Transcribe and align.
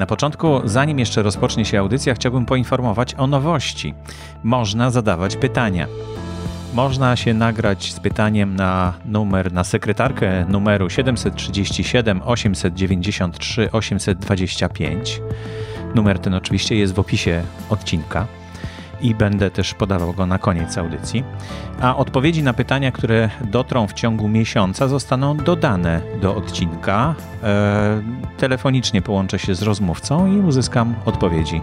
Na 0.00 0.06
początku, 0.06 0.60
zanim 0.64 0.98
jeszcze 0.98 1.22
rozpocznie 1.22 1.64
się 1.64 1.78
audycja, 1.78 2.14
chciałbym 2.14 2.46
poinformować 2.46 3.14
o 3.14 3.26
nowości. 3.26 3.94
Można 4.42 4.90
zadawać 4.90 5.36
pytania. 5.36 5.86
Można 6.74 7.16
się 7.16 7.34
nagrać 7.34 7.92
z 7.92 8.00
pytaniem 8.00 8.56
na 8.56 8.92
numer, 9.04 9.52
na 9.52 9.64
sekretarkę 9.64 10.44
numeru 10.48 10.90
737 10.90 12.22
893 12.24 13.72
825. 13.72 15.20
Numer 15.94 16.18
ten 16.18 16.34
oczywiście 16.34 16.76
jest 16.76 16.94
w 16.94 16.98
opisie 16.98 17.42
odcinka 17.70 18.26
i 19.02 19.14
będę 19.14 19.50
też 19.50 19.74
podawał 19.74 20.12
go 20.12 20.26
na 20.26 20.38
koniec 20.38 20.78
audycji. 20.78 21.24
A 21.80 21.96
odpowiedzi 21.96 22.42
na 22.42 22.52
pytania, 22.52 22.92
które 22.92 23.30
dotrą 23.44 23.86
w 23.86 23.92
ciągu 23.92 24.28
miesiąca, 24.28 24.88
zostaną 24.88 25.36
dodane 25.36 26.00
do 26.20 26.36
odcinka. 26.36 27.14
E, 27.42 28.02
telefonicznie 28.36 29.02
połączę 29.02 29.38
się 29.38 29.54
z 29.54 29.62
rozmówcą 29.62 30.26
i 30.26 30.38
uzyskam 30.38 30.94
odpowiedzi 31.04 31.60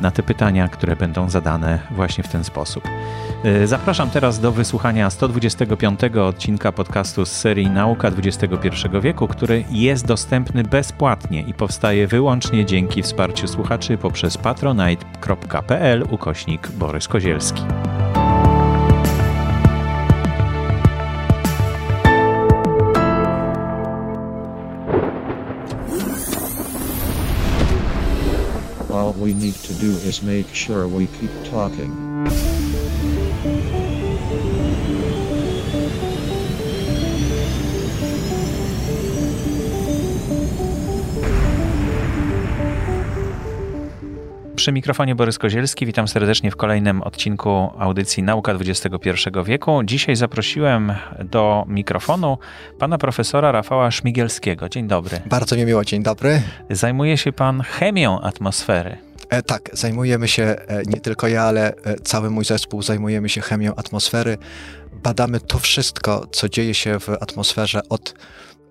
na 0.00 0.10
te 0.10 0.22
pytania, 0.22 0.68
które 0.68 0.96
będą 0.96 1.30
zadane 1.30 1.78
właśnie 1.90 2.24
w 2.24 2.28
ten 2.28 2.44
sposób. 2.44 2.84
E, 3.44 3.66
zapraszam 3.66 4.10
teraz 4.10 4.40
do 4.40 4.52
wysłuchania 4.52 5.10
125 5.10 6.00
odcinka 6.04 6.72
podcastu 6.72 7.26
z 7.26 7.32
serii 7.32 7.70
Nauka 7.70 8.08
XXI 8.08 8.68
wieku, 9.02 9.28
który 9.28 9.64
jest 9.70 10.06
dostępny 10.06 10.62
bezpłatnie 10.62 11.40
i 11.40 11.54
powstaje 11.54 12.06
wyłącznie 12.06 12.64
dzięki 12.64 13.02
wsparciu 13.02 13.48
słuchaczy 13.48 13.98
poprzez 13.98 14.38
patronite.pl 14.38 16.04
ukośnik 16.10 16.68
Borys 16.78 17.08
Kozielski. 17.08 17.62
All 28.90 29.12
we 29.12 29.32
need 29.32 29.54
to 29.54 29.74
do 29.74 29.90
is 29.90 30.22
make 30.22 30.52
sure 30.54 30.86
we 30.86 31.06
keep 31.06 31.30
talking. 31.44 32.05
Przy 44.56 44.72
mikrofonie 44.72 45.14
Borys 45.14 45.38
Kozielski, 45.38 45.86
witam 45.86 46.08
serdecznie 46.08 46.50
w 46.50 46.56
kolejnym 46.56 47.02
odcinku 47.02 47.70
audycji 47.78 48.22
Nauka 48.22 48.52
XXI 48.52 49.10
wieku. 49.44 49.82
Dzisiaj 49.84 50.16
zaprosiłem 50.16 50.92
do 51.24 51.64
mikrofonu 51.68 52.38
pana 52.78 52.98
profesora 52.98 53.52
Rafała 53.52 53.90
Szmigielskiego. 53.90 54.68
Dzień 54.68 54.88
dobry. 54.88 55.20
Bardzo 55.26 55.56
mi 55.56 55.64
miło, 55.64 55.84
dzień 55.84 56.02
dobry. 56.02 56.42
Zajmuje 56.70 57.18
się 57.18 57.32
pan 57.32 57.60
chemią 57.60 58.20
atmosfery. 58.20 58.96
E, 59.28 59.42
tak, 59.42 59.70
zajmujemy 59.72 60.28
się, 60.28 60.42
e, 60.42 60.82
nie 60.86 61.00
tylko 61.00 61.28
ja, 61.28 61.42
ale 61.42 61.74
e, 61.74 61.94
cały 62.04 62.30
mój 62.30 62.44
zespół 62.44 62.82
zajmujemy 62.82 63.28
się 63.28 63.40
chemią 63.40 63.74
atmosfery. 63.74 64.38
Badamy 64.92 65.40
to 65.40 65.58
wszystko, 65.58 66.26
co 66.32 66.48
dzieje 66.48 66.74
się 66.74 67.00
w 67.00 67.08
atmosferze 67.08 67.80
od 67.88 68.14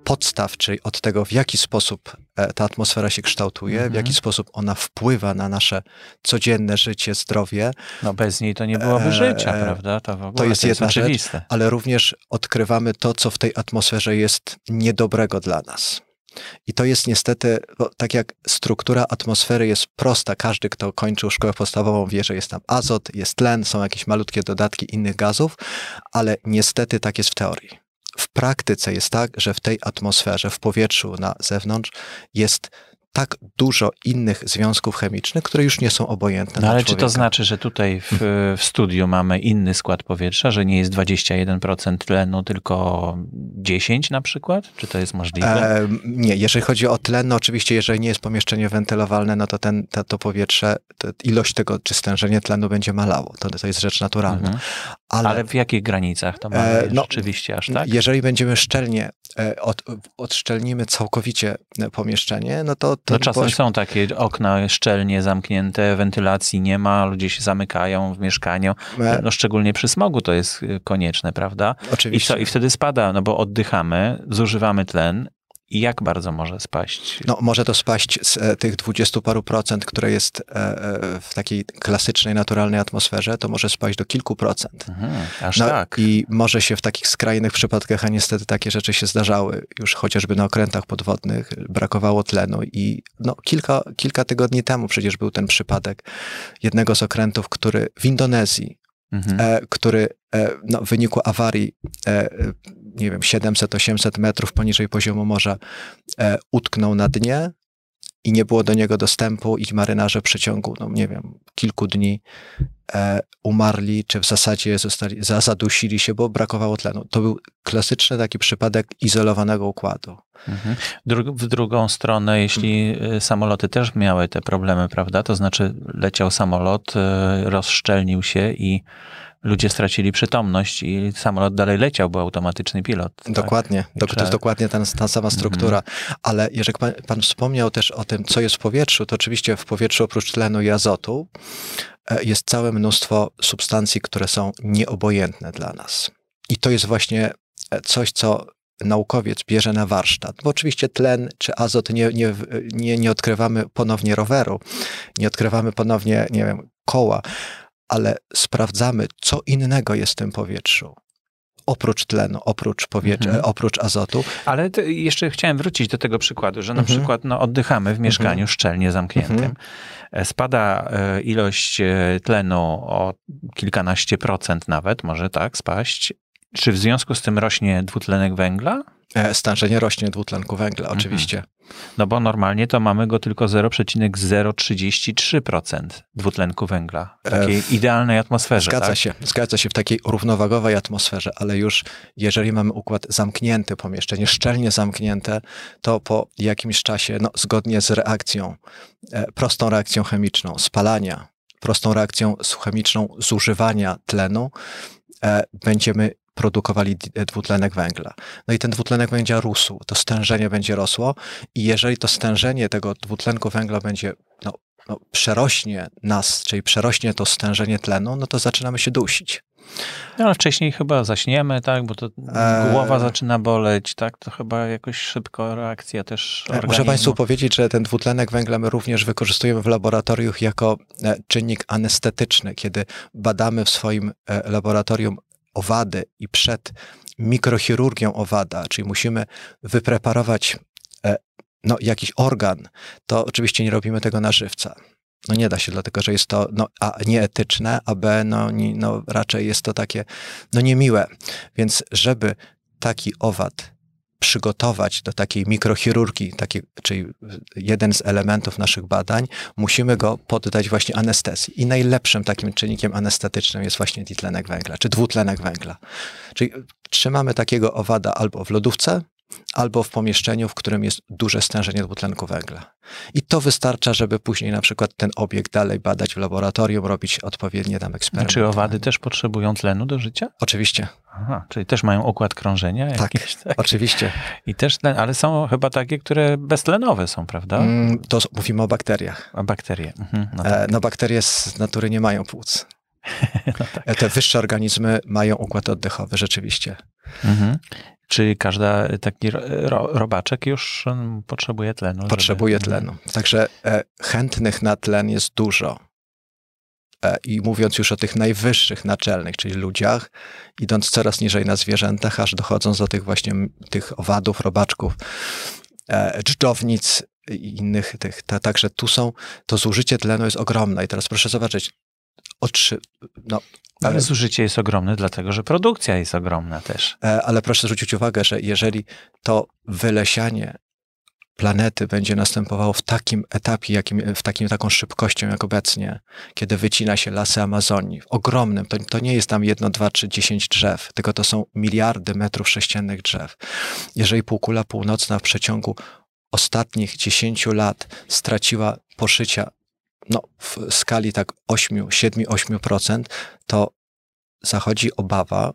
podstaw, 0.06 0.58
czyli 0.58 0.84
od 0.84 1.02
tego, 1.02 1.26
w 1.26 1.32
jaki 1.32 1.58
sposób 1.58 2.18
e, 2.36 2.54
ta 2.54 2.66
atmosfera 2.66 3.10
się 3.10 3.22
kształtuje, 3.22 3.76
Mhm. 3.76 3.92
w 3.92 3.96
jaki 3.96 4.14
sposób 4.14 4.50
ona 4.54 4.76
wpływa 4.76 5.34
na 5.34 5.50
nasze 5.50 5.82
codzienne 6.24 6.78
życie, 6.78 7.16
zdrowie, 7.16 7.72
No 8.04 8.14
bez 8.14 8.42
niej 8.42 8.54
to 8.54 8.66
nie 8.66 8.78
byłoby 8.80 9.06
Eee, 9.06 9.14
życia, 9.14 9.54
prawda? 9.54 10.00
To 10.00 10.18
w 10.18 10.22
ogóle 10.24 10.34
to 10.38 10.46
jest 10.46 10.64
jedna 10.64 10.90
rzecz. 10.90 11.04
oczywiste. 11.04 11.42
ale 11.50 11.70
również 11.70 12.16
odkrywamy 12.30 12.94
to, 12.94 13.14
co 13.14 13.32
w 13.32 13.38
tej 13.38 13.52
atmosferze 13.56 14.16
jest 14.16 14.56
niedobrego 14.70 15.40
dla 15.40 15.62
nas. 15.68 16.02
I 16.68 16.74
to 16.74 16.86
jest 16.86 17.08
niestety, 17.08 17.58
tak 17.98 18.14
jak 18.14 18.34
struktura 18.48 19.06
atmosfery 19.10 19.68
jest 19.68 19.88
prosta, 19.96 20.36
każdy, 20.36 20.70
kto 20.70 20.94
kończył 20.94 21.30
szkołę 21.32 21.54
podstawową, 21.54 22.06
wie, 22.08 22.24
że 22.24 22.36
jest 22.36 22.50
tam 22.52 22.62
azot, 22.68 23.16
jest 23.16 23.36
tlen, 23.36 23.64
są 23.66 23.82
jakieś 23.84 24.08
malutkie 24.08 24.44
dodatki 24.44 24.96
innych 24.96 25.16
gazów, 25.16 25.58
ale 26.12 26.38
niestety 26.46 27.00
tak 27.00 27.18
jest 27.18 27.30
w 27.30 27.36
teorii. 27.36 27.85
Praktyce 28.36 28.94
jest 28.94 29.10
tak, 29.10 29.32
że 29.38 29.54
w 29.54 29.60
tej 29.60 29.80
atmosferze, 29.82 30.50
w 30.50 30.60
powietrzu 30.60 31.16
na 31.20 31.36
zewnątrz 31.40 31.92
jest 32.34 32.70
tak 33.16 33.38
dużo 33.58 33.92
innych 34.06 34.44
związków 34.46 34.96
chemicznych, 34.96 35.44
które 35.44 35.64
już 35.64 35.82
nie 35.82 35.90
są 35.90 36.08
obojętne 36.08 36.62
No 36.62 36.70
ale 36.70 36.84
czy 36.84 36.96
to 36.96 37.10
znaczy, 37.10 37.44
że 37.44 37.58
tutaj 37.58 38.02
w, 38.02 38.18
w 38.58 38.64
studiu 38.64 39.08
mamy 39.08 39.40
inny 39.40 39.74
skład 39.74 40.04
powietrza, 40.04 40.52
że 40.52 40.66
nie 40.66 40.78
jest 40.78 40.94
21% 40.94 41.98
tlenu, 41.98 42.44
tylko 42.44 43.18
10 43.58 44.10
na 44.10 44.22
przykład? 44.22 44.66
Czy 44.78 44.88
to 44.88 44.98
jest 44.98 45.14
możliwe? 45.14 45.78
E, 45.78 45.88
nie, 46.06 46.36
jeżeli 46.36 46.66
chodzi 46.66 46.88
o 46.88 46.98
tlen, 46.98 47.28
no 47.28 47.36
oczywiście, 47.36 47.76
jeżeli 47.76 48.00
nie 48.00 48.08
jest 48.08 48.20
pomieszczenie 48.20 48.70
wentylowalne, 48.70 49.36
no 49.36 49.48
to, 49.48 49.60
ten, 49.60 49.88
to, 49.88 50.04
to 50.04 50.18
powietrze, 50.18 50.76
to 50.98 51.08
ilość 51.24 51.54
tego, 51.54 51.80
czy 51.80 51.94
stężenie 51.94 52.42
tlenu 52.42 52.70
będzie 52.70 52.94
malało. 52.94 53.34
To, 53.40 53.50
to 53.50 53.68
jest 53.68 53.80
rzecz 53.80 54.02
naturalna. 54.02 54.48
Mhm. 54.48 54.60
Ale, 55.10 55.30
Ale 55.30 55.44
w 55.44 55.54
jakich 55.54 55.84
granicach 55.84 56.40
to 56.40 56.50
mamy 56.50 56.64
E, 56.64 56.88
no, 56.92 57.02
rzeczywiście 57.02 57.58
aż 57.58 57.68
tak? 57.74 57.94
jeżeli 57.94 58.22
będziemy 58.22 58.56
szczelnie, 58.56 59.10
e, 59.40 59.62
od, 59.62 59.84
odszczelnimy 60.18 60.86
całkowicie 60.86 61.56
e, 61.80 61.90
pomieszczenie, 61.90 62.64
no 62.64 62.76
to... 62.76 62.98
to 63.06 63.14
No 63.14 63.20
czasem 63.20 63.50
są 63.50 63.72
takie 63.74 64.08
okna 64.18 64.70
szczelnie 64.70 65.22
zamknięte, 65.22 65.96
wentylacji 65.96 66.62
nie 66.62 66.80
ma, 66.80 67.06
ludzie 67.06 67.30
się 67.30 67.42
zamykają 67.42 68.14
w 68.14 68.20
mieszkaniu. 68.20 68.76
No 69.24 69.32
szczególnie 69.32 69.74
przy 69.74 69.88
smogu 69.88 70.22
to 70.22 70.34
jest 70.34 70.62
konieczne, 70.84 71.34
prawda? 71.34 71.76
I 71.90 71.94
Oczywiście. 71.94 72.34
co? 72.34 72.40
I 72.40 72.46
wtedy 72.46 72.70
spada, 72.70 73.14
no 73.14 73.22
bo 73.22 73.38
oddychamy, 73.38 74.24
zużywamy 74.30 74.86
tlen 74.86 75.28
i 75.28 75.35
jak 75.70 76.04
bardzo 76.04 76.32
może 76.32 76.60
spaść? 76.60 77.20
No, 77.28 77.38
może 77.42 77.66
to 77.66 77.74
spaść 77.74 78.20
z 78.22 78.38
e, 78.38 78.56
tych 78.56 78.76
dwudziestu 78.76 79.22
paru 79.22 79.44
procent, 79.44 79.86
które 79.86 80.12
jest 80.12 80.40
e, 80.40 80.56
e, 80.56 81.22
w 81.22 81.34
takiej 81.34 81.66
klasycznej, 81.66 82.34
naturalnej 82.34 82.80
atmosferze, 82.80 83.38
to 83.38 83.48
może 83.48 83.70
spaść 83.70 83.98
do 83.98 84.06
kilku 84.06 84.36
procent. 84.36 84.86
Mhm, 84.90 85.12
aż 85.42 85.58
No 85.58 85.68
tak. 85.68 85.96
I 85.98 86.26
może 86.30 86.62
się 86.62 86.76
w 86.76 86.82
takich 86.82 87.08
skrajnych 87.08 87.54
przypadkach, 87.54 88.06
a 88.06 88.10
niestety 88.10 88.46
takie 88.46 88.72
rzeczy 88.72 88.94
się 88.94 89.08
zdarzały, 89.08 89.66
już 89.80 89.96
chociażby 89.96 90.36
na 90.36 90.46
okrętach 90.46 90.86
podwodnych, 90.86 91.50
brakowało 91.70 92.24
tlenu 92.24 92.64
i 92.64 93.04
no, 93.20 93.36
kilka, 93.36 93.84
kilka 93.96 94.26
tygodni 94.26 94.64
temu 94.64 94.88
przecież 94.88 95.18
był 95.18 95.32
ten 95.32 95.48
przypadek 95.48 96.04
jednego 96.64 96.96
z 96.96 97.04
okrętów, 97.04 97.50
który 97.50 97.88
w 98.00 98.06
Indonezji, 98.06 98.80
Mhm. 99.12 99.40
e, 99.40 99.62
który 99.70 100.10
no, 100.64 100.82
w 100.82 100.90
wyniku 100.90 101.20
awarii, 101.26 101.76
e, 102.08 102.30
nie 102.96 103.12
wiem, 103.12 103.20
700-800 103.20 104.20
metrów 104.20 104.54
poniżej 104.54 104.90
poziomu 104.90 105.26
morza 105.26 105.58
e, 106.20 106.38
utknął 106.52 106.96
na 106.96 107.10
dnie 107.10 107.52
i 108.24 108.32
nie 108.32 108.46
było 108.46 108.64
do 108.64 108.74
niego 108.74 108.98
dostępu 108.98 109.58
i 109.58 109.64
marynarze 109.74 110.20
w 110.20 110.24
przeciągu, 110.24 110.74
no 110.80 110.90
nie 110.90 111.08
wiem, 111.08 111.40
kilku 111.56 111.88
dni 111.88 112.22
e, 112.94 113.20
umarli, 113.44 114.04
czy 114.06 114.20
w 114.20 114.26
zasadzie 114.26 114.80
zostali, 114.80 115.24
za- 115.24 115.42
zadusili 115.42 116.00
się, 116.00 116.14
bo 116.14 116.30
brakowało 116.30 116.78
tlenu. 116.78 117.06
To 117.12 117.22
był 117.22 117.40
klasyczny 117.64 118.18
taki 118.18 118.40
przypadek 118.40 118.88
izolowanego 119.02 119.68
układu. 119.68 120.18
Mhm. 120.48 120.76
Dru- 121.10 121.36
w 121.38 121.48
drugą 121.48 121.90
stronę, 121.90 122.42
jeśli 122.42 122.96
y, 123.16 123.22
samoloty 123.22 123.70
też 123.70 123.96
miały 123.96 124.28
te 124.28 124.42
problemy, 124.42 124.90
prawda? 124.90 125.24
To 125.24 125.36
znaczy 125.36 125.74
leciał 125.94 126.32
samolot, 126.32 126.94
y, 126.96 127.50
rozszczelnił 127.50 128.24
się 128.24 128.52
i 128.54 128.84
ludzie 129.46 129.70
stracili 129.70 130.12
przytomność 130.12 130.84
i 130.84 131.12
samolot 131.16 131.56
dalej 131.56 131.78
leciał, 131.78 132.10
bo 132.10 132.22
automatyczny 132.22 132.84
pilot. 132.84 133.12
tak? 133.16 133.34
Dokładnie, 133.34 133.84
dok- 133.96 134.16
to 134.16 134.20
jest 134.20 134.32
dokładnie 134.32 134.70
ta, 134.70 134.80
ta 134.98 135.08
sama 135.08 135.30
struktura. 135.30 135.84
Ale 136.24 136.50
jeżeli 136.52 136.80
pan, 136.80 136.94
pan 137.08 137.22
wspomniał 137.22 137.72
też 137.72 137.92
o 137.92 138.06
tym, 138.06 138.24
co 138.24 138.42
jest 138.42 138.56
w 138.56 138.60
powietrzu, 138.60 139.06
to 139.06 139.16
oczywiście 139.16 139.58
w 139.58 139.66
powietrzu 139.66 140.04
oprócz 140.04 140.32
tlenu 140.32 140.62
i 140.62 140.70
azotu 140.70 141.28
e, 142.10 142.24
jest 142.24 142.50
całe 142.50 142.72
mnóstwo 142.72 143.32
substancji, 143.42 144.02
które 144.02 144.28
są 144.28 144.52
nieobojętne 144.64 145.52
dla 145.52 145.74
nas. 145.74 146.12
I 146.50 146.58
to 146.58 146.70
jest 146.70 146.86
właśnie 146.86 147.34
e, 147.72 147.82
coś, 147.82 148.12
co 148.12 148.46
naukowiec 148.82 149.44
bierze 149.48 149.74
na 149.74 149.86
warsztat. 149.86 150.36
Bo 150.44 150.50
oczywiście 150.50 150.90
tlen 150.90 151.30
czy 151.38 151.56
azot 151.56 151.90
nie, 151.90 152.10
nie, 152.14 152.34
nie, 152.74 152.98
nie 152.98 153.12
odkrywamy 153.12 153.64
ponownie 153.74 154.16
roweru, 154.16 154.60
nie 155.18 155.28
odkrywamy 155.28 155.72
ponownie, 155.72 156.28
nie 156.30 156.46
wiem, 156.46 156.70
koła, 156.86 157.22
ale 157.90 158.18
sprawdzamy, 158.36 159.08
co 159.22 159.40
innego 159.48 159.96
jest 159.96 160.12
w 160.12 160.16
tym 160.16 160.32
powietrzu. 160.32 160.96
Oprócz 161.66 162.06
tlenu, 162.06 162.40
oprócz 162.46 162.88
powietrza, 162.88 163.30
Mhm. 163.30 163.46
oprócz 163.46 163.80
azotu. 163.80 164.24
Ale 164.46 164.70
jeszcze 164.86 165.30
chciałem 165.30 165.58
wrócić 165.58 165.88
do 165.88 165.98
tego 165.98 166.20
przykładu, 166.20 166.62
że 166.62 166.74
na 166.74 166.80
Mhm. 166.82 166.98
przykład 167.00 167.24
no, 167.24 167.40
oddychamy 167.40 167.94
w 167.96 168.00
mieszkaniu 168.00 168.30
Mhm. 168.32 168.48
szczelnie 168.48 168.92
zamkniętym. 168.92 169.36
Mhm. 169.36 169.56
E, 170.12 170.26
Spada 170.26 170.90
e, 170.92 171.22
ilość 171.22 171.82
e, 171.82 172.20
tlenu 172.24 172.60
o 172.88 173.14
kilkanaście 173.56 174.18
procent 174.18 174.68
nawet, 174.68 175.04
może 175.04 175.30
tak 175.30 175.58
spaść. 175.58 176.14
Czy 176.56 176.72
w 176.72 176.78
związku 176.78 177.16
z 177.16 177.22
tym 177.22 177.40
rośnie 177.40 177.84
dwutlenek 177.84 178.36
węgla? 178.36 178.84
E, 179.16 179.34
stężenie 179.34 179.80
rośnie 179.80 180.10
dwutlenku 180.10 180.56
węgla, 180.56 180.86
Mhm. 180.86 181.00
oczywiście. 181.00 181.44
No 181.98 182.08
bo 182.08 182.20
normalnie 182.20 182.68
to 182.68 182.80
mamy 182.80 183.08
go 183.08 183.20
tylko 183.20 183.48
0,033% 183.48 186.04
dwutlenku 186.16 186.68
węgla 186.68 187.18
w 187.26 187.30
takiej 187.30 187.64
idealnej 187.72 188.18
atmosferze. 188.18 188.72
Zgadza 188.72 188.88
tak? 188.88 188.98
się, 188.98 189.14
zgadza 189.22 189.58
się 189.58 189.70
w 189.70 189.74
takiej 189.74 190.00
równowagowej 190.06 190.76
atmosferze, 190.76 191.32
ale 191.36 191.58
już 191.58 191.84
jeżeli 192.18 192.52
mamy 192.52 192.72
układ 192.72 193.06
zamknięty, 193.10 193.76
pomieszczenie 193.76 194.28
szczelnie 194.28 194.72
zamknięte, 194.72 195.42
to 195.82 196.00
po 196.00 196.28
jakimś 196.38 196.84
czasie, 196.84 197.18
no, 197.22 197.30
zgodnie 197.36 197.82
z 197.82 197.92
reakcją, 197.92 198.56
e, 199.12 199.26
prostą 199.32 199.70
reakcją 199.70 200.04
chemiczną 200.04 200.58
spalania, 200.58 201.28
prostą 201.60 201.94
reakcją 201.94 202.36
chemiczną 202.64 203.08
zużywania 203.20 203.98
tlenu, 204.06 204.52
e, 205.24 205.44
będziemy 205.66 206.12
produkowali 206.36 206.98
e, 207.16 207.26
dwutlenek 207.26 207.76
węgla. 207.76 208.14
No 208.48 208.54
i 208.54 208.60
ten 208.60 208.72
dwutlenek 208.72 209.10
będzie 209.10 209.42
rósł, 209.42 209.80
to 209.88 209.96
stężenie 209.96 210.50
będzie 210.50 210.76
rosło 210.76 211.16
i 211.56 211.64
jeżeli 211.64 211.98
to 211.98 212.08
stężenie 212.08 212.70
tego 212.70 212.94
dwutlenku 212.94 213.50
węgla 213.50 213.80
będzie 213.80 214.14
no, 214.46 214.54
no, 214.90 215.00
przerośnie 215.12 215.88
nas, 216.04 216.44
czyli 216.44 216.64
przerośnie 216.64 217.14
to 217.14 217.26
stężenie 217.26 217.80
tlenu, 217.80 218.16
no 218.16 218.28
to 218.28 218.40
zaczynamy 218.40 218.80
się 218.80 218.92
dusić. 218.92 219.44
No 220.20 220.26
ale 220.26 220.34
wcześniej 220.34 220.72
chyba 220.72 221.04
zaśniemy, 221.04 221.62
tak? 221.62 221.86
Bo 221.86 221.96
to 221.96 222.06
Eee. 222.36 222.72
głowa 222.72 223.00
zaczyna 223.00 223.40
boleć, 223.40 223.96
tak? 223.96 224.18
To 224.18 224.32
chyba 224.32 224.66
jakoś 224.66 224.98
szybko 224.98 225.56
reakcja 225.56 226.04
też 226.04 226.46
E, 226.50 226.54
Muszę 226.54 226.60
organizmu. 226.60 226.86
Państwu 226.86 227.16
powiedzieć, 227.16 227.56
że 227.56 227.70
ten 227.70 227.84
dwutlenek 227.84 228.32
węgla 228.32 228.60
my 228.60 228.70
również 228.70 229.06
wykorzystujemy 229.06 229.62
w 229.62 229.66
laboratoriach 229.66 230.42
jako 230.42 230.78
e, 231.04 231.16
czynnik 231.28 231.64
anestetyczny, 231.68 232.56
kiedy 232.56 232.86
badamy 233.14 233.66
w 233.66 233.70
swoim 233.70 234.12
e, 234.30 234.52
laboratorium 234.52 235.18
owady 235.56 236.04
i 236.20 236.28
przed 236.28 236.72
mikrochirurgią 237.20 238.14
owada, 238.14 238.68
czyli 238.70 238.88
musimy 238.88 239.26
wypreparować 239.64 240.58
e, 241.06 241.16
no, 241.64 241.78
jakiś 241.82 242.12
organ, 242.16 242.70
to 243.06 243.26
oczywiście 243.26 243.64
nie 243.64 243.72
robimy 243.72 244.02
tego 244.02 244.22
na 244.22 244.32
żywca. 244.32 244.76
No 245.28 245.36
nie 245.36 245.50
da 245.50 245.60
się, 245.60 245.72
dlatego 245.72 246.02
że 246.02 246.12
jest 246.12 246.26
to 246.26 246.48
no, 246.52 246.68
a 246.80 246.98
nieetyczne, 247.06 247.80
a 247.86 247.96
b 247.96 248.24
no, 248.24 248.52
nie, 248.52 248.76
no 248.76 249.04
raczej 249.08 249.48
jest 249.48 249.62
to 249.62 249.74
takie 249.74 250.06
no 250.54 250.62
niemiłe. 250.62 251.08
Więc 251.56 251.84
żeby 251.92 252.36
taki 252.80 253.14
owad 253.20 253.75
przygotować 254.20 255.02
do 255.02 255.14
takiej 255.14 255.44
mikrochirurgii, 255.48 256.34
takiej, 256.34 256.62
czyli 256.84 257.06
jeden 257.56 257.94
z 257.94 258.02
elementów 258.06 258.58
naszych 258.58 258.86
badań, 258.86 259.28
musimy 259.58 259.98
go 259.98 260.18
poddać 260.18 260.70
właśnie 260.70 260.96
anestezji. 260.96 261.62
I 261.62 261.66
najlepszym 261.66 262.24
takim 262.24 262.54
czynnikiem 262.54 262.94
anestetycznym 262.94 263.64
jest 263.64 263.78
właśnie 263.78 264.04
ditlenek 264.04 264.48
węgla, 264.48 264.78
czy 264.78 264.90
dwutlenek 264.90 265.42
węgla. 265.42 265.78
Czyli 266.34 266.52
trzymamy 266.90 267.34
takiego 267.34 267.74
owada 267.74 268.14
albo 268.14 268.46
w 268.46 268.50
lodówce, 268.50 269.02
albo 269.54 269.84
w 269.84 269.90
pomieszczeniu, 269.90 270.50
w 270.50 270.54
którym 270.54 270.84
jest 270.84 271.02
duże 271.10 271.42
stężenie 271.42 271.84
dwutlenku 271.84 272.26
węgla. 272.28 272.76
I 273.14 273.22
to 273.22 273.42
wystarcza, 273.42 273.94
żeby 273.94 274.20
później 274.20 274.52
na 274.52 274.62
przykład 274.62 274.92
ten 274.98 275.12
obiekt 275.16 275.52
dalej 275.54 275.80
badać 275.80 276.14
w 276.14 276.18
laboratorium, 276.18 276.86
robić 276.86 277.20
odpowiednie 277.20 277.80
tam 277.80 277.96
eksperymenty. 277.96 278.34
Czy 278.34 278.46
owady 278.48 278.80
też 278.80 279.00
potrzebują 279.00 279.54
tlenu 279.54 279.86
do 279.86 280.00
życia? 280.00 280.28
Oczywiście, 280.42 280.88
Aha, 281.14 281.46
czyli 281.50 281.66
też 281.66 281.84
mają 281.84 282.02
układ 282.04 282.34
krążenia? 282.34 282.92
Tak. 282.92 283.00
Jakieś, 283.14 283.36
tak? 283.36 283.54
oczywiście. 283.60 284.12
I 284.46 284.56
też 284.56 284.78
tlen, 284.78 284.98
ale 285.00 285.14
są 285.14 285.48
chyba 285.48 285.70
takie, 285.70 286.00
które 286.00 286.38
beztlenowe 286.38 287.08
są, 287.08 287.26
prawda? 287.26 287.58
Mm, 287.58 288.00
To 288.00 288.20
mówimy 288.36 288.64
o 288.64 288.68
bakteriach. 288.68 289.30
A 289.34 289.44
bakterie. 289.44 289.94
Mhm, 290.00 290.28
no 290.34 290.44
tak. 290.44 290.54
E, 290.54 290.68
No 290.72 290.80
bakterie 290.80 291.22
z 291.22 291.60
natury 291.60 291.90
nie 291.90 292.00
mają 292.02 292.24
płuc. 292.24 292.66
No 293.60 293.66
tak. 293.74 293.84
E, 293.86 293.96
Te 293.96 294.10
wyższe 294.10 294.40
organizmy 294.40 295.00
mają 295.06 295.36
układ 295.36 295.70
oddechowy, 295.70 296.18
rzeczywiście. 296.18 296.76
Mhm. 297.26 297.58
Czy 298.08 298.36
każda 298.36 298.98
taki 298.98 299.32
ro, 299.32 299.42
ro, 299.48 299.88
robaczek 299.94 300.46
już 300.46 300.84
mm, 300.88 301.24
potrzebuje 301.24 301.74
tlenu? 301.74 302.00
żeby- 302.02 302.10
Potrzebuje 302.10 302.56
Mhm. 302.56 302.72
tlenu. 302.72 302.98
Także 303.14 303.48
e, 303.66 303.84
chętnych 304.02 304.62
na 304.62 304.76
tlen 304.76 305.10
jest 305.10 305.34
dużo. 305.34 305.80
E, 307.06 307.18
I 307.24 307.42
mówiąc 307.42 307.78
już 307.78 307.92
o 307.92 307.96
tych 307.98 308.16
najwyższych 308.16 308.86
naczelnych, 308.86 309.38
czyli 309.38 309.54
ludziach, 309.54 310.12
idąc 310.62 310.90
coraz 310.90 311.22
niżej 311.22 311.46
na 311.46 311.56
zwierzętach, 311.56 312.20
aż 312.20 312.36
dochodząc 312.36 312.78
do 312.78 312.88
tych 312.88 313.04
właśnie 313.04 313.34
tych 313.70 314.00
owadów, 314.00 314.40
robaczków, 314.42 314.94
e, 315.90 316.24
dżdżownic 316.24 317.04
i 317.32 317.58
innych 317.58 317.96
tych. 318.00 318.22
Ta, 318.24 318.40
także 318.40 318.70
tu 318.70 318.88
są, 318.88 319.12
to 319.46 319.58
zużycie 319.58 319.98
tlenu 319.98 320.26
jest 320.26 320.38
ogromne. 320.38 320.86
I 320.86 320.88
teraz 320.88 321.08
proszę 321.08 321.30
zobaczyć, 321.30 321.72
o 322.46 322.48
trzy, 322.48 322.78
no, 323.30 323.42
Ale 323.84 324.02
zużycie 324.02 324.44
jest 324.44 324.60
ogromne, 324.60 324.96
dlatego 324.96 325.32
że 325.32 325.44
produkcja 325.44 325.98
jest 325.98 326.16
ogromna 326.16 326.62
też. 326.62 326.98
E, 327.04 327.22
Ale 327.22 327.42
proszę 327.42 327.68
zwrócić 327.68 327.94
uwagę, 327.94 328.24
że 328.24 328.42
jeżeli 328.42 328.86
to 329.24 329.48
wylesianie 329.68 330.58
planety 331.36 331.88
będzie 331.88 332.16
następowało 332.16 332.74
w 332.74 332.82
takim 332.82 333.24
etapie, 333.30 333.74
jakim, 333.74 334.16
w 334.16 334.24
takim 334.24 334.48
taką 334.48 334.70
szybkością 334.70 335.30
jak 335.30 335.44
obecnie, 335.44 336.00
kiedy 336.34 336.58
wycina 336.58 336.98
się 336.98 337.12
lasy 337.12 337.42
Amazonii, 337.42 338.02
w 338.02 338.08
ogromnym, 338.10 338.66
to, 338.66 338.78
to 338.78 339.00
nie 339.00 339.14
jest 339.14 339.30
tam 339.30 339.44
jedno, 339.44 339.70
dwa, 339.70 339.90
trzy, 339.90 340.10
dziesięć 340.10 340.48
drzew, 340.48 340.90
tylko 340.94 341.14
to 341.14 341.24
są 341.24 341.46
miliardy 341.56 342.16
metrów 342.16 342.50
sześciennych 342.50 343.02
drzew. 343.02 343.38
Jeżeli 343.96 344.24
półkula 344.24 344.64
północna 344.64 345.20
w 345.20 345.22
przeciągu 345.22 345.76
ostatnich 346.32 346.98
10 346.98 347.46
lat 347.46 347.88
straciła 348.08 348.78
poszycia 348.98 349.50
no, 350.10 350.22
w 350.40 350.58
skali 350.70 351.14
tak 351.14 351.32
8, 351.48 351.92
7, 351.92 352.24
8%, 352.24 353.04
to 353.48 353.72
zachodzi 354.44 354.96
obawa, 354.96 355.52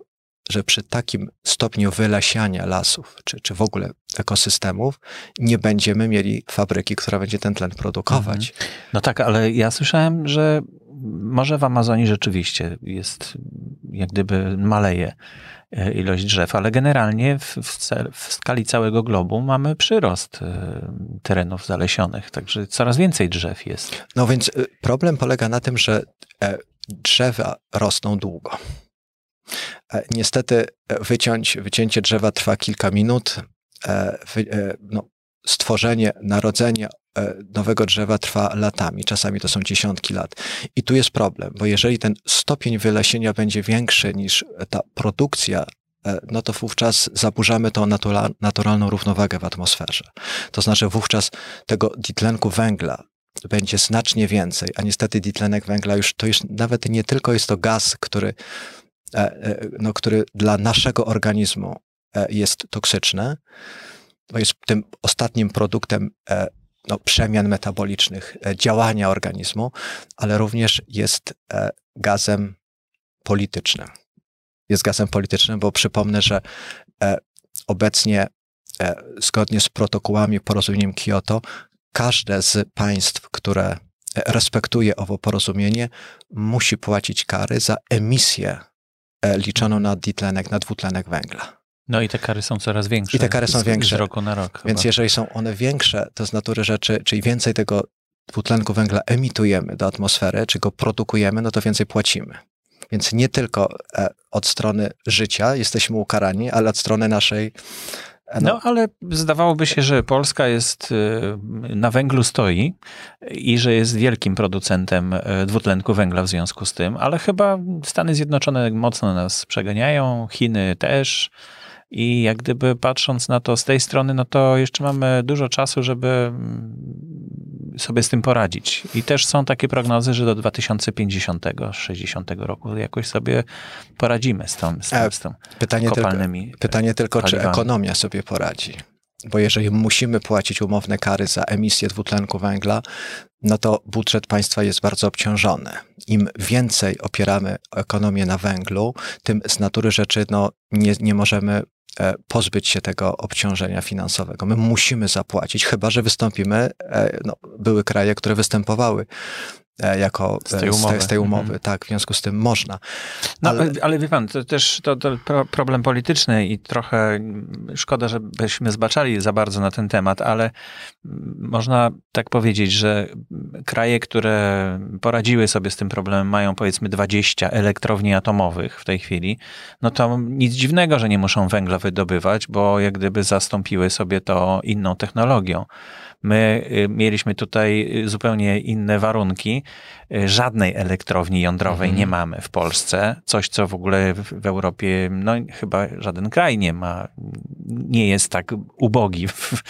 że 0.51 0.65
przy 0.65 0.83
takim 0.83 1.31
stopniu 1.47 1.91
wylesiania 1.91 2.67
lasów, 2.67 3.17
czy, 3.25 3.41
czy 3.41 3.55
w 3.55 3.63
ogóle 3.63 3.91
ekosystemów, 4.19 5.01
nie 5.39 5.59
będziemy 5.59 6.09
mieli 6.09 6.45
fabryki, 6.51 6.97
która 6.97 7.19
będzie 7.19 7.39
ten 7.39 7.55
tlen 7.55 7.71
produkować. 7.71 8.53
No 8.93 9.01
tak, 9.01 9.21
ale 9.21 9.51
ja 9.51 9.71
słyszałem, 9.71 10.29
że 10.29 10.61
może 11.23 11.59
w 11.59 11.65
Amazonii 11.65 12.07
rzeczywiście 12.07 12.77
jest, 12.83 13.39
jak 13.93 14.09
gdyby 14.09 14.57
maleje 14.59 15.13
e, 15.73 15.93
ilość 15.93 16.25
drzew, 16.25 16.55
ale 16.55 16.71
generalnie 16.71 17.39
w, 17.39 17.45
w, 17.63 17.79
w 18.13 18.33
skali 18.33 18.65
całego 18.65 19.03
globu 19.03 19.41
mamy 19.41 19.77
przyrost 19.77 20.43
e, 20.43 20.93
terenów 21.23 21.67
zalesionych, 21.67 22.31
także 22.31 22.67
coraz 22.67 22.97
więcej 22.97 23.29
drzew 23.29 23.67
jest. 23.67 24.05
No 24.17 24.27
więc 24.27 24.49
y, 24.49 24.67
problem 24.81 25.17
polega 25.17 25.49
na 25.49 25.61
tym, 25.61 25.79
że 25.79 26.03
e, 26.43 26.59
drzewa 26.89 27.57
rosną 27.75 28.17
długo. 28.19 28.51
E, 29.95 30.05
Niestety 30.11 30.65
e, 30.89 31.05
wyciąć, 31.05 31.57
wycięcie 31.61 32.03
drzewa 32.03 32.33
trwa 32.33 32.57
kilka 32.57 32.91
minut. 32.91 33.37
e, 33.89 34.19
e, 34.37 34.77
No, 34.81 35.09
stworzenie, 35.47 36.13
narodzenie 36.23 36.87
e, 36.87 36.91
nowego 37.55 37.87
drzewa 37.87 38.19
trwa 38.19 38.55
latami, 38.55 39.05
czasami 39.05 39.41
to 39.41 39.49
są 39.49 39.63
dziesiątki 39.63 40.15
lat. 40.15 40.35
I 40.77 40.83
tu 40.83 40.95
jest 40.95 41.11
problem, 41.11 41.53
bo 41.59 41.67
jeżeli 41.67 41.99
ten 41.99 42.15
stopień 42.27 42.79
wylesienia 42.79 43.33
będzie 43.33 43.63
większy 43.63 44.15
niż 44.15 44.45
ta 44.71 44.81
produkcja, 44.95 45.67
e, 46.07 46.19
no 46.31 46.43
to 46.43 46.53
wówczas 46.53 47.11
zaburzamy 47.13 47.71
tą 47.71 47.87
natura- 47.87 48.31
naturalną 48.41 48.91
równowagę 48.91 49.39
w 49.39 49.45
atmosferze. 49.45 50.05
To 50.53 50.63
znaczy 50.63 50.89
wówczas 50.89 51.31
tego 51.67 51.93
ditlenku 51.99 52.51
węgla 52.51 53.05
będzie 53.49 53.79
znacznie 53.79 54.29
więcej, 54.29 54.69
a 54.77 54.83
niestety 54.83 55.21
ditlenek 55.21 55.67
węgla 55.67 55.97
już 55.97 56.15
to 56.15 56.27
już 56.27 56.41
nawet 56.51 56.89
nie 56.89 57.05
tylko 57.05 57.33
jest 57.33 57.47
to 57.47 57.57
gaz, 57.57 57.97
który, 58.01 58.35
e, 59.15 59.19
e, 59.19 59.69
no, 59.79 59.93
który 59.93 60.25
dla 60.35 60.59
naszego 60.59 61.05
organizmu 61.05 61.77
e, 62.17 62.27
jest 62.31 62.67
toksyczny, 62.71 63.37
bo 64.33 64.39
jest 64.39 64.55
tym 64.67 64.85
ostatnim 65.03 65.51
produktem 65.51 66.11
e, 66.31 66.47
no, 66.91 66.99
przemian 66.99 67.49
metabolicznych, 67.49 68.37
e, 68.47 68.57
działania 68.57 69.11
organizmu, 69.11 69.73
ale 70.17 70.39
również 70.39 70.83
jest 70.89 71.35
e, 71.53 71.71
gazem 71.97 72.55
politycznym. 73.25 73.89
Jest 74.69 74.83
gazem 74.83 75.09
politycznym, 75.09 75.61
bo 75.61 75.73
przypomnę, 75.73 76.23
że 76.23 76.41
e, 77.03 77.19
obecnie 77.67 78.27
zgodnie 79.19 79.61
z 79.61 79.69
protokołami 79.69 80.41
porozumieniem 80.41 80.95
Kyoto, 80.95 81.41
każde 81.93 82.43
z 82.43 82.69
państw, 82.75 83.31
które 83.31 83.77
respektuje 84.27 84.97
owo 84.97 85.19
porozumienie, 85.19 85.89
musi 86.31 86.79
płacić 86.79 87.25
kary 87.25 87.61
za 87.61 87.77
emisję 87.91 88.61
liczoną 89.37 89.81
na 89.81 89.97
ditlenek, 89.97 90.51
na 90.51 90.59
dwutlenek 90.59 91.09
węgla. 91.09 91.60
No 91.91 92.01
i 92.01 92.09
te 92.09 92.19
kary 92.19 92.43
są 92.43 92.57
coraz 92.57 92.89
większe. 92.89 93.17
I 93.17 93.21
te 93.21 93.29
kary 93.29 93.47
są 93.47 93.61
z, 93.61 93.63
większe. 93.63 93.97
Z 93.97 93.99
roku 93.99 94.23
na 94.23 94.35
rok. 94.35 94.63
Więc 94.65 94.81
chyba. 94.81 94.89
jeżeli 94.89 95.11
są 95.11 95.29
one 95.29 95.55
większe, 95.55 96.09
to 96.15 96.27
z 96.27 96.33
natury 96.33 96.65
rzeczy, 96.65 97.03
czyli 97.05 97.23
więcej 97.23 97.55
tego 97.55 97.83
dwutlenku 98.29 98.73
węgla 98.73 99.01
emitujemy 99.07 99.77
do 99.77 99.87
atmosfery, 99.87 100.47
czy 100.47 100.59
go 100.59 100.73
produkujemy, 100.73 101.43
no 101.43 101.51
to 101.51 101.61
więcej 101.61 101.87
płacimy. 101.87 102.35
Więc 102.93 103.13
nie 103.13 103.29
tylko 103.29 103.69
e, 103.95 104.09
od 104.31 104.47
strony 104.47 104.91
życia 105.07 105.57
jesteśmy 105.57 105.97
ukarani, 105.97 106.51
ale 106.51 106.71
od 106.71 106.79
strony 106.79 107.09
naszej. 107.09 107.53
e, 108.27 108.41
No, 108.41 108.61
ale 108.63 108.87
zdawałoby 109.11 109.67
się, 109.67 109.83
że 109.83 110.03
Polska 110.03 110.47
jest 110.47 110.93
y, 110.93 110.97
na 111.77 111.91
węglu 111.91 112.25
stoi 112.25 112.75
i 113.31 113.59
że 113.59 113.73
jest 113.73 113.97
wielkim 113.97 114.35
producentem 114.35 115.15
dwutlenku 115.47 115.95
węgla 115.95 116.23
w 116.23 116.29
związku 116.29 116.67
z 116.67 116.73
tym, 116.73 116.97
ale 116.97 117.19
chyba 117.19 117.59
Stany 117.85 118.15
Zjednoczone 118.15 118.71
mocno 118.71 119.15
nas 119.15 119.47
przeganiają, 119.47 120.29
Chiny 120.31 120.77
też. 120.77 121.31
I 121.91 122.23
jak 122.23 122.37
gdyby 122.37 122.77
patrząc 122.77 123.29
na 123.29 123.41
to 123.41 123.57
z 123.57 123.65
tej 123.65 123.81
strony, 123.81 124.15
no 124.15 124.25
to 124.25 124.57
jeszcze 124.57 124.85
mamy 124.85 125.23
dużo 125.25 125.49
czasu, 125.49 125.83
żeby 125.83 126.09
mm, 126.09 126.77
sobie 127.79 128.03
z 128.03 128.09
tym 128.09 128.23
poradzić. 128.23 128.83
I 128.95 129.03
też 129.03 129.27
są 129.27 129.45
takie 129.45 129.69
prognozy, 129.69 130.15
że 130.15 130.25
do 130.25 130.37
2050-60 130.37 132.39
roku 132.39 132.77
jakoś 132.77 133.07
sobie 133.07 133.45
poradzimy 133.97 134.49
z 134.49 134.57
tą, 134.57 134.77
z 134.83 134.91
tą, 134.91 134.97
E, 134.97 135.11
z 135.11 135.21
tą 135.21 135.35
Pytanie 135.59 135.89
kopalnymi. 135.89 136.43
tylko, 136.43 136.59
pytanie 136.59 136.95
tylko 136.95 137.23
czy 137.23 137.31
paliwami. 137.31 137.53
ekonomia 137.53 137.95
sobie 137.95 138.23
poradzi. 138.23 138.75
Bo 139.31 139.39
jeżeli 139.39 139.71
musimy 139.71 140.21
płacić 140.21 140.63
umowne 140.63 140.99
kary 140.99 141.27
za 141.27 141.43
emisję 141.43 141.89
dwutlenku 141.89 142.39
węgla, 142.39 142.83
no 143.43 143.59
to 143.59 143.83
budżet 143.87 144.27
państwa 144.27 144.63
jest 144.63 144.81
bardzo 144.81 145.07
obciążony. 145.07 145.71
Im 146.07 146.29
więcej 146.39 146.99
opieramy 146.99 147.57
ekonomię 147.77 148.27
na 148.27 148.39
węglu, 148.39 148.95
tym 149.23 149.41
z 149.49 149.61
natury 149.61 149.91
rzeczy 149.91 150.25
no, 150.31 150.51
nie, 150.73 150.93
nie 151.01 151.15
możemy 151.15 151.63
pozbyć 152.29 152.69
się 152.69 152.81
tego 152.81 153.17
obciążenia 153.17 153.83
finansowego. 153.83 154.47
My 154.47 154.57
musimy 154.57 155.09
zapłacić, 155.09 155.65
chyba 155.65 155.91
że 155.91 156.03
wystąpimy, 156.03 156.71
e, 156.81 157.19
no, 157.25 157.37
były 157.59 157.85
kraje, 157.85 158.15
które 158.15 158.35
występowały 158.35 159.03
e, 159.03 159.60
jako 159.99 160.39
Z 160.45 160.61
tej 160.61 160.69
e, 160.69 160.73
umowy. 160.73 161.01
z 161.01 161.07
tej 161.07 161.19
umowy. 161.19 161.43
Mhm. 161.43 161.61
Tak, 161.61 161.85
w 161.85 161.89
związku 161.89 162.15
z 162.15 162.23
tym 162.23 162.37
można. 162.39 162.79
No, 163.43 163.51
ale- 163.51 163.73
ale, 163.83 163.99
wie 163.99 164.09
pan, 164.09 164.29
to 164.29 164.45
też 164.45 164.81
to, 164.83 164.97
to 164.97 165.19
pro, 165.25 165.45
problem 165.45 165.83
polityczny 165.83 166.47
i 166.47 166.59
trochę 166.59 167.21
szkoda, 167.75 168.09
żebyśmy 168.09 168.71
zbaczali 168.71 169.21
za 169.21 169.33
bardzo 169.33 169.61
na 169.61 169.71
ten 169.71 169.89
temat, 169.89 170.21
ale 170.21 170.51
można 171.39 171.91
tak 172.13 172.31
powiedzieć, 172.31 172.73
że 172.73 173.07
kraje, 173.67 174.01
które 174.01 174.79
poradziły 175.01 175.49
sobie 175.49 175.71
z 175.71 175.77
tym 175.77 175.89
problemem, 175.89 176.29
mają 176.29 176.55
powiedzmy 176.55 176.89
20 176.89 177.51
elektrowni 177.51 178.15
atomowych 178.15 178.81
w 178.81 178.85
tej 178.85 178.99
chwili, 178.99 179.39
no 179.83 179.91
to 179.91 180.19
nic 180.21 180.53
dziwnego, 180.55 180.99
że 180.99 181.09
nie 181.09 181.19
muszą 181.19 181.49
węgla 181.49 181.79
wydobywać, 181.79 182.47
bo 182.47 182.81
jak 182.81 182.99
gdyby 182.99 183.23
zastąpiły 183.23 183.91
sobie 183.91 184.21
to 184.21 184.61
inną 184.65 184.97
technologią. 184.97 185.65
My 186.23 186.65
y, 186.71 186.89
mieliśmy 186.89 187.35
tutaj 187.35 187.99
y, 188.05 188.09
zupełnie 188.09 188.59
inne 188.59 188.99
warunki. 188.99 189.63
Y, 190.15 190.29
Żadnej 190.29 190.77
elektrowni 190.77 191.41
jądrowej 191.41 191.89
Mhm. 191.89 191.99
nie 191.99 192.07
mamy 192.07 192.41
w 192.41 192.49
Polsce. 192.49 193.17
Coś, 193.25 193.49
co 193.49 193.67
w 193.67 193.75
ogóle 193.75 194.15
w, 194.15 194.41
w 194.41 194.47
Europie, 194.47 195.09
no 195.13 195.33
chyba 195.53 195.87
żaden 195.99 196.31
kraj 196.31 196.59
nie 196.59 196.73
ma, 196.73 197.09
nie 197.67 198.09
jest 198.09 198.33
tak 198.33 198.53
ubogi 198.77 199.29
w, 199.29 199.63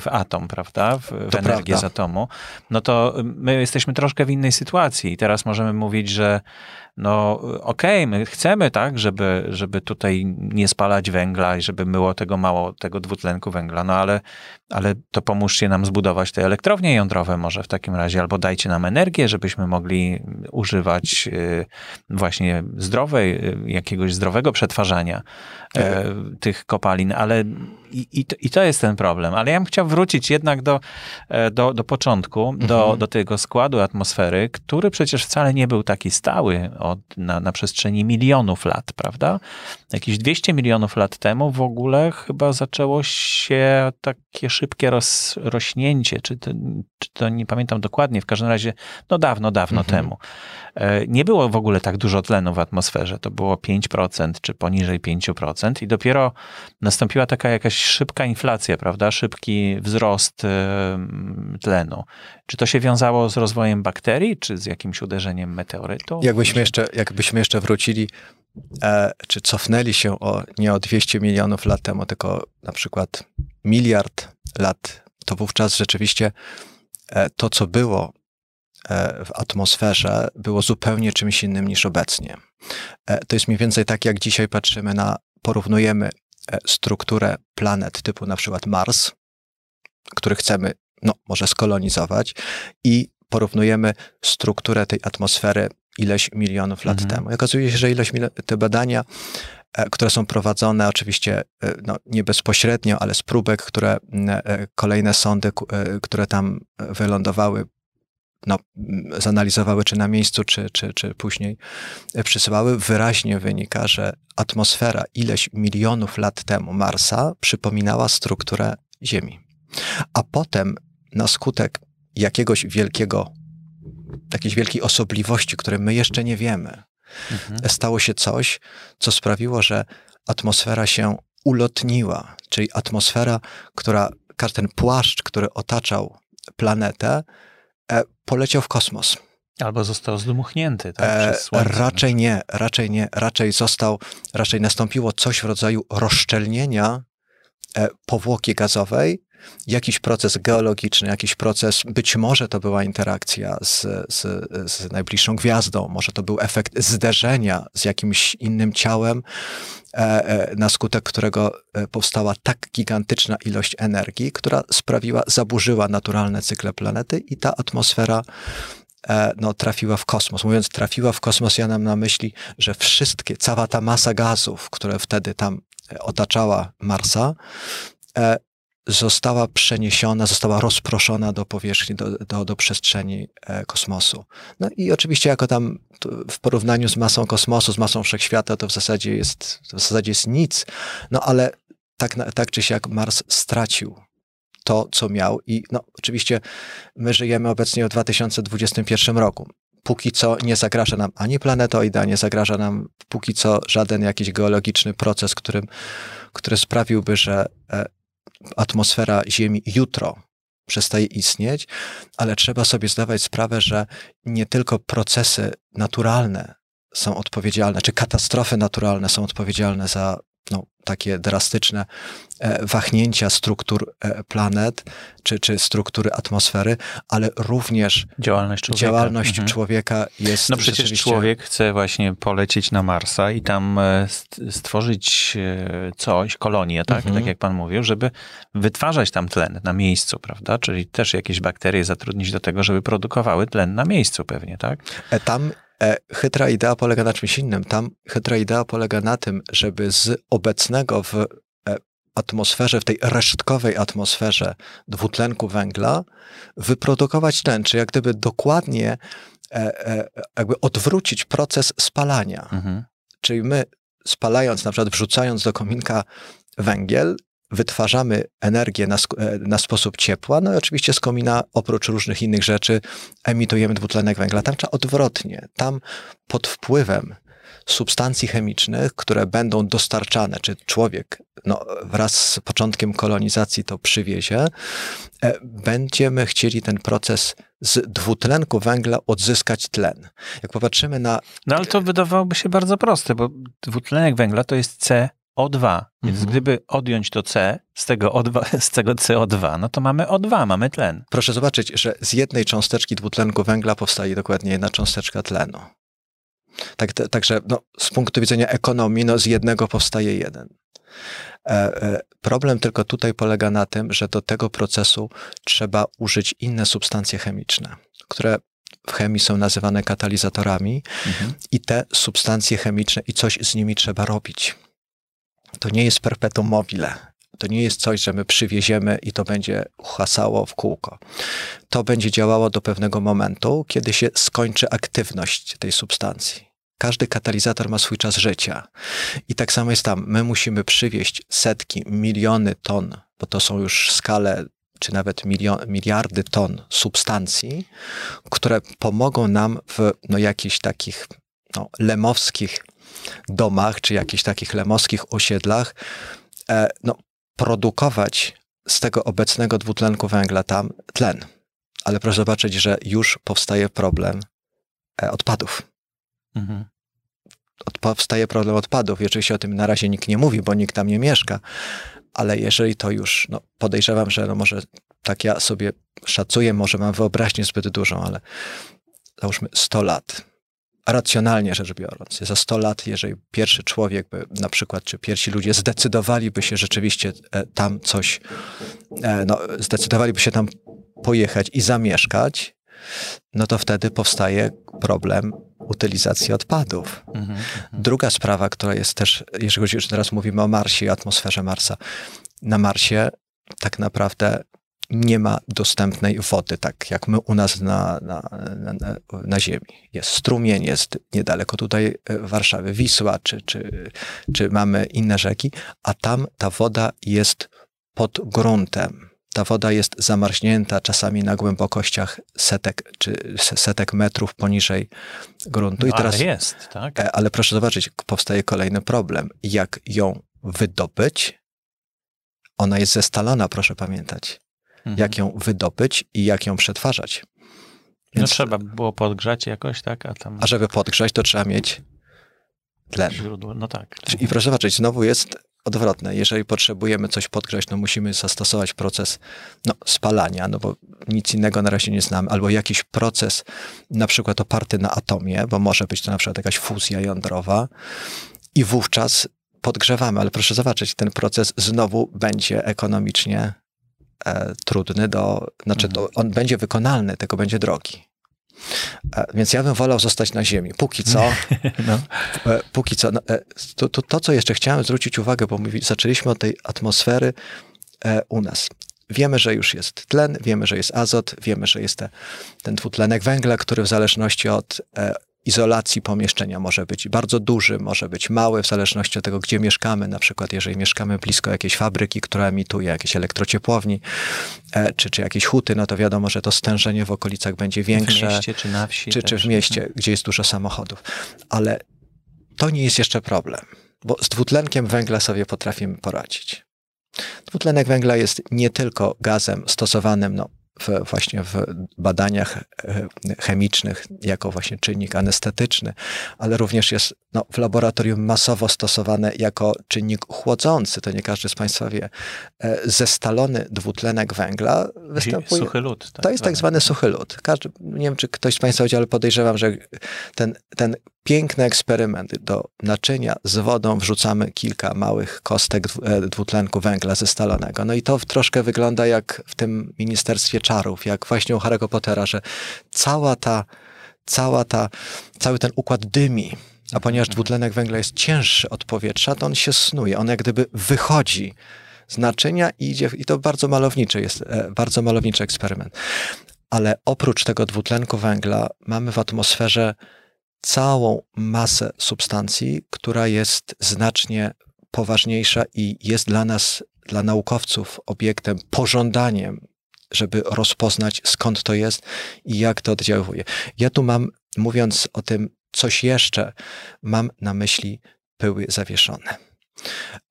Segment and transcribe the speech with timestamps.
[0.00, 0.98] w atom, prawda?
[0.98, 1.76] W, w energię prawda.
[1.76, 2.28] z atomu.
[2.70, 6.40] No to my jesteśmy troszkę w innej sytuacji i teraz możemy mówić, że
[6.96, 12.36] no okej, my chcemy tak, żeby, żeby tutaj nie spalać węgla i żeby było tego
[12.36, 14.20] mało, tego dwutlenku węgla, no ale,
[14.70, 18.84] ale to pomóżcie nam zbudować te elektrownie jądrowe może w takim razie, albo dajcie nam
[18.84, 20.20] energię, żebyśmy mogli
[20.52, 21.66] używać y,
[22.10, 25.22] właśnie zdrowej, y, jakiegoś zdrowego przetwarzania
[25.76, 26.04] e,
[26.40, 27.44] tych kopalin, ale
[27.94, 29.34] i, i, to, i to jest ten problem.
[29.34, 30.80] Ale ja bym chciał wrócić jednak do,
[31.28, 32.98] e, do, do początku, do, Mhm.
[32.98, 38.04] do tego składu atmosfery, który przecież wcale nie był taki stały od, na, na przestrzeni
[38.04, 39.40] milionów lat, prawda?
[39.92, 46.36] Jakieś 200 milionów lat temu w ogóle chyba zaczęło się takie szybkie roz, rośnięcie, czy
[46.36, 46.50] to,
[46.98, 48.72] czy to nie pamiętam dokładnie, w każdym razie
[49.10, 49.96] no dawno, dawno Mhm.
[50.02, 50.16] temu.
[50.74, 55.00] E, Nie było w ogóle tak dużo tlenu w atmosferze, to było 5% czy poniżej
[55.00, 56.32] 5% i dopiero
[56.80, 59.10] nastąpiła taka jakaś szybka inflacja, prawda?
[59.10, 60.42] Szybki wzrost
[61.62, 62.02] tlenu.
[62.46, 66.20] Czy to się wiązało z rozwojem bakterii, czy z jakimś uderzeniem meteorytu?
[66.22, 68.08] Jakbyśmy jeszcze, jakbyśmy jeszcze wrócili,
[68.82, 73.24] e, czy cofnęli się o, nie o 200 milionów lat temu, tylko na przykład
[73.64, 76.32] miliard lat, to wówczas rzeczywiście
[77.08, 78.12] e, to, co było
[78.88, 82.36] e, w atmosferze, było zupełnie czymś innym niż obecnie.
[83.06, 86.10] E, to jest mniej więcej tak, jak dzisiaj patrzymy na, porównujemy
[86.66, 89.12] strukturę planet typu na przykład Mars,
[90.16, 90.72] który chcemy,
[91.02, 92.34] no, może skolonizować
[92.84, 93.92] i porównujemy
[94.24, 97.16] strukturę tej atmosfery ileś milionów lat Mhm.
[97.18, 97.30] temu.
[97.30, 99.04] I okazuje się, że ileś mil- te badania,
[99.72, 103.96] e, które są prowadzone oczywiście e, no, nie bezpośrednio, ale z próbek, które
[104.28, 105.52] e, kolejne sondy, e,
[106.02, 107.64] które tam e, wylądowały,
[108.46, 108.58] no,
[109.18, 111.56] zanalizowały czy na miejscu, czy, czy, czy później
[112.14, 119.40] e, przysyłały, wyraźnie wynika, że atmosfera ileś milionów lat temu Marsa przypominała strukturę Ziemi.
[120.12, 120.74] A potem
[121.12, 121.80] na skutek
[122.16, 123.32] jakiegoś wielkiego,
[124.32, 126.82] jakiejś wielkiej osobliwości, której my jeszcze nie wiemy,
[127.30, 127.70] Mhm.
[127.70, 128.60] stało się coś,
[128.98, 129.84] co sprawiło, że
[130.26, 133.40] atmosfera się ulotniła, czyli atmosfera,
[133.74, 134.08] która,
[134.52, 136.16] ten płaszcz, który otaczał
[136.56, 137.24] planetę, e,
[138.24, 139.16] poleciał w kosmos.
[139.60, 141.68] Albo został zdmuchnięty tak, E, przez słońce.
[141.78, 143.98] raczej nie, raczej nie, raczej został,
[144.34, 147.02] raczej nastąpiło coś w rodzaju rozszczelnienia
[147.76, 149.23] e, powłoki gazowej,
[149.66, 154.22] jakiś proces geologiczny, jakiś proces, być może to była interakcja z, z,
[154.72, 159.22] z najbliższą gwiazdą, może to był efekt zderzenia z jakimś innym ciałem,
[159.94, 166.42] e, e, na skutek którego e, powstała tak gigantyczna ilość energii, która sprawiła, zaburzyła naturalne
[166.42, 168.22] cykle planety i ta atmosfera
[169.36, 170.44] no, trafiła w kosmos.
[170.44, 174.98] Mówiąc trafiła w kosmos, ja mam na myśli, że wszystkie, cała ta masa gazów, które
[174.98, 175.60] wtedy tam
[176.00, 177.34] otaczała Marsa,
[178.86, 184.24] została przeniesiona, została rozproszona do powierzchni, do, do, do przestrzeni e, kosmosu.
[184.60, 185.78] No i oczywiście jako tam
[186.30, 190.26] w porównaniu z masą kosmosu, z masą wszechświata, to w zasadzie jest, w zasadzie jest
[190.26, 190.66] nic,
[191.10, 191.50] no ale
[191.96, 193.96] tak, tak czy siak Mars stracił
[194.64, 196.40] to, co miał i no oczywiście
[196.96, 199.48] my żyjemy obecnie w 2021 roku.
[199.82, 204.94] Póki co nie zagraża nam ani planetoida, nie zagraża nam póki co żaden jakiś geologiczny
[204.94, 205.66] proces, którym,
[206.32, 207.84] który sprawiłby, że e,
[208.56, 210.22] atmosfera Ziemi jutro
[210.66, 211.68] przestaje istnieć,
[212.16, 213.86] ale trzeba sobie zdawać sprawę, że
[214.24, 216.54] nie tylko procesy naturalne
[216.94, 220.20] są odpowiedzialne, czy katastrofy naturalne są odpowiedzialne za
[220.50, 221.84] no, takie drastyczne
[222.40, 224.84] e, wahnięcia struktur e, planet
[225.22, 226.76] czy, czy struktury atmosfery,
[227.08, 229.48] ale również działalność człowieka, działalność mhm.
[229.48, 230.50] człowieka jest.
[230.50, 231.10] No przecież rzeczywiście...
[231.10, 234.08] człowiek chce właśnie polecieć na Marsa i tam e,
[234.50, 235.36] stworzyć
[235.96, 237.14] coś, kolonię, tak, mhm.
[237.14, 238.10] tak jak pan mówił, żeby
[238.54, 240.58] wytwarzać tam tlen na miejscu, prawda?
[240.58, 244.78] Czyli też jakieś bakterie zatrudnić do tego, żeby produkowały tlen na miejscu pewnie, tak?
[245.24, 245.52] Tam
[246.12, 247.64] chytra idea polega na czymś innym.
[247.64, 251.26] Tam chytra idea polega na tym, żeby z obecnego w e,
[252.14, 254.54] atmosferze, w tej resztkowej atmosferze
[254.88, 256.04] dwutlenku węgla
[256.56, 258.98] wyprodukować tlen, czy jak gdyby dokładnie
[259.52, 262.48] e, jakby odwrócić proces spalania.
[262.52, 262.84] Mhm.
[263.20, 263.64] Czyli my
[264.06, 266.04] spalając, na przykład wrzucając do kominka
[266.58, 267.16] węgiel,
[267.54, 272.44] wytwarzamy energię na, e, na, sposób ciepła, no i oczywiście z komina oprócz różnych innych
[272.44, 272.80] rzeczy
[273.24, 274.42] emitujemy dwutlenek węgla.
[274.42, 275.48] Tam trzeba odwrotnie.
[275.56, 275.80] Tam
[276.28, 277.14] pod wpływem
[277.66, 284.46] substancji chemicznych, które będą dostarczane, czy człowiek no, wraz z początkiem kolonizacji to przywiezie,
[285.22, 290.08] e, będziemy chcieli ten proces z dwutlenku węgla odzyskać tlen.
[290.42, 291.20] Jak popatrzymy na.
[291.46, 293.28] No ale to wydawałoby się bardzo proste, bo
[293.62, 295.08] dwutlenek węgla to jest C
[295.38, 295.84] o2.
[296.02, 296.30] Więc mhm.
[296.30, 300.70] gdyby odjąć to C z tego, O2, z tego CO2, no to mamy O2, mamy
[300.70, 301.04] tlen.
[301.10, 305.58] Proszę zobaczyć, że z jednej cząsteczki dwutlenku węgla powstaje dokładnie jedna cząsteczka tlenu.
[306.76, 310.48] Tak, także no, z punktu widzenia ekonomii, no, z jednego powstaje jeden.
[311.46, 315.10] E, e, problem tylko tutaj polega na tym, że do tego procesu
[315.44, 317.76] trzeba użyć inne substancje chemiczne,
[318.08, 318.36] które
[318.86, 321.32] w chemii są nazywane katalizatorami, mhm.
[321.52, 324.54] i te substancje chemiczne i coś z nimi trzeba robić
[325.58, 326.94] to nie jest perpetuum mobile.
[327.38, 330.98] To nie jest coś, że my przywieziemy i to będzie hasało w kółko.
[331.68, 336.54] To będzie działało do pewnego momentu, kiedy się skończy aktywność tej substancji.
[336.78, 338.68] Każdy katalizator ma swój czas życia.
[339.28, 340.04] I tak samo jest tam.
[340.06, 344.44] My musimy przywieźć setki, miliony ton, bo to są już skale
[344.78, 347.68] czy nawet milion, miliardy ton substancji,
[348.30, 351.08] które pomogą nam w no, jakichś takich
[351.56, 352.64] no, lemowskich
[353.28, 355.74] domach, czy jakichś takich lemowskich osiedlach,
[356.50, 356.96] e, no,
[357.36, 358.36] produkować
[358.68, 361.24] z tego obecnego dwutlenku węgla tam tlen.
[361.84, 364.20] Ale proszę zobaczyć, że już powstaje problem
[365.02, 365.62] e, odpadów.
[366.34, 366.64] Mhm.
[367.66, 369.00] Od, powstaje problem odpadów.
[369.00, 371.40] I oczywiście o tym na razie nikt nie mówi, bo nikt tam nie mieszka,
[372.14, 374.62] ale jeżeli to już, no podejrzewam, że no może
[375.02, 375.72] tak ja sobie
[376.06, 378.20] szacuję, może mam wyobraźnię zbyt dużą, ale
[379.20, 380.33] załóżmy 100 lat
[380.88, 385.54] racjonalnie rzecz biorąc, za 100 lat, jeżeli pierwszy człowiek by, na przykład, czy pierwsi ludzie
[385.54, 388.20] zdecydowaliby się rzeczywiście e, tam coś,
[389.02, 390.48] e, no, zdecydowaliby się tam
[391.02, 392.56] pojechać i zamieszkać,
[393.34, 397.04] no to wtedy powstaje problem utylizacji odpadów.
[397.06, 397.44] Mhm, mhm.
[397.72, 401.76] Druga sprawa, która jest też, jeżeli chodzi, że teraz mówimy o Marsie i atmosferze Marsa,
[402.42, 403.08] na Marsie
[403.60, 404.44] tak naprawdę
[404.90, 408.22] nie ma dostępnej wody, tak jak my u nas na, na,
[408.80, 409.66] na, na ziemi.
[409.92, 413.90] Jest strumień, jest niedaleko tutaj e, Warszawy Wisła, czy, czy,
[414.34, 417.48] czy mamy inne rzeki, a tam ta woda jest
[417.94, 419.10] pod gruntem.
[419.34, 424.88] Ta woda jest zamarznięta czasami na głębokościach setek czy setek metrów poniżej
[425.46, 425.86] gruntu.
[425.86, 427.00] No, I teraz, ale jest, tak?
[427.00, 429.28] E, ale proszę zobaczyć, powstaje kolejny problem.
[429.42, 431.44] Jak ją wydobyć?
[432.58, 434.43] Ona jest zestalona, proszę pamiętać
[434.86, 434.98] mhm.
[434.98, 437.22] jak ją wydobyć i jak ją przetwarzać.
[438.14, 440.06] No Więc, no trzeba było podgrzać jakoś, tak?
[440.06, 440.38] A, tam...
[440.40, 441.82] a żeby podgrzać, to trzeba mieć
[442.90, 443.12] tlen.
[443.12, 443.96] Źródło, no tak.
[444.20, 446.16] I proszę zobaczyć, znowu jest odwrotne.
[446.16, 449.18] Jeżeli potrzebujemy coś podgrzać, no musimy zastosować proces
[449.66, 450.76] no, spalania, no bo
[451.08, 453.44] nic innego na razie nie znamy, albo jakiś proces
[453.90, 457.68] na przykład oparty na atomie, bo może być to na przykład jakaś fuzja jądrowa
[458.54, 459.28] i wówczas
[459.60, 463.52] podgrzewamy, ale proszę zobaczyć, ten proces znowu będzie ekonomicznie
[464.26, 466.06] e, trudny do, znaczy mhm.
[466.14, 468.04] on będzie wykonalny, tylko będzie drogi.
[469.16, 470.70] E, więc ja bym wolał zostać na ziemi.
[470.76, 471.20] Póki co,
[471.86, 472.00] no.
[472.52, 473.40] e, póki co, no, e,
[473.76, 477.32] to, to, to, co jeszcze chciałem zwrócić uwagę, bo mówi, zaczęliśmy od tej atmosfery
[478.04, 478.68] e, u nas.
[479.10, 482.08] Wiemy, że już jest tlen, wiemy, że jest azot, wiemy, że jest te,
[482.62, 484.80] ten dwutlenek węgla, który w zależności od
[485.44, 490.08] izolacji pomieszczenia może być bardzo duży, może być mały, w zależności od tego, gdzie mieszkamy.
[490.08, 494.00] Na przykład, jeżeli mieszkamy blisko jakiejś fabryki, która emituje jakieś elektrociepłowni,
[494.72, 498.28] e, czy, czy jakieś huty, no to wiadomo, że to stężenie w okolicach będzie większe.
[498.28, 499.10] W mieście czy na wsi.
[499.10, 499.92] Czy, czy w mieście, mhm.
[499.96, 501.02] gdzie jest dużo samochodów.
[501.48, 501.80] Ale
[502.56, 503.60] to nie jest jeszcze problem,
[504.04, 506.66] bo z dwutlenkiem węgla sobie potrafimy poradzić.
[507.46, 510.48] Dwutlenek węgla jest nie tylko gazem stosowanym no,
[510.80, 511.64] w, właśnie w
[511.98, 513.06] badaniach e,
[513.38, 515.94] chemicznych jako właśnie czynnik anestetyczny,
[516.38, 521.00] ale również jest no, w laboratorium masowo stosowane jako czynnik chłodzący.
[521.00, 522.08] To nie każdy z Państwa wie.
[522.58, 525.62] E, zestalony dwutlenek węgla występuje.
[525.62, 526.12] Suchy lód.
[526.12, 527.38] Tak to jest tak zwany suchy lód.
[527.42, 529.76] Każdy, nie wiem, czy ktoś z Państwa wiedział, ale podejrzewam, że
[530.34, 532.38] ten, ten piękny eksperyment.
[532.38, 537.84] Do naczynia z wodą wrzucamy kilka małych kostek e, dwutlenku węgla zestalonego.
[537.84, 542.26] No i to troszkę wygląda jak w tym Ministerstwie Czarów, jak właśnie u Harry'ego Pottera,
[542.26, 542.40] że
[542.90, 543.64] cała ta,
[544.26, 544.88] cała ta,
[545.38, 546.56] cały ten układ dymi,
[546.92, 550.66] a ponieważ dwutlenek węgla jest cięższy od powietrza, to on się snuje, on jak gdyby
[550.72, 551.54] wychodzi
[552.08, 555.96] z naczynia i idzie, i to bardzo malowniczy jest, e, bardzo malowniczy eksperyment.
[556.70, 559.94] Ale oprócz tego dwutlenku węgla mamy w atmosferze
[560.64, 564.54] całą masę substancji, która jest znacznie
[564.90, 569.66] poważniejsza i jest dla nas, dla naukowców, obiektem, pożądaniem,
[570.12, 572.02] żeby rozpoznać skąd to jest
[572.44, 573.44] i jak to oddziałuje.
[573.78, 576.52] Ja tu mam, mówiąc o tym coś jeszcze,
[577.02, 578.00] mam na myśli
[578.36, 579.36] pyły zawieszone.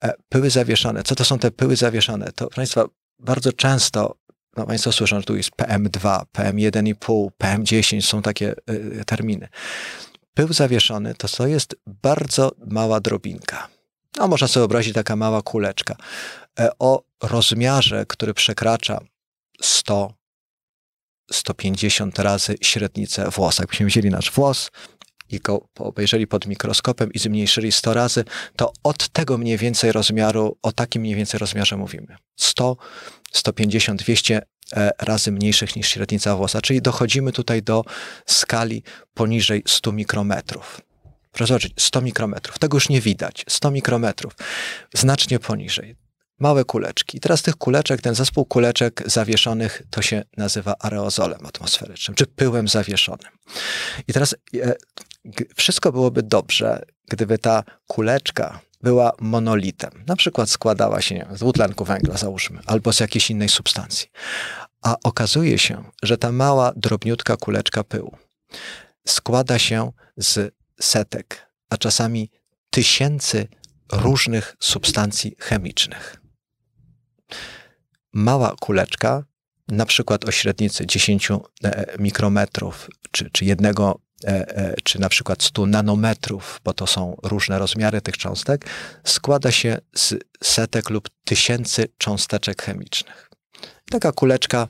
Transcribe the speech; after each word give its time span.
E, 0.03 0.13
pyły 0.29 0.49
zawieszone. 0.49 1.03
Co 1.03 1.15
to 1.15 1.25
są 1.25 1.39
te 1.39 1.51
pyły 1.51 1.75
zawieszone? 1.75 2.31
To, 2.31 2.47
Państwa, 2.47 2.85
bardzo 3.19 3.53
często 3.53 4.23
no 4.57 4.65
Państwo 4.65 4.91
słyszą, 4.91 5.19
że 5.19 5.25
tu 5.25 5.35
jest 5.35 5.49
PM2, 5.49 6.21
PM1,5, 6.37 7.29
PM10, 7.43 8.01
są 8.01 8.21
takie 8.21 8.55
y, 8.69 9.03
terminy. 9.05 9.47
Pył 10.33 10.53
zawieszony 10.53 11.15
to, 11.15 11.27
to 11.27 11.47
jest 11.47 11.75
bardzo 11.85 12.51
mała 12.67 12.99
drobinka. 12.99 13.67
No, 14.17 14.27
można 14.27 14.47
sobie 14.47 14.61
wyobrazić 14.61 14.93
taka 14.93 15.15
mała 15.15 15.41
kuleczka 15.41 15.95
e, 16.59 16.69
o 16.79 17.03
rozmiarze, 17.23 18.05
który 18.05 18.33
przekracza 18.33 18.99
100, 19.61 20.13
150 21.31 22.19
razy 22.19 22.55
średnicę 22.61 23.29
włosa. 23.29 23.63
Jakbyśmy 23.63 23.85
wzięli 23.85 24.09
nasz 24.09 24.31
włos 24.31 24.71
i 25.29 25.39
go 25.39 25.67
obejrzeli 25.79 26.27
pod 26.27 26.45
mikroskopem 26.47 27.13
i 27.13 27.19
zmniejszyli 27.19 27.71
100 27.71 27.93
razy, 27.93 28.25
to 28.55 28.73
od 28.83 29.09
tego 29.09 29.37
mniej 29.37 29.57
więcej 29.57 29.91
rozmiaru, 29.91 30.57
o 30.61 30.71
takim 30.71 31.01
mniej 31.01 31.15
więcej 31.15 31.39
rozmiarze 31.39 31.77
mówimy. 31.77 32.15
100, 32.39 32.77
150, 33.31 34.03
200 34.03 34.41
razy 34.99 35.31
mniejszych 35.31 35.75
niż 35.75 35.89
średnica 35.89 36.35
włosa, 36.35 36.61
czyli 36.61 36.81
dochodzimy 36.81 37.31
tutaj 37.31 37.63
do 37.63 37.83
skali 38.25 38.83
poniżej 39.13 39.63
100 39.67 39.91
mikrometrów. 39.91 40.81
Proszę 41.31 41.47
zobaczyć, 41.47 41.73
100 41.79 42.01
mikrometrów. 42.01 42.59
Tego 42.59 42.77
już 42.77 42.89
nie 42.89 43.01
widać. 43.01 43.45
100 43.49 43.71
mikrometrów. 43.71 44.33
Znacznie 44.93 45.39
poniżej. 45.39 45.95
Małe 46.39 46.65
kuleczki. 46.65 47.17
I 47.17 47.19
teraz 47.19 47.41
tych 47.41 47.55
kuleczek, 47.55 48.01
ten 48.01 48.15
zespół 48.15 48.45
kuleczek 48.45 49.03
zawieszonych, 49.05 49.81
to 49.89 50.01
się 50.01 50.23
nazywa 50.37 50.75
aerozolem 50.79 51.45
atmosferycznym, 51.45 52.15
czy 52.15 52.25
pyłem 52.25 52.67
zawieszonym. 52.67 53.31
I 54.07 54.13
teraz 54.13 54.35
e, 54.55 54.75
wszystko 55.55 55.91
byłoby 55.91 56.23
dobrze, 56.23 56.81
gdyby 57.09 57.37
ta 57.37 57.63
kuleczka 57.87 58.59
była 58.83 59.11
monolitem. 59.19 59.91
Na 60.07 60.15
przykład 60.15 60.49
składała 60.49 61.01
się 61.01 61.27
z 61.31 61.39
dwutlenku 61.39 61.85
węgla, 61.85 62.17
załóżmy, 62.17 62.59
albo 62.65 62.93
z 62.93 62.99
jakiejś 62.99 63.29
innej 63.29 63.49
substancji. 63.49 64.09
A 64.81 64.95
okazuje 65.03 65.57
się, 65.57 65.83
że 66.03 66.17
ta 66.17 66.31
mała, 66.31 66.73
drobniutka 66.75 67.37
kuleczka 67.37 67.83
pyłu 67.83 68.17
składa 69.07 69.59
się 69.59 69.91
z 70.17 70.55
setek, 70.79 71.47
a 71.69 71.77
czasami 71.77 72.29
tysięcy 72.69 73.47
różnych 73.91 74.55
substancji 74.59 75.35
chemicznych. 75.39 76.21
Mała 78.13 78.55
kuleczka, 78.59 79.23
na 79.67 79.85
przykład 79.85 80.25
o 80.25 80.31
średnicy 80.31 80.85
10 80.87 81.31
e, 81.31 81.37
mikrometrów 81.99 82.89
czy, 83.11 83.29
czy 83.31 83.45
jednego 83.45 83.99
E, 83.99 83.99
e, 83.99 84.02
czy 84.83 85.01
na 85.01 85.09
przykład 85.09 85.43
100 85.43 85.65
nanometrów, 85.65 86.61
bo 86.63 86.73
to 86.73 86.87
są 86.87 87.17
różne 87.23 87.59
rozmiary 87.59 88.01
tych 88.01 88.17
cząstek, 88.17 88.65
składa 89.03 89.51
się 89.51 89.77
z 89.95 90.15
setek 90.43 90.89
lub 90.89 91.09
tysięcy 91.25 91.87
cząsteczek 91.97 92.61
chemicznych. 92.61 93.29
Taka 93.91 94.11
kuleczka 94.11 94.67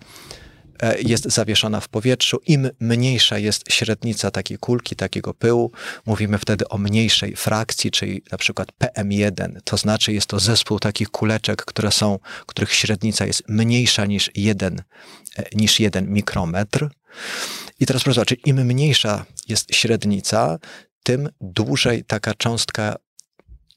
e, 0.80 1.02
jest 1.02 1.24
zawieszona 1.26 1.80
w 1.80 1.90
powietrzu. 1.90 2.40
Im 2.48 2.70
mniejsza 2.80 3.38
jest 3.38 3.64
średnica 3.70 4.32
takiej 4.32 4.58
kulki, 4.58 4.96
takiego 4.96 5.34
pyłu, 5.34 5.72
mówimy 6.06 6.38
wtedy 6.38 6.68
o 6.68 6.78
mniejszej 6.78 7.36
frakcji, 7.36 7.92
czyli 7.92 8.24
na 8.32 8.38
przykład 8.38 8.68
PM1, 8.84 9.58
to 9.64 9.78
znaczy 9.78 10.14
jest 10.14 10.28
to 10.28 10.40
zespół 10.40 10.80
takich 10.80 11.10
kuleczek, 11.10 11.66
które 11.66 11.92
są, 11.92 12.20
których 12.46 12.74
średnica 12.74 13.26
jest 13.26 13.44
mniejsza 13.50 14.06
niż 14.06 14.32
jeden, 14.36 14.84
niż 15.56 15.80
jeden 15.80 16.10
mikrometr. 16.10 16.90
I 17.80 17.86
teraz 17.86 18.04
proszę 18.04 18.16
zobaczyć, 18.16 18.42
im 18.46 18.66
mniejsza 18.66 19.26
jest 19.48 19.76
średnica, 19.76 20.60
tym 21.04 21.30
dłużej 21.42 22.04
taka 22.04 22.34
cząstka 22.34 22.96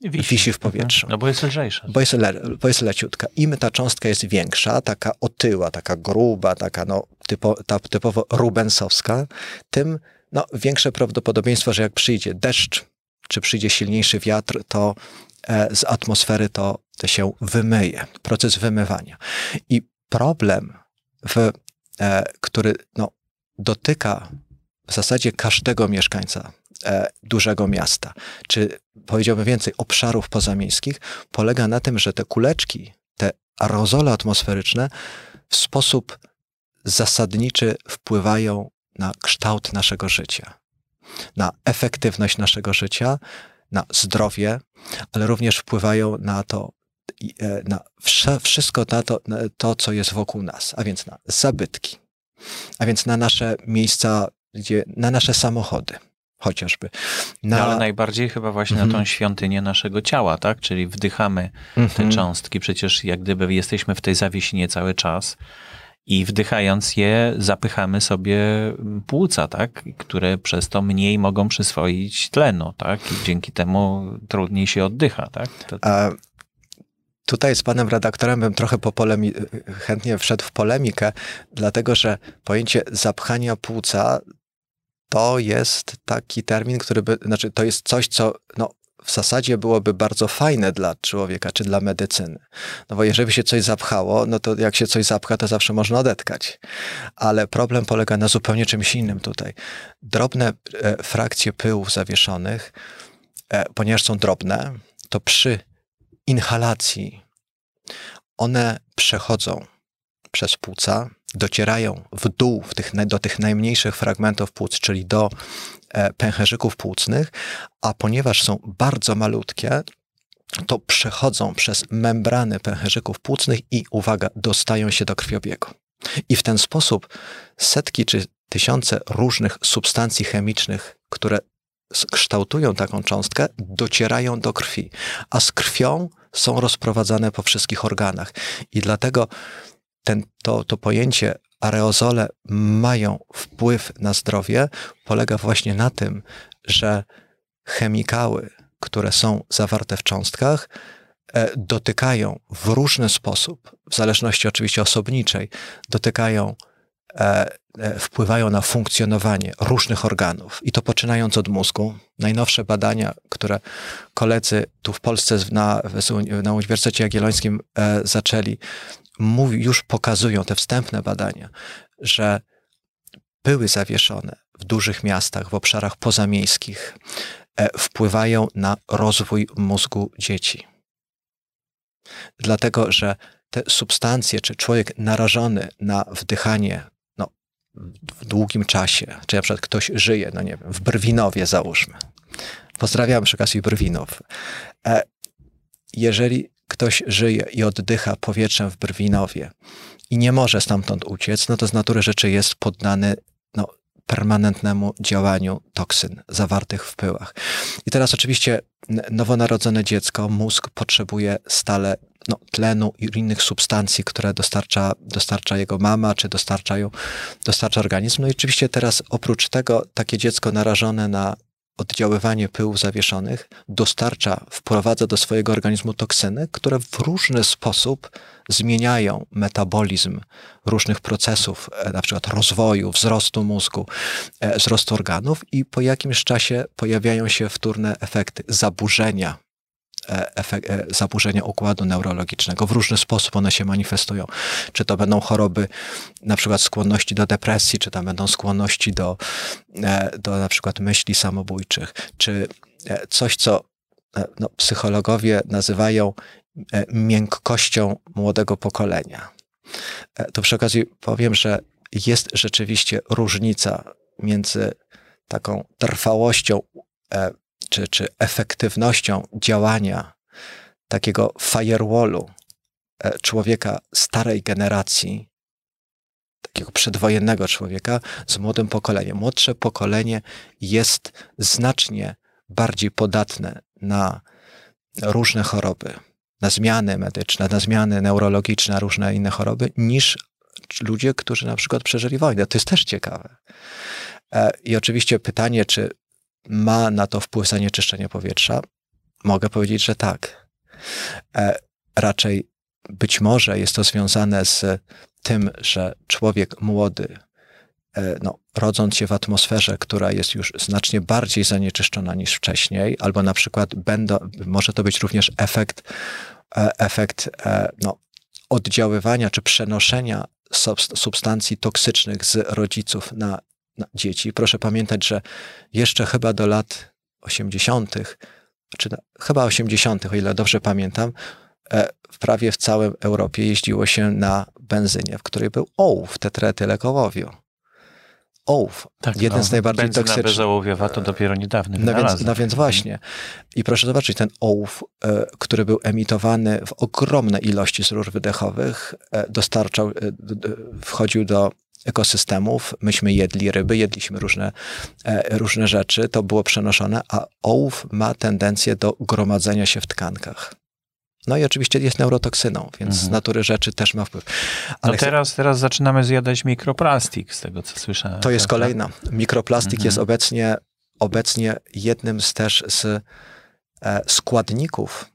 wisi, 0.01 0.29
wisi 0.29 0.53
w 0.53 0.59
powietrzu. 0.59 1.07
No 1.11 1.19
bo 1.19 1.29
jest 1.29 1.43
lżejsza. 1.43 1.87
Bo 1.89 2.01
jest, 2.01 2.13
le, 2.13 2.33
bo 2.61 2.69
jest 2.69 2.83
leciutka. 2.83 3.27
Im 3.37 3.57
ta 3.57 3.71
cząstka 3.71 4.09
jest 4.09 4.27
większa, 4.27 4.81
taka 4.81 5.13
otyła, 5.21 5.71
taka 5.71 5.97
gruba, 5.97 6.55
taka 6.55 6.85
no, 6.85 7.07
typo, 7.27 7.57
ta, 7.67 7.79
typowo 7.79 8.27
rubensowska, 8.31 9.27
tym 9.71 9.99
no, 10.33 10.45
większe 10.53 10.93
prawdopodobieństwo, 10.93 11.73
że 11.73 11.83
jak 11.83 11.93
przyjdzie 11.93 12.35
deszcz, 12.35 12.85
czy 13.29 13.41
przyjdzie 13.41 13.71
silniejszy 13.71 14.19
wiatr, 14.19 14.61
to 14.69 14.95
e, 15.49 15.77
z 15.77 15.85
atmosfery 15.85 16.49
to, 16.49 16.79
to 16.99 17.07
się 17.07 17.33
wymyje. 17.41 18.07
Proces 18.23 18.59
wymywania. 18.59 19.17
I 19.69 19.83
problem, 20.09 20.73
w, 21.29 21.51
e, 22.01 22.25
który 22.41 22.75
no, 22.97 23.16
dotyka 23.59 24.29
w 24.87 24.95
zasadzie 24.95 25.33
każdego 25.33 25.89
mieszkańca 25.89 26.53
e, 26.85 27.11
dużego 27.23 27.69
miasta, 27.69 28.15
czy 28.49 28.79
powiedziałbym 29.07 29.45
więcej, 29.45 29.75
obszarów 29.79 30.29
pozamiejskich, 30.29 31.01
polega 31.31 31.69
na 31.69 31.81
tym, 31.81 31.99
że 31.99 32.13
te 32.13 32.25
kuleczki, 32.25 32.93
te 33.17 33.31
aerozole 33.61 34.13
atmosferyczne 34.13 34.89
w 35.49 35.57
sposób 35.57 36.19
zasadniczy 36.85 37.77
wpływają 37.89 38.71
na 38.99 39.13
kształt 39.23 39.73
naszego 39.73 40.09
życia, 40.09 40.55
na 41.37 41.53
efektywność 41.65 42.39
naszego 42.39 42.75
życia, 42.75 43.19
na 43.73 43.85
zdrowie, 43.93 44.61
ale 45.13 45.27
również 45.27 45.59
wpływają 45.59 46.19
na 46.19 46.43
to, 46.43 46.73
e, 47.41 47.63
na 47.65 47.81
wszystko 48.41 48.85
na 48.91 49.03
to, 49.03 49.21
na 49.27 49.37
to, 49.57 49.75
co 49.75 49.93
jest 49.93 50.13
wokół 50.13 50.43
nas, 50.43 50.75
a 50.77 50.85
więc 50.85 51.07
na 51.07 51.19
zabytki, 51.27 51.97
a 52.79 52.87
więc 52.87 53.07
na 53.07 53.17
nasze 53.17 53.57
miejsca, 53.67 54.29
gdzie, 54.55 54.85
na 54.97 55.11
nasze 55.11 55.35
samochody 55.35 55.95
chociażby. 56.39 56.91
Na... 57.43 57.57
No, 57.57 57.65
ale 57.65 57.77
najbardziej 57.77 58.29
chyba 58.29 58.53
właśnie 58.53 58.77
na 58.77 58.83
tą 58.83 58.87
mhm. 58.87 59.07
świątynię 59.07 59.63
naszego 59.63 60.03
ciała, 60.03 60.39
tak? 60.39 60.61
Czyli 60.61 60.87
wdychamy 60.87 61.51
te 61.75 61.81
mhm. 61.81 62.11
cząstki, 62.11 62.61
przecież 62.61 63.05
jak 63.05 63.23
gdyby 63.23 63.55
jesteśmy 63.55 63.95
w 63.95 64.01
tej 64.01 64.15
zawiesinie 64.15 64.69
cały 64.69 64.95
czas 64.95 65.37
i 66.07 66.25
wdychając 66.25 66.97
je 66.97 67.35
zapychamy 67.39 68.01
sobie 68.01 68.39
płuca, 69.07 69.49
tak? 69.49 69.85
Które 69.97 70.39
przez 70.39 70.69
to 70.69 70.83
mniej 70.83 71.19
mogą 71.19 71.49
przyswoić 71.49 72.31
tlenu, 72.31 72.75
tak? 72.77 73.01
I 73.13 73.25
dzięki 73.25 73.53
temu 73.53 74.13
trudniej 74.29 74.67
się 74.67 74.85
oddycha, 74.85 75.27
tak? 75.27 75.49
To... 75.49 75.79
A 75.83 76.11
Tutaj 77.27 77.57
z 77.57 77.63
panem 77.63 77.89
redaktorem 77.89 78.41
bym 78.41 78.55
trochę 78.55 78.79
po 78.79 78.93
polemi- 78.93 79.33
chętnie 79.81 80.19
wszedł 80.19 80.45
w 80.45 80.53
polemikę, 80.53 81.13
dlatego 81.53 81.95
że 81.95 82.19
pojęcie 82.45 82.83
zapchania 82.93 83.57
płuca 83.57 84.21
to 85.09 85.39
jest 85.39 85.93
taki 86.05 86.43
termin, 86.43 86.79
który 86.79 87.03
by, 87.03 87.19
znaczy 87.25 87.51
to 87.51 87.65
jest 87.65 87.89
coś, 87.89 88.09
co 88.09 88.35
no, 88.57 88.71
w 89.05 89.13
zasadzie 89.13 89.59
byłoby 89.59 89.95
bardzo 89.95 90.29
fajne 90.29 90.73
dla 90.73 90.95
człowieka 91.01 91.53
czy 91.53 91.65
dla 91.65 91.81
medycyny. 91.81 92.39
No 92.91 92.97
bo 92.97 93.05
jeżeli 93.05 93.33
się 93.33 93.45
coś 93.45 93.63
zapchało, 93.63 94.27
no 94.27 94.39
to 94.39 94.55
jak 94.57 94.77
się 94.77 94.87
coś 94.87 95.05
zapcha, 95.05 95.37
to 95.37 95.47
zawsze 95.47 95.73
można 95.73 95.99
odetkać. 95.99 96.59
Ale 97.17 97.47
problem 97.47 97.85
polega 97.85 98.17
na 98.17 98.29
zupełnie 98.29 98.67
czymś 98.67 98.95
innym 98.95 99.21
tutaj. 99.21 99.53
Drobne 100.03 100.53
e, 100.83 101.03
frakcje 101.03 101.53
pyłów 101.53 101.93
zawieszonych, 101.93 102.73
e, 103.49 103.65
ponieważ 103.75 104.03
są 104.03 104.17
drobne, 104.17 104.73
to 105.09 105.21
przy 105.21 105.59
inhalacji 106.27 107.23
one 108.37 108.79
przechodzą 108.97 109.67
przez 110.31 110.57
płuca 110.57 111.11
docierają 111.35 112.03
w 112.13 112.29
dół 112.29 112.63
w 112.63 112.75
tych, 112.75 112.93
do 113.07 113.19
tych 113.19 113.39
najmniejszych 113.39 113.97
fragmentów 113.97 114.53
płuc, 114.53 114.81
czyli 114.81 115.07
do 115.07 115.31
e, 115.91 116.13
pęcherzyków 116.13 116.77
płucnych, 116.77 117.33
a 117.83 117.95
ponieważ 117.95 118.43
są 118.43 118.59
bardzo 118.65 119.15
malutkie, 119.15 119.83
to 120.67 120.79
przechodzą 120.79 121.55
przez 121.55 121.85
membrany 121.91 122.61
pęcherzyków 122.61 123.21
płucnych 123.21 123.61
i, 123.71 123.85
uwaga, 123.91 124.29
dostają 124.37 124.91
się 124.91 125.05
do 125.05 125.17
krwiobiegu. 125.17 125.71
I 126.29 126.37
w 126.37 126.43
ten 126.43 126.59
sposób 126.59 127.09
setki 127.57 128.05
czy 128.05 128.25
tysiące 128.49 129.01
różnych 129.11 129.59
substancji 129.65 130.25
chemicznych, 130.25 130.97
które 131.09 131.39
kształtują 132.13 132.75
taką 132.75 133.03
cząstkę, 133.03 133.47
docierają 133.59 134.41
do 134.41 134.53
krwi, 134.53 134.91
a 135.31 135.41
z 135.41 135.53
krwią 135.53 136.09
są 136.33 136.61
rozprowadzane 136.61 137.33
po 137.33 137.43
wszystkich 137.43 137.85
organach. 137.85 138.33
I 138.73 138.81
dlatego 138.81 139.29
ten, 140.05 140.23
to, 140.43 140.65
to 140.65 140.77
pojęcie 140.77 141.35
areozole 141.61 142.29
mają 142.49 143.19
wpływ 143.35 143.93
na 144.01 144.13
zdrowie, 144.13 144.69
polega 145.05 145.37
właśnie 145.39 145.75
na 145.75 145.91
tym, 145.91 146.23
że 146.65 147.05
chemikały, 147.69 148.51
które 148.81 149.13
są 149.13 149.45
zawarte 149.49 149.97
w 149.97 150.03
cząstkach, 150.03 150.69
e, 151.33 151.51
dotykają 151.57 152.41
w 152.51 152.67
różny 152.69 153.09
sposób, 153.09 153.77
w 153.91 153.95
zależności 153.95 154.49
oczywiście 154.49 154.83
osobniczej, 154.83 155.49
dotykają 155.89 156.55
wpływają 157.99 158.51
na 158.51 158.61
funkcjonowanie 158.61 159.53
różnych 159.61 160.05
organów. 160.05 160.61
I 160.63 160.73
to 160.73 160.83
poczynając 160.83 161.39
od 161.39 161.49
mózgu. 161.49 161.95
Najnowsze 162.19 162.65
badania, 162.65 163.15
które 163.29 163.61
koledzy 164.15 164.65
tu 164.83 164.93
w 164.93 165.01
Polsce 165.01 165.39
na, 165.53 165.83
na 166.43 166.53
Uniwersytecie 166.53 167.05
Jagiellońskim 167.05 167.61
e, 167.79 168.01
zaczęli, 168.05 168.59
już 169.51 169.83
pokazują 169.83 170.45
te 170.45 170.55
wstępne 170.55 171.03
badania, 171.03 171.49
że 171.99 172.41
były 173.45 173.69
zawieszone 173.69 174.37
w 174.59 174.65
dużych 174.65 175.05
miastach, 175.05 175.49
w 175.49 175.55
obszarach 175.55 175.97
pozamiejskich, 175.97 176.99
wpływają 177.79 178.49
na 178.55 178.77
rozwój 178.91 179.49
mózgu 179.57 180.11
dzieci. 180.19 180.67
Dlatego, 182.39 182.93
że 182.93 183.17
te 183.51 183.63
substancje, 183.69 184.41
czy 184.41 184.57
człowiek 184.57 184.99
narażony 184.99 185.69
na 185.81 186.05
wdychanie 186.05 186.85
w 188.21 188.25
długim 188.25 188.65
czasie, 188.65 189.07
czy 189.27 189.37
na 189.37 189.43
przykład 189.43 189.61
ktoś 189.61 189.91
żyje, 189.95 190.31
no 190.35 190.43
nie 190.43 190.57
wiem, 190.57 190.73
w 190.73 190.81
Brwinowie 190.81 191.47
załóżmy. 191.47 191.95
Pozdrawiam 192.79 193.25
przy 193.25 193.37
okazji 193.37 193.63
Brwinów. 193.63 194.23
E, 194.87 195.03
jeżeli 195.97 196.51
ktoś 196.69 197.03
żyje 197.07 197.47
i 197.53 197.63
oddycha 197.63 198.17
powietrzem 198.17 198.71
w 198.71 198.77
Brwinowie 198.77 199.51
i 200.11 200.19
nie 200.19 200.33
może 200.33 200.61
stamtąd 200.61 201.05
uciec, 201.05 201.49
no 201.49 201.57
to 201.57 201.69
z 201.69 201.73
natury 201.73 202.03
rzeczy 202.03 202.31
jest 202.31 202.55
poddany 202.55 203.15
no, 203.55 203.67
permanentnemu 204.07 204.95
działaniu 205.01 205.61
toksyn 205.73 206.23
zawartych 206.29 206.85
w 206.85 206.97
pyłach. 206.97 207.35
I 207.87 207.91
teraz 207.91 208.15
oczywiście 208.15 208.61
nowonarodzone 209.11 209.85
dziecko, 209.85 210.29
mózg 210.29 210.71
potrzebuje 210.71 211.37
stale 211.49 211.97
no, 212.29 212.37
tlenu 212.53 212.93
i 212.99 213.19
innych 213.19 213.43
substancji, 213.43 214.05
które 214.05 214.35
dostarcza, 214.35 214.93
dostarcza 215.01 215.57
jego 215.57 215.79
mama, 215.79 216.15
czy 216.15 216.29
dostarczają, 216.29 216.91
dostarcza 217.45 217.81
organizm. 217.81 218.23
No 218.23 218.29
i 218.29 218.31
oczywiście 218.31 218.69
teraz 218.69 219.03
oprócz 219.11 219.49
tego 219.49 219.87
takie 219.95 220.19
dziecko 220.19 220.53
narażone 220.53 221.09
na 221.09 221.37
oddziaływanie 221.77 222.49
pyłów 222.49 222.79
zawieszonych 222.79 223.49
dostarcza, 223.69 224.45
wprowadza 224.51 225.07
do 225.07 225.17
swojego 225.17 225.53
organizmu 225.53 225.95
toksyny, 225.95 226.49
które 226.53 226.79
w 226.79 226.99
różny 226.99 227.45
sposób 227.45 228.11
zmieniają 228.49 229.27
metabolizm 229.31 230.21
różnych 230.67 231.01
procesów, 231.01 231.71
e, 231.73 231.91
na 231.91 232.03
przykład 232.03 232.27
rozwoju, 232.27 232.91
wzrostu 232.91 233.45
mózgu, 233.45 233.87
e, 234.41 234.59
wzrostu 234.59 234.95
organów 234.95 235.45
i 235.53 235.65
po 235.65 235.81
jakimś 235.81 236.25
czasie 236.25 236.65
pojawiają 236.77 237.29
się 237.29 237.49
wtórne 237.49 237.97
efekty 238.01 238.43
zaburzenia 238.49 239.46
efekt, 240.35 240.71
e, 240.71 240.87
zaburzenia 240.91 241.45
układu 241.45 241.85
neurologicznego. 241.85 242.67
W 242.67 242.73
różny 242.73 242.97
sposób 242.97 243.37
one 243.37 243.51
się 243.51 243.65
manifestują. 243.65 244.27
Czy 244.73 244.85
to 244.85 244.97
będą 244.97 245.21
choroby, 245.21 245.69
na 246.23 246.37
przykład 246.37 246.61
skłonności 246.61 247.15
do 247.15 247.27
depresji, 247.27 247.79
czy 247.79 247.91
to 247.91 248.03
będą 248.03 248.27
skłonności 248.27 248.93
do, 248.93 249.17
e, 249.83 250.19
do 250.19 250.39
na 250.39 250.49
przykład 250.49 250.81
myśli 250.81 251.15
samobójczych, 251.15 251.95
czy 252.17 252.49
coś, 253.11 253.37
co 253.37 253.65
no, 254.41 254.49
psychologowie 254.57 255.41
nazywają 255.47 256.13
miękkością 256.93 257.97
młodego 258.15 258.57
pokolenia. 258.57 259.29
To 260.33 260.43
przy 260.43 260.57
okazji 260.57 260.87
powiem, 261.01 261.35
że 261.35 261.59
jest 262.07 262.29
rzeczywiście 262.33 263.01
różnica 263.11 263.85
między 264.19 264.73
taką 265.29 265.65
trwałością 265.79 266.61
czy, 267.71 267.89
czy 267.89 268.09
efektywnością 268.19 269.23
działania 269.35 270.13
takiego 270.89 271.35
firewallu 271.41 272.31
e, 273.05 273.19
człowieka 273.19 273.79
starej 273.95 274.43
generacji, 274.43 275.29
takiego 276.43 276.73
przedwojennego 276.73 277.49
człowieka 277.49 278.01
z 278.27 278.39
młodym 278.39 278.69
pokoleniem. 278.69 279.17
Młodsze 279.17 279.55
pokolenie 279.55 280.23
jest 280.61 281.13
znacznie 281.39 282.17
bardziej 282.49 282.91
podatne 282.91 283.61
na 283.83 284.21
różne 285.03 285.43
choroby, 285.43 285.95
na 286.41 286.51
zmiany 286.51 286.99
medyczne, 286.99 287.49
na 287.51 287.61
zmiany 287.61 288.03
neurologiczne, 288.03 288.75
na 288.75 288.81
różne 288.81 289.15
inne 289.15 289.31
choroby, 289.31 289.73
niż 289.77 290.17
ludzie, 290.81 291.15
którzy 291.15 291.47
na 291.47 291.57
przykład 291.57 291.83
przeżyli 291.83 292.19
wojnę. 292.19 292.47
To 292.47 292.59
jest 292.59 292.69
też 292.69 292.85
ciekawe. 292.85 293.37
E, 294.33 294.51
I 294.65 294.77
oczywiście 294.77 295.19
pytanie, 295.19 295.65
czy 295.65 295.91
ma 296.49 296.91
na 296.91 297.07
to 297.07 297.21
wpływ 297.21 297.49
zanieczyszczenie 297.49 298.09
powietrza? 298.09 298.61
Mogę 299.25 299.49
powiedzieć, 299.51 299.85
że 299.85 299.95
tak. 299.95 300.47
E, 301.37 301.59
raczej 301.97 302.49
być 302.89 303.21
może 303.21 303.59
jest 303.59 303.75
to 303.75 303.85
związane 303.85 304.45
z 304.45 304.65
tym, 305.23 305.51
że 305.59 305.95
człowiek 306.07 306.61
młody, 306.61 307.19
e, 307.97 308.19
no, 308.23 308.39
rodząc 308.57 308.97
się 308.97 309.07
w 309.07 309.13
atmosferze, 309.13 309.79
która 309.79 310.13
jest 310.13 310.35
już 310.35 310.53
znacznie 310.59 311.01
bardziej 311.01 311.45
zanieczyszczona 311.45 312.15
niż 312.15 312.35
wcześniej, 312.35 312.97
albo 313.01 313.23
na 313.23 313.35
przykład 313.35 313.75
będą, 313.75 314.19
może 314.47 314.73
to 314.73 314.83
być 314.83 314.99
również 314.99 315.33
efekt, 315.37 315.93
e, 316.57 316.71
efekt 316.79 317.31
no, 317.83 317.99
oddziaływania 318.51 319.31
czy 319.31 319.43
przenoszenia 319.43 320.25
substancji 320.95 321.57
toksycznych 321.57 322.25
z 322.25 322.37
rodziców 322.37 323.13
na 323.13 323.39
dzieci. 323.95 324.33
Proszę 324.33 324.59
pamiętać, 324.59 325.07
że 325.07 325.21
jeszcze 325.73 326.07
chyba 326.07 326.33
do 326.33 326.47
lat 326.47 326.93
80., 327.21 327.95
czy 328.79 328.89
chyba 329.21 329.45
80., 329.45 330.07
o 330.13 330.15
ile 330.17 330.35
dobrze 330.35 330.61
pamiętam, 330.61 331.13
e, 331.73 331.89
prawie 332.19 332.53
w 332.53 332.57
całej 332.57 332.91
Europie 333.01 333.47
jeździło 333.47 333.87
się 333.87 334.11
na 334.11 334.47
benzynie, 334.61 335.19
w 335.19 335.23
której 335.23 335.51
był 335.51 335.67
ołów, 335.77 336.19
tetretylekołowiu. 336.19 337.31
Ołów, 338.47 338.87
tak, 339.01 339.23
jeden 339.23 339.39
no, 339.39 339.45
z 339.45 339.53
najbardziej 339.53 339.91
toksycznych. 339.91 340.27
bezołowiowa 340.27 340.89
to 340.89 341.01
dopiero 341.01 341.35
niedawny 341.35 341.79
no 341.79 341.95
więc, 341.95 342.21
no 342.21 342.35
więc 342.35 342.55
właśnie. 342.55 342.99
I 343.57 343.65
proszę 343.65 343.87
zobaczyć, 343.87 344.17
ten 344.17 344.29
ołów, 344.41 344.85
e, 345.05 345.27
który 345.39 345.65
był 345.65 345.81
emitowany 345.83 346.61
w 346.67 346.73
ogromne 346.73 347.39
ilości 347.39 347.85
z 347.85 347.93
rur 347.93 348.11
wydechowych, 348.11 348.95
e, 349.13 349.31
dostarczał, 349.31 349.93
wchodził 350.85 351.25
do 351.25 351.51
ekosystemów. 351.87 352.75
Myśmy 352.81 353.13
jedli 353.13 353.51
ryby, 353.51 353.77
jedliśmy 353.77 354.19
różne, 354.19 354.53
e, 355.05 355.39
różne 355.39 355.69
rzeczy, 355.69 356.09
to 356.09 356.23
było 356.23 356.43
przenoszone, 356.43 357.01
a 357.09 357.27
ołów 357.43 357.87
ma 357.93 358.15
tendencję 358.15 358.77
do 358.77 358.97
gromadzenia 359.01 359.67
się 359.67 359.81
w 359.81 359.87
tkankach. 359.87 360.55
No 361.27 361.37
i 361.37 361.45
oczywiście 361.45 361.79
jest 361.79 361.99
neurotoksyną, 361.99 362.71
więc 362.81 362.95
mhm. 362.95 363.09
z 363.09 363.09
natury 363.09 363.45
rzeczy 363.45 363.73
też 363.73 363.95
ma 363.95 364.05
wpływ. 364.05 364.25
Ale 364.83 364.93
no 364.93 364.99
teraz, 364.99 365.35
teraz 365.35 365.59
zaczynamy 365.59 366.05
zjadać 366.05 366.45
mikroplastik, 366.45 367.35
z 367.35 367.41
tego 367.41 367.63
co 367.63 367.81
słyszałem. 367.81 368.21
To 368.21 368.31
jest 368.31 368.47
kolejna. 368.47 368.89
Mikroplastik 369.11 369.75
mhm. 369.75 369.85
jest 369.85 369.99
obecnie, 369.99 370.57
obecnie 371.01 371.57
jednym 371.75 372.21
z 372.21 372.35
też 372.35 372.65
z 372.69 373.03
e, 373.83 374.01
składników 374.07 375.11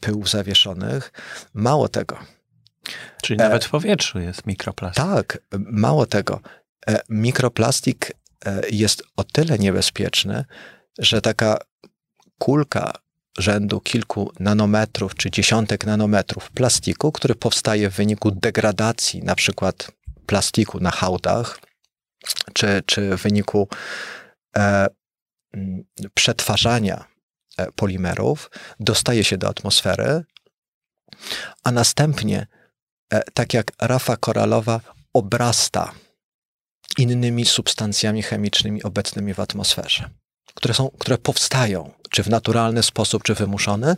pyłów 0.00 0.30
zawieszonych. 0.30 1.12
Mało 1.54 1.88
tego, 1.88 2.18
Czyli 3.22 3.38
nawet 3.38 3.64
w 3.64 3.70
powietrzu 3.70 4.20
jest 4.20 4.46
mikroplastik. 4.46 5.04
Tak, 5.04 5.38
mało 5.58 6.06
tego. 6.06 6.40
E, 6.88 7.00
mikroplastik 7.08 8.12
e, 8.44 8.62
jest 8.70 9.02
o 9.16 9.24
tyle 9.24 9.58
niebezpieczny, 9.58 10.44
że 10.98 11.20
taka 11.20 11.58
kulka 12.38 12.92
rzędu 13.38 13.80
kilku 13.80 14.32
nanometrów 14.40 15.14
czy 15.14 15.30
dziesiątek 15.30 15.86
nanometrów 15.86 16.50
plastiku, 16.50 17.12
który 17.12 17.34
powstaje 17.34 17.90
w 17.90 17.94
wyniku 17.94 18.30
degradacji 18.30 19.22
na 19.22 19.34
przykład 19.34 19.92
plastiku 20.26 20.80
na 20.80 20.90
hałdach, 20.90 21.60
czy, 22.52 22.82
czy 22.86 23.16
w 23.16 23.22
wyniku 23.22 23.68
e, 24.56 24.86
przetwarzania 26.14 27.04
e, 27.58 27.72
polimerów, 27.72 28.50
dostaje 28.80 29.24
się 29.24 29.38
do 29.38 29.48
atmosfery, 29.48 30.24
a 31.64 31.72
następnie 31.72 32.46
E, 32.46 32.61
tak 33.34 33.54
jak 33.54 33.72
rafa 33.80 34.16
koralowa, 34.16 34.80
obrasta 35.14 35.92
innymi 36.98 37.44
substancjami 37.44 38.22
chemicznymi 38.22 38.82
obecnymi 38.82 39.34
w 39.34 39.40
atmosferze, 39.40 40.10
które, 40.54 40.74
są, 40.74 40.90
które 40.98 41.18
powstają, 41.18 41.90
czy 42.10 42.22
w 42.22 42.28
naturalny 42.28 42.82
sposób, 42.82 43.22
czy 43.22 43.34
wymuszony. 43.34 43.96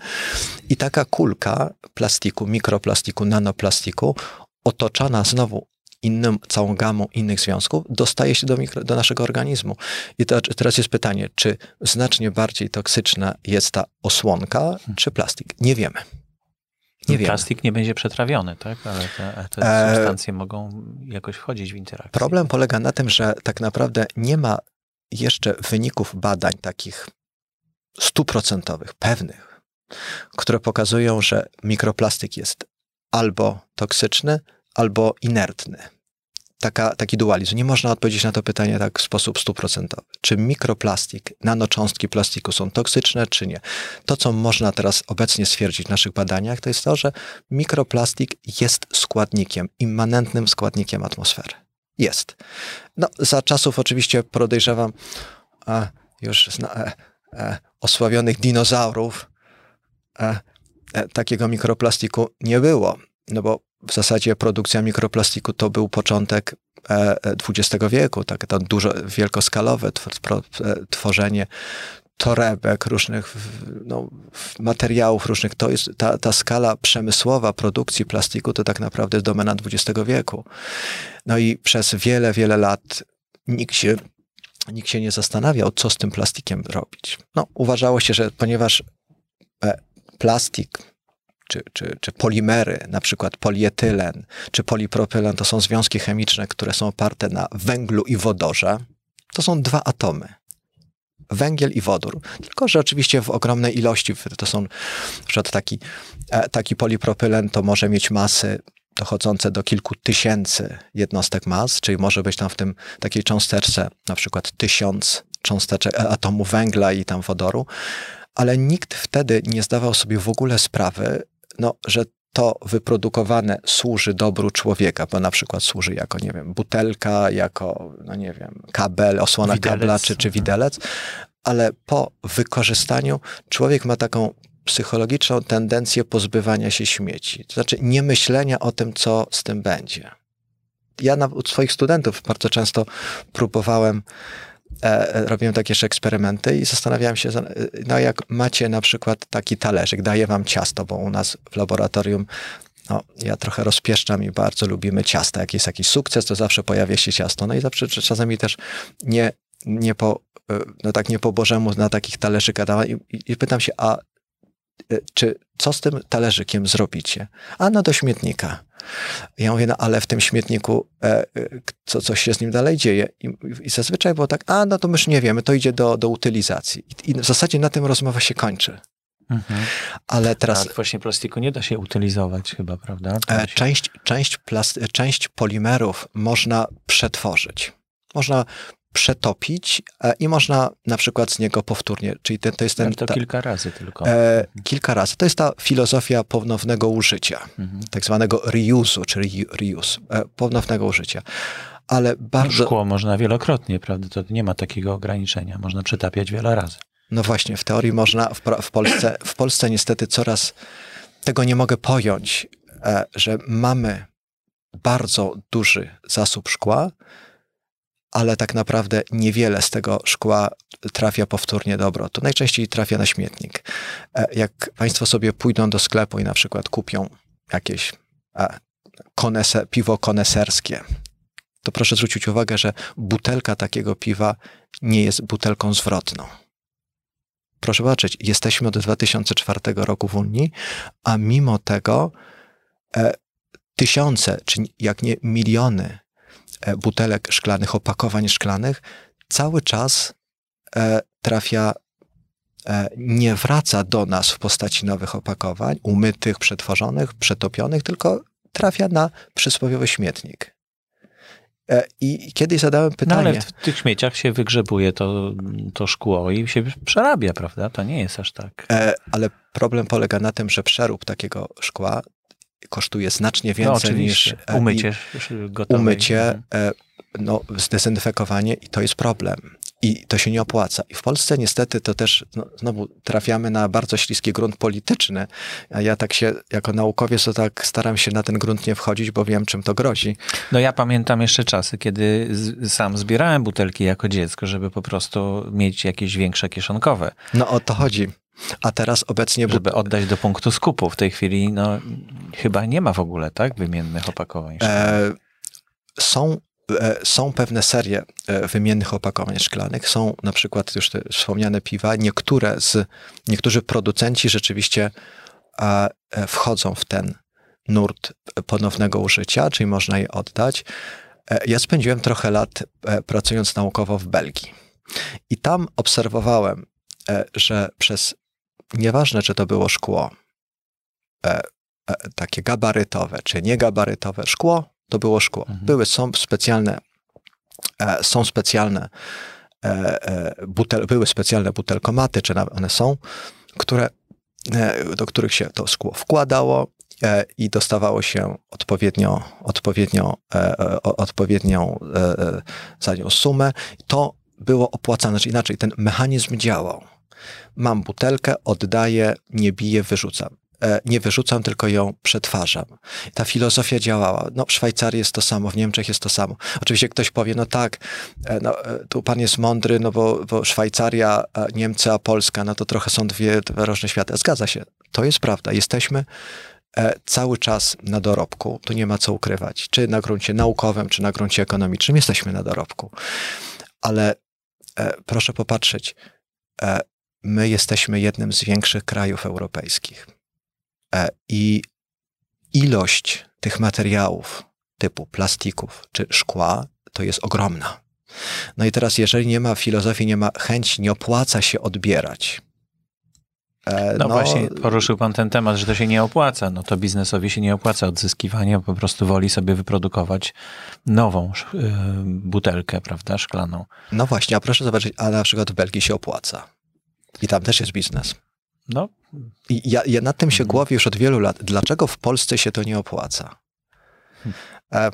I 0.69 0.77
taka 0.77 1.05
kulka 1.05 1.75
plastiku, 1.95 2.47
mikroplastiku, 2.47 3.25
nanoplastiku, 3.25 4.17
otoczona 4.65 5.25
znowu 5.25 5.67
innym, 6.03 6.39
całą 6.49 6.75
gamą 6.75 7.07
innych 7.15 7.41
związków, 7.41 7.85
dostaje 7.89 8.35
się 8.35 8.47
do, 8.47 8.57
mikro, 8.57 8.85
do 8.85 8.97
naszego 8.97 9.23
organizmu. 9.23 9.77
I 10.19 10.27
to, 10.27 10.41
teraz 10.41 10.79
jest 10.79 10.89
pytanie, 10.89 11.29
czy 11.35 11.57
znacznie 11.81 12.31
bardziej 12.31 12.71
toksyczna 12.71 13.35
jest 13.47 13.71
ta 13.71 13.85
osłonka, 14.03 14.77
czy 14.97 15.11
plastik? 15.11 15.55
Nie 15.61 15.75
wiemy. 15.75 16.01
Nie 17.09 17.19
wiem. 17.19 17.27
Plastik 17.27 17.65
nie 17.65 17.73
będzie 17.73 17.95
przetrawiony, 17.95 18.57
tak? 18.57 18.87
Ale 18.87 19.09
te, 19.17 19.49
te 19.51 19.63
e, 19.63 19.95
substancje 19.95 20.33
mogą 20.33 20.85
jakoś 21.07 21.37
wchodzić 21.37 21.73
w 21.73 21.77
interakcję. 21.77 22.11
Problem 22.13 22.47
polega 22.47 22.81
na 22.81 22.93
tym, 22.93 23.11
że 23.11 23.35
tak 23.43 23.61
naprawdę 23.61 24.07
nie 24.17 24.37
ma 24.37 24.59
jeszcze 25.13 25.55
wyników 25.71 26.21
badań 26.21 26.53
takich 26.61 27.09
stuprocentowych, 28.01 28.95
pewnych, 28.95 29.61
które 30.37 30.61
pokazują, 30.61 31.21
że 31.21 31.47
mikroplastik 31.63 32.37
jest 32.37 32.65
albo 33.13 33.61
toksyczny, 33.75 34.41
albo 34.75 35.15
inertny 35.23 35.79
taka, 36.65 36.97
taki 36.97 37.17
dualizm. 37.17 37.57
Nie 37.57 37.65
można 37.65 37.91
odpowiedzieć 37.91 38.25
na 38.25 38.33
to 38.33 38.43
pytanie 38.43 38.79
tak 38.79 38.99
w 38.99 39.03
sposób 39.03 39.39
stuprocentowy. 39.39 40.03
Czy 40.21 40.37
mikroplastik, 40.37 41.33
nanocząstki 41.41 42.09
plastiku 42.09 42.53
są 42.53 42.71
toksyczne, 42.71 43.27
czy 43.27 43.47
nie? 43.47 43.61
To, 44.07 44.17
co 44.17 44.33
można 44.33 44.73
teraz 44.73 45.03
obecnie 45.07 45.47
stwierdzić 45.47 45.87
w 45.87 45.91
naszych 45.91 46.13
badaniach, 46.13 46.61
to 46.61 46.71
jest 46.71 46.85
to, 46.85 46.97
że 46.97 47.13
mikroplastik 47.51 48.31
jest 48.61 48.87
składnikiem, 48.93 49.69
immanentnym 49.79 50.49
składnikiem 50.49 51.05
atmosfery. 51.05 51.55
Jest. 51.99 52.37
No, 52.97 53.09
za 53.19 53.43
czasów 53.43 53.79
oczywiście 53.79 54.23
podejrzewam 54.23 54.93
a, 55.67 55.87
już 56.23 56.49
zna, 56.53 56.75
e, 56.75 56.93
e, 57.33 57.59
osławionych 57.81 58.41
dinozaurów 58.41 59.31
e, 60.21 60.41
takiego 61.13 61.49
mikroplastiku 61.49 62.29
nie 62.41 62.61
było. 62.61 62.99
No 63.29 63.43
bo 63.43 63.61
w 63.89 63.95
zasadzie 63.95 64.37
produkcja 64.37 64.83
mikroplastiku 64.83 65.53
to 65.53 65.71
był 65.71 65.89
początek 65.89 66.55
XX 67.49 67.85
e, 67.85 67.89
wieku, 67.89 68.25
takie 68.25 68.47
to 68.47 68.59
dużo, 68.59 68.93
wielkoskalowe 69.17 69.89
e, 69.89 69.93
tworzenie 70.91 71.47
torebek, 72.17 72.87
różnych 72.87 73.35
no, 73.85 74.09
materiałów 74.59 75.27
różnych. 75.27 75.55
To 75.55 75.71
jest 75.71 75.91
ta, 75.97 76.19
ta 76.19 76.33
skala 76.33 76.77
przemysłowa 76.77 77.53
produkcji 77.53 78.05
plastiku 78.05 78.53
to 78.53 78.65
tak 78.65 78.81
naprawdę 78.81 79.23
domena 79.23 79.55
XX 79.67 80.01
wieku. 80.07 80.45
No 81.27 81.39
i 81.39 81.57
przez 81.57 81.95
wiele, 81.95 82.33
wiele 82.33 82.57
lat 82.57 83.05
nikt 83.47 83.75
się, 83.75 83.97
nikt 84.73 84.89
się 84.89 85.01
nie 85.01 85.11
zastanawiał, 85.11 85.71
co 85.71 85.91
z 85.91 85.97
tym 85.97 86.11
plastikiem 86.11 86.63
robić. 86.69 87.19
No, 87.35 87.47
uważało 87.55 88.01
się, 88.01 88.15
że 88.15 88.31
ponieważ 88.31 88.83
e, 89.65 89.79
plastik 90.19 90.94
czy, 91.49 91.63
czy, 91.73 91.97
czy 92.01 92.13
polimery, 92.13 92.79
na 92.89 93.01
przykład 93.01 93.37
polietylen 93.37 94.27
czy 94.51 94.65
polipropylen, 94.65 95.37
to 95.37 95.45
są 95.45 95.61
związki 95.61 95.99
chemiczne, 95.99 96.47
które 96.47 96.73
są 96.73 96.87
oparte 96.87 97.29
na 97.29 97.47
węglu 97.53 98.03
i 98.03 98.17
wodorze. 98.17 98.79
To 99.35 99.43
są 99.43 99.63
dwa 99.63 99.85
atomy. 99.85 100.29
Węgiel 101.31 101.71
i 101.71 101.81
wodór. 101.81 102.21
Tylko, 102.43 102.69
że 102.69 102.81
oczywiście 102.81 103.23
w 103.23 103.31
ogromnej 103.31 103.79
ilości. 103.79 104.15
To 104.37 104.47
są, 104.47 104.67
przykład 105.27 105.51
taki, 105.51 105.79
e, 106.31 106.49
taki 106.49 106.77
polipropylen 106.77 107.51
to 107.51 107.63
może 107.63 107.89
mieć 107.89 108.11
masy 108.11 108.59
dochodzące 108.97 109.51
do 109.51 109.63
kilku 109.63 109.95
tysięcy 109.95 110.79
jednostek 110.95 111.47
mas, 111.47 111.81
czyli 111.81 111.99
może 111.99 112.23
być 112.23 112.37
tam 112.37 112.51
w 112.51 112.57
tym 112.57 112.75
takiej 113.01 113.23
cząsteczce 113.23 113.89
na 114.09 114.15
przykład 114.15 114.53
tysiąc 114.57 115.25
cząsteczek 115.43 115.95
e, 115.95 116.09
atomu 116.09 116.45
węgla 116.45 116.93
i 116.93 117.05
tam 117.05 117.21
wodoru, 117.21 117.67
ale 118.35 118.59
nikt 118.59 118.95
wtedy 118.95 119.43
nie 119.47 119.63
zdawał 119.63 119.95
sobie 119.95 120.19
w 120.19 120.29
ogóle 120.29 120.59
sprawy, 120.59 121.23
no, 121.59 121.75
że 121.87 122.05
to 122.33 122.59
wyprodukowane 122.67 123.59
służy 123.67 124.15
dobru 124.15 124.51
człowieka, 124.51 125.07
bo 125.07 125.21
na 125.21 125.31
przykład 125.31 125.63
służy 125.63 125.95
jako, 125.95 126.19
nie 126.19 126.31
wiem, 126.35 126.55
butelka, 126.55 127.31
jako, 127.31 127.95
no 128.05 128.15
nie 128.15 128.33
wiem, 128.33 128.63
kabel, 128.73 129.21
osłona 129.21 129.55
widelec. 129.55 129.79
kabla 129.81 129.99
czy, 129.99 130.17
czy 130.17 130.31
widelec, 130.31 130.79
ale 131.45 131.71
po 131.87 132.11
wykorzystaniu 132.25 133.21
człowiek 133.49 133.85
ma 133.85 133.97
taką 133.97 134.35
psychologiczną 134.65 135.41
tendencję 135.43 136.05
pozbywania 136.05 136.71
się 136.71 136.87
śmieci. 136.87 137.45
To 137.45 137.55
znaczy 137.55 137.77
nie 137.81 138.03
myślenia 138.03 138.59
o 138.59 138.73
tym, 138.73 138.95
co 138.95 139.27
z 139.31 139.43
tym 139.43 139.63
będzie. 139.63 140.11
Ja 141.01 141.17
na, 141.17 141.27
u 141.27 141.43
swoich 141.47 141.73
studentów 141.73 142.23
bardzo 142.23 142.51
często 142.51 142.87
próbowałem 143.33 144.03
E, 144.85 145.15
e, 145.15 145.27
robiłem 145.27 145.55
takie 145.55 145.71
jeszcze 145.73 145.87
eksperymenty 145.87 146.57
i 146.57 146.65
zastanawiałem 146.65 147.17
się, 147.17 147.31
no 147.87 147.99
jak 147.99 148.17
macie 148.29 148.69
na 148.69 148.81
przykład 148.81 149.27
taki 149.31 149.57
talerzyk, 149.57 150.03
daję 150.03 150.27
wam 150.27 150.45
ciasto, 150.45 150.85
bo 150.85 150.97
u 150.97 151.11
nas 151.11 151.37
w 151.51 151.57
laboratorium 151.57 152.27
no, 152.91 153.03
ja 153.17 153.37
trochę 153.37 153.65
rozpieszczam 153.65 154.23
i 154.23 154.31
bardzo 154.31 154.67
lubimy 154.67 155.05
ciasta. 155.05 155.41
Jak 155.41 155.55
jest 155.55 155.67
jakiś 155.67 155.87
sukces, 155.87 156.25
to 156.25 156.35
zawsze 156.35 156.63
pojawia 156.63 156.97
się 156.97 157.13
ciasto. 157.13 157.47
No 157.47 157.55
i 157.55 157.61
zawsze 157.61 157.89
czasami 157.89 158.39
też 158.39 158.57
nie, 159.03 159.33
nie 159.67 159.95
po, 159.95 160.21
e, 160.51 160.59
no 160.85 160.93
tak 160.93 161.09
nie 161.09 161.19
po 161.19 161.33
Bożemu 161.33 161.75
na 161.75 161.89
takich 161.89 162.19
talerzykach 162.19 162.67
dałem 162.67 162.89
i, 162.89 162.99
i 163.27 163.37
pytam 163.37 163.61
się, 163.61 163.73
a 163.77 163.99
czy 165.15 165.35
co 165.59 165.73
z 165.73 165.81
tym 165.81 166.01
talerzykiem 166.09 166.67
zrobicie? 166.67 167.29
A 167.59 167.71
no 167.71 167.83
do 167.83 167.93
śmietnika. 167.93 168.65
Ja 169.39 169.53
mówię, 169.53 169.67
no 169.67 169.75
ale 169.79 170.01
w 170.01 170.07
tym 170.07 170.21
śmietniku 170.21 170.89
e, 171.03 171.07
e, 171.07 171.27
co, 171.85 172.01
coś 172.01 172.21
się 172.21 172.35
z 172.35 172.41
nim 172.41 172.51
dalej 172.51 172.77
dzieje. 172.77 173.09
I, 173.21 173.29
I, 173.63 173.71
zazwyczaj 173.71 174.15
było 174.15 174.27
tak, 174.27 174.45
a 174.47 174.67
no 174.67 174.79
to 174.79 174.89
my 174.89 174.93
już 174.93 175.07
nie 175.07 175.21
wiemy, 175.21 175.43
to 175.43 175.53
idzie 175.53 175.73
do, 175.73 175.97
do 175.97 176.09
utylizacji. 176.09 176.85
I, 177.05 177.11
I, 177.11 177.15
w 177.15 177.25
zasadzie 177.25 177.59
na 177.59 177.71
tym 177.71 177.87
rozmowa 177.87 178.21
się 178.21 178.35
kończy. 178.35 178.81
Mhm. 179.31 179.65
Ale 180.07 180.37
teraz... 180.37 180.61
Ale 180.61 180.75
właśnie 180.75 180.99
plastiku 180.99 181.41
nie 181.41 181.53
da 181.53 181.63
się 181.63 181.79
utylizować 181.79 182.55
chyba, 182.55 182.77
prawda? 182.77 183.19
E, 183.29 183.47
część, 183.47 183.91
część, 184.05 184.39
plast, 184.39 184.81
część 184.93 185.29
polimerów 185.29 186.09
można 186.15 186.67
przetworzyć. 186.87 187.73
Można 188.15 188.45
przetopić 188.95 189.83
e, 190.05 190.15
i 190.19 190.29
można 190.29 190.71
na 190.87 190.97
przykład 190.97 191.31
z 191.31 191.39
niego 191.39 191.63
powtórnie, 191.63 192.15
czyli 192.23 192.39
ten, 192.39 192.53
to 192.53 192.65
jest 192.65 192.77
ten... 192.77 192.93
to 192.93 193.07
ta, 193.07 193.15
kilka 193.15 193.41
razy 193.41 193.71
tylko. 193.71 194.07
E, 194.07 194.47
kilka 194.65 194.95
razy. 194.95 195.17
To 195.17 195.27
jest 195.27 195.39
ta 195.39 195.53
filozofia 195.61 196.25
ponownego 196.25 196.89
użycia, 196.89 197.41
mhm. 197.59 197.81
tak 197.91 198.05
zwanego 198.05 198.37
reuse'u, 198.37 199.05
czyli 199.07 199.47
reuse, 199.61 199.99
e, 200.11 200.23
ponownego 200.37 200.87
użycia. 200.87 201.23
Ale 201.89 202.15
bardzo... 202.19 202.65
Szkło 202.65 202.85
można 202.85 203.19
wielokrotnie, 203.19 203.81
prawda? 203.81 204.09
To 204.09 204.25
nie 204.31 204.45
ma 204.45 204.55
takiego 204.55 204.95
ograniczenia. 204.95 205.59
Można 205.59 205.83
przetapiać 205.83 206.33
wiele 206.33 206.55
razy. 206.55 206.77
No 207.11 207.23
właśnie, 207.23 207.57
w 207.57 207.65
teorii 207.65 207.93
można, 207.93 208.29
w, 208.29 208.41
w 208.63 208.71
Polsce, 208.71 209.17
w 209.25 209.35
Polsce 209.35 209.71
niestety 209.71 210.07
coraz 210.07 210.55
tego 211.25 211.45
nie 211.45 211.57
mogę 211.57 211.77
pojąć, 211.77 212.47
e, 212.83 213.05
że 213.17 213.39
mamy 213.49 214.05
bardzo 214.83 215.35
duży 215.51 215.91
zasób 216.09 216.49
szkła, 216.49 216.91
ale 218.15 218.37
tak 218.37 218.55
naprawdę 218.55 219.03
niewiele 219.11 219.63
z 219.63 219.71
tego 219.71 220.01
szkła 220.05 220.49
trafia 220.93 221.27
powtórnie 221.27 221.77
do 221.77 221.87
obrotu. 221.87 222.21
Najczęściej 222.23 222.69
trafia 222.69 222.99
na 222.99 223.07
śmietnik. 223.07 223.65
E, 224.15 224.27
jak 224.33 224.71
Państwo 224.77 225.07
sobie 225.07 225.33
pójdą 225.33 225.71
do 225.71 225.79
sklepu 225.79 226.19
i 226.19 226.25
na 226.25 226.35
przykład 226.35 226.69
kupią 226.69 227.09
jakieś 227.53 227.93
konese, 229.15 229.67
piwo 229.67 229.99
koneserskie, 229.99 230.85
to 231.63 231.73
proszę 231.73 231.97
zwrócić 231.97 232.29
uwagę, 232.29 232.59
że 232.59 232.73
butelka 232.97 233.57
takiego 233.57 233.97
piwa 233.97 234.37
nie 234.83 235.05
jest 235.05 235.23
butelką 235.23 235.75
zwrotną. 235.75 236.25
Proszę 237.61 237.83
zobaczyć, 237.83 238.17
jesteśmy 238.21 238.69
od 238.69 238.79
2004 238.79 239.61
roku 239.77 240.09
w 240.09 240.15
Unii, 240.15 240.51
a 241.05 241.17
mimo 241.19 241.59
tego 241.59 242.13
e, 242.97 243.13
tysiące, 243.77 244.41
czy 244.45 244.63
jak 244.79 245.03
nie 245.03 245.17
miliony 245.23 245.99
E, 245.99 246.04
butelek 246.79 247.29
szklanych, 247.31 247.75
opakowań 247.75 248.29
szklanych, 248.29 248.83
cały 249.29 249.61
czas 249.61 250.15
e, 250.77 251.01
trafia, 251.23 251.73
e, 252.67 252.89
nie 252.97 253.35
wraca 253.35 253.85
do 253.85 254.07
nas 254.07 254.31
w 254.31 254.39
postaci 254.39 254.87
nowych 254.87 255.15
opakowań, 255.15 255.77
umytych, 255.83 256.39
przetworzonych, 256.39 257.15
przetopionych, 257.15 257.83
tylko 257.83 258.21
trafia 258.53 258.89
na 258.89 259.11
przysłowiowy 259.35 259.87
śmietnik. 259.87 260.55
I 262.01 262.33
kiedyś 262.33 262.61
zadałem 262.61 262.93
pytanie. 262.93 263.23
No 263.23 263.29
ale 263.29 263.41
w 263.41 263.53
tych 263.53 263.79
śmieciach 263.79 264.17
się 264.17 264.33
wygrzebuje 264.33 264.93
to, 264.93 265.33
to 265.75 265.87
szkło 265.87 266.31
i 266.31 266.49
się 266.49 266.63
przerabia, 266.85 267.33
prawda? 267.33 267.71
To 267.71 267.83
nie 267.83 268.01
jest 268.01 268.21
aż 268.21 268.33
tak. 268.33 268.67
ale 269.13 269.31
problem 269.53 269.87
polega 269.87 270.21
na 270.21 270.33
tym, 270.33 270.51
że 270.51 270.63
przerób 270.63 271.05
takiego 271.05 271.49
szkła 271.61 272.03
kosztuje 272.69 273.11
znacznie 273.11 273.51
no, 273.51 273.55
więcej 273.55 273.91
no, 273.91 273.99
niż 273.99 274.35
e, 274.47 274.55
umycie. 274.57 274.95
Umycie, 275.69 276.21
mhm. 276.23 276.43
e, 276.55 276.73
no, 277.19 277.41
zdezynfekowanie 277.57 278.55
i 278.55 278.69
to 278.69 278.81
jest 278.81 278.95
problem. 278.95 279.57
I 279.83 280.05
to 280.09 280.19
się 280.19 280.31
nie 280.31 280.43
opłaca. 280.43 280.83
I 280.89 280.95
w 280.95 281.03
Polsce 281.03 281.39
niestety 281.39 281.81
to 281.81 281.95
też 281.95 282.25
no, 282.37 282.47
znowu 282.57 282.89
trafiamy 283.05 283.51
na 283.51 283.69
bardzo 283.69 283.97
śliski 283.97 284.33
grunt 284.33 284.57
polityczny. 284.57 285.27
A 285.71 285.81
ja 285.81 285.97
tak 285.97 286.13
się, 286.13 286.33
jako 286.53 286.73
naukowiec, 286.73 287.25
to 287.25 287.33
tak 287.33 287.67
staram 287.67 287.97
się 287.97 288.11
na 288.11 288.23
ten 288.23 288.39
grunt 288.39 288.67
nie 288.67 288.75
wchodzić, 288.75 289.11
bo 289.11 289.25
wiem, 289.25 289.47
czym 289.47 289.63
to 289.63 289.75
grozi. 289.75 290.17
No 290.53 290.59
ja 290.59 290.73
pamiętam 290.73 291.21
jeszcze 291.21 291.45
czasy, 291.45 291.79
kiedy 291.79 292.29
z, 292.31 292.73
sam 292.73 292.99
zbierałem 292.99 293.43
butelki 293.43 293.85
jako 293.85 294.09
dziecko, 294.09 294.47
żeby 294.47 294.71
po 294.71 294.83
prostu 294.83 295.47
mieć 295.53 295.85
jakieś 295.85 296.17
większe 296.17 296.49
kieszonkowe. 296.49 297.13
No 297.35 297.49
o 297.49 297.61
to 297.61 297.75
chodzi. 297.75 298.09
A 298.63 298.73
teraz 298.73 299.05
obecnie... 299.09 299.49
Żeby 299.49 299.73
oddać 299.73 300.07
do 300.07 300.17
punktu 300.17 300.51
skupu. 300.51 300.91
W 300.91 300.97
tej 300.97 301.11
chwili 301.11 301.53
no, 301.53 301.81
chyba 302.37 302.67
nie 302.67 302.81
ma 302.81 302.93
w 302.93 302.99
ogóle, 302.99 303.31
tak? 303.31 303.55
Wymiennych 303.55 304.09
opakowań. 304.09 304.59
E, 304.63 305.13
są 306.01 306.37
E, 306.71 306.97
są 307.05 307.33
pewne 307.33 307.63
serie 307.63 308.03
e, 308.27 308.49
wymiennych 308.49 308.95
opakowań 308.95 309.39
szklanych, 309.39 309.89
są 309.89 310.15
na 310.23 310.33
przykład 310.33 310.77
już 310.77 310.91
te 310.91 311.01
wspomniane 311.13 311.61
piwa. 311.61 311.97
Niektóre 311.97 312.61
z, 312.61 312.87
niektórzy 313.29 313.63
producenci 313.63 314.29
rzeczywiście 314.29 314.91
e, 315.61 315.89
wchodzą 316.27 316.75
w 316.75 316.85
ten 316.85 317.15
nurt 317.69 318.13
ponownego 318.47 318.99
użycia, 318.99 319.51
czyli 319.51 319.67
można 319.67 319.99
je 319.99 320.09
oddać. 320.09 320.65
Ja 321.47 321.59
spędziłem 321.59 322.01
trochę 322.01 322.31
lat 322.31 322.63
pracując 323.07 323.57
naukowo 323.57 323.99
w 323.99 324.07
Belgii. 324.07 324.55
I 325.31 325.37
tam 325.37 325.69
obserwowałem, 325.77 326.67
że 327.37 327.69
przez 327.79 328.15
nieważne, 328.79 329.23
czy 329.23 329.35
to 329.35 329.47
było 329.47 329.69
szkło 329.69 330.11
takie 332.15 332.43
gabarytowe, 332.43 333.19
czy 333.25 333.43
niegabarytowe, 333.43 334.23
szkło 334.27 334.75
to 334.89 334.99
było 334.99 335.21
szkło. 335.21 335.43
Mhm. 335.43 335.67
Były, 335.67 335.87
są 335.87 336.11
specjalne, 336.17 336.79
e, 337.81 338.05
są 338.05 338.25
specjalne 338.25 338.89
e, 339.65 339.69
e, 340.09 340.47
butel, 340.47 340.87
były 340.87 341.07
specjalne 341.07 341.53
butelkomaty, 341.53 342.23
czy 342.23 342.35
one 342.35 342.71
są, 342.71 342.97
które, 343.59 343.89
do 344.97 345.07
których 345.07 345.35
się 345.35 345.51
to 345.51 345.67
szkło 345.67 345.93
wkładało 345.93 346.67
i 347.39 347.51
dostawało 347.51 348.03
się 348.03 348.37
odpowiednio, 348.51 349.23
odpowiednio, 349.41 350.17
odpowiednią 350.83 351.79
za 352.81 352.95
nią 352.95 353.11
sumę. 353.11 353.53
To 353.87 354.15
było 354.39 354.71
opłacane, 354.71 355.21
czy 355.21 355.29
inaczej, 355.29 355.57
ten 355.57 355.73
mechanizm 355.77 356.37
działał. 356.37 356.85
Mam 357.57 357.83
butelkę, 357.83 358.35
oddaję, 358.45 359.15
nie 359.31 359.53
biję, 359.53 359.83
wyrzucam. 359.83 360.37
E, 360.65 360.81
nie 360.85 361.01
wyrzucam, 361.01 361.43
tylko 361.43 361.69
ją 361.69 361.95
przetwarzam. 362.03 362.65
Ta 363.15 363.25
filozofia 363.25 363.79
działała. 363.79 364.29
No, 364.35 364.47
w 364.47 364.53
Szwajcarii 364.53 364.99
jest 364.99 365.13
to 365.13 365.23
samo, 365.23 365.51
w 365.51 365.57
Niemczech 365.57 365.89
jest 365.89 366.01
to 366.01 366.09
samo. 366.09 366.37
Oczywiście 366.63 366.89
ktoś 366.89 367.11
powie, 367.11 367.35
no 367.35 367.47
tak, 367.47 367.79
e, 368.27 368.41
no, 368.43 368.65
e, 368.65 368.87
tu 368.89 369.03
pan 369.03 369.21
jest 369.21 369.39
mądry, 369.39 369.81
no 369.81 369.93
bo, 369.93 370.25
bo 370.25 370.45
Szwajcaria, 370.45 371.25
Niemcy, 371.55 371.93
a 371.93 371.99
Polska, 371.99 372.45
no 372.45 372.55
to 372.55 372.65
trochę 372.65 372.91
są 372.91 373.07
dwie, 373.07 373.41
dwie 373.41 373.65
różne 373.65 373.89
światy. 373.89 374.17
Zgadza 374.17 374.47
się, 374.47 374.63
to 374.93 375.05
jest 375.05 375.19
prawda. 375.19 375.53
Jesteśmy 375.53 376.05
cały 377.07 377.39
czas 377.39 377.77
na 377.83 378.01
dorobku, 378.01 378.61
tu 378.65 378.73
nie 378.73 378.87
ma 378.87 378.99
co 378.99 379.13
ukrywać. 379.13 379.69
Czy 379.71 379.89
na 379.89 380.01
gruncie 380.01 380.35
naukowym, 380.35 380.89
czy 380.89 381.03
na 381.03 381.13
gruncie 381.13 381.43
ekonomicznym, 381.43 381.97
jesteśmy 381.97 382.33
na 382.33 382.43
dorobku. 382.43 382.91
Ale 383.81 384.15
proszę 385.07 385.33
popatrzeć, 385.33 385.95
my 387.25 387.49
jesteśmy 387.49 388.01
jednym 388.01 388.33
z 388.33 388.45
większych 388.45 388.85
krajów 388.85 389.27
europejskich. 389.27 390.07
E, 390.95 391.09
I 391.29 391.63
ilość 392.53 393.27
tych 393.41 393.61
materiałów 393.61 394.43
typu 394.79 395.07
plastików 395.07 395.85
czy 395.93 396.07
szkła 396.11 396.67
to 396.93 397.03
jest 397.03 397.25
ogromna. 397.25 397.81
No 398.57 398.65
i 398.65 398.71
teraz, 398.71 398.99
jeżeli 398.99 399.27
nie 399.27 399.41
ma 399.41 399.55
filozofii, 399.55 400.07
nie 400.07 400.17
ma 400.17 400.31
chęci, 400.39 400.83
nie 400.83 400.93
opłaca 400.93 401.43
się 401.43 401.61
odbierać. 401.61 402.43
E, 403.67 403.93
no, 403.99 404.09
no, 404.09 404.15
właśnie, 404.15 404.49
poruszył 404.49 404.97
pan 404.97 405.13
ten 405.13 405.31
temat, 405.31 405.57
że 405.57 405.67
to 405.67 405.75
się 405.75 405.87
nie 405.87 406.03
opłaca. 406.03 406.51
No 406.51 406.63
to 406.63 406.77
biznesowi 406.77 407.31
się 407.31 407.41
nie 407.41 407.55
opłaca 407.55 407.87
odzyskiwanie, 407.87 408.61
po 408.61 408.75
prostu 408.75 409.07
woli 409.07 409.31
sobie 409.31 409.55
wyprodukować 409.55 410.35
nową 410.87 411.33
y, 411.55 411.73
butelkę, 412.05 412.81
prawda, 412.81 413.19
szklaną. 413.19 413.65
No 413.93 414.07
właśnie, 414.07 414.37
a 414.37 414.41
proszę 414.41 414.65
zobaczyć, 414.65 414.95
a 414.97 415.11
na 415.11 415.23
przykład 415.23 415.51
w 415.51 415.55
Belgii 415.55 415.81
się 415.81 415.95
opłaca. 415.95 416.54
I 417.23 417.29
tam 417.29 417.43
też 417.43 417.61
jest 417.61 417.73
biznes. 417.73 418.15
No. 418.69 418.89
I 419.49 419.71
ja, 419.71 419.83
ja 419.87 420.01
nad 420.01 420.17
tym 420.17 420.31
się 420.31 420.43
mhm. 420.43 420.49
głowię 420.49 420.75
już 420.75 420.87
od 420.87 420.97
wielu 420.97 421.21
lat. 421.21 421.39
Dlaczego 421.43 421.87
w 421.87 421.99
Polsce 421.99 422.39
się 422.39 422.53
to 422.53 422.63
nie 422.63 422.79
opłaca? 422.79 423.37
E, 424.73 424.91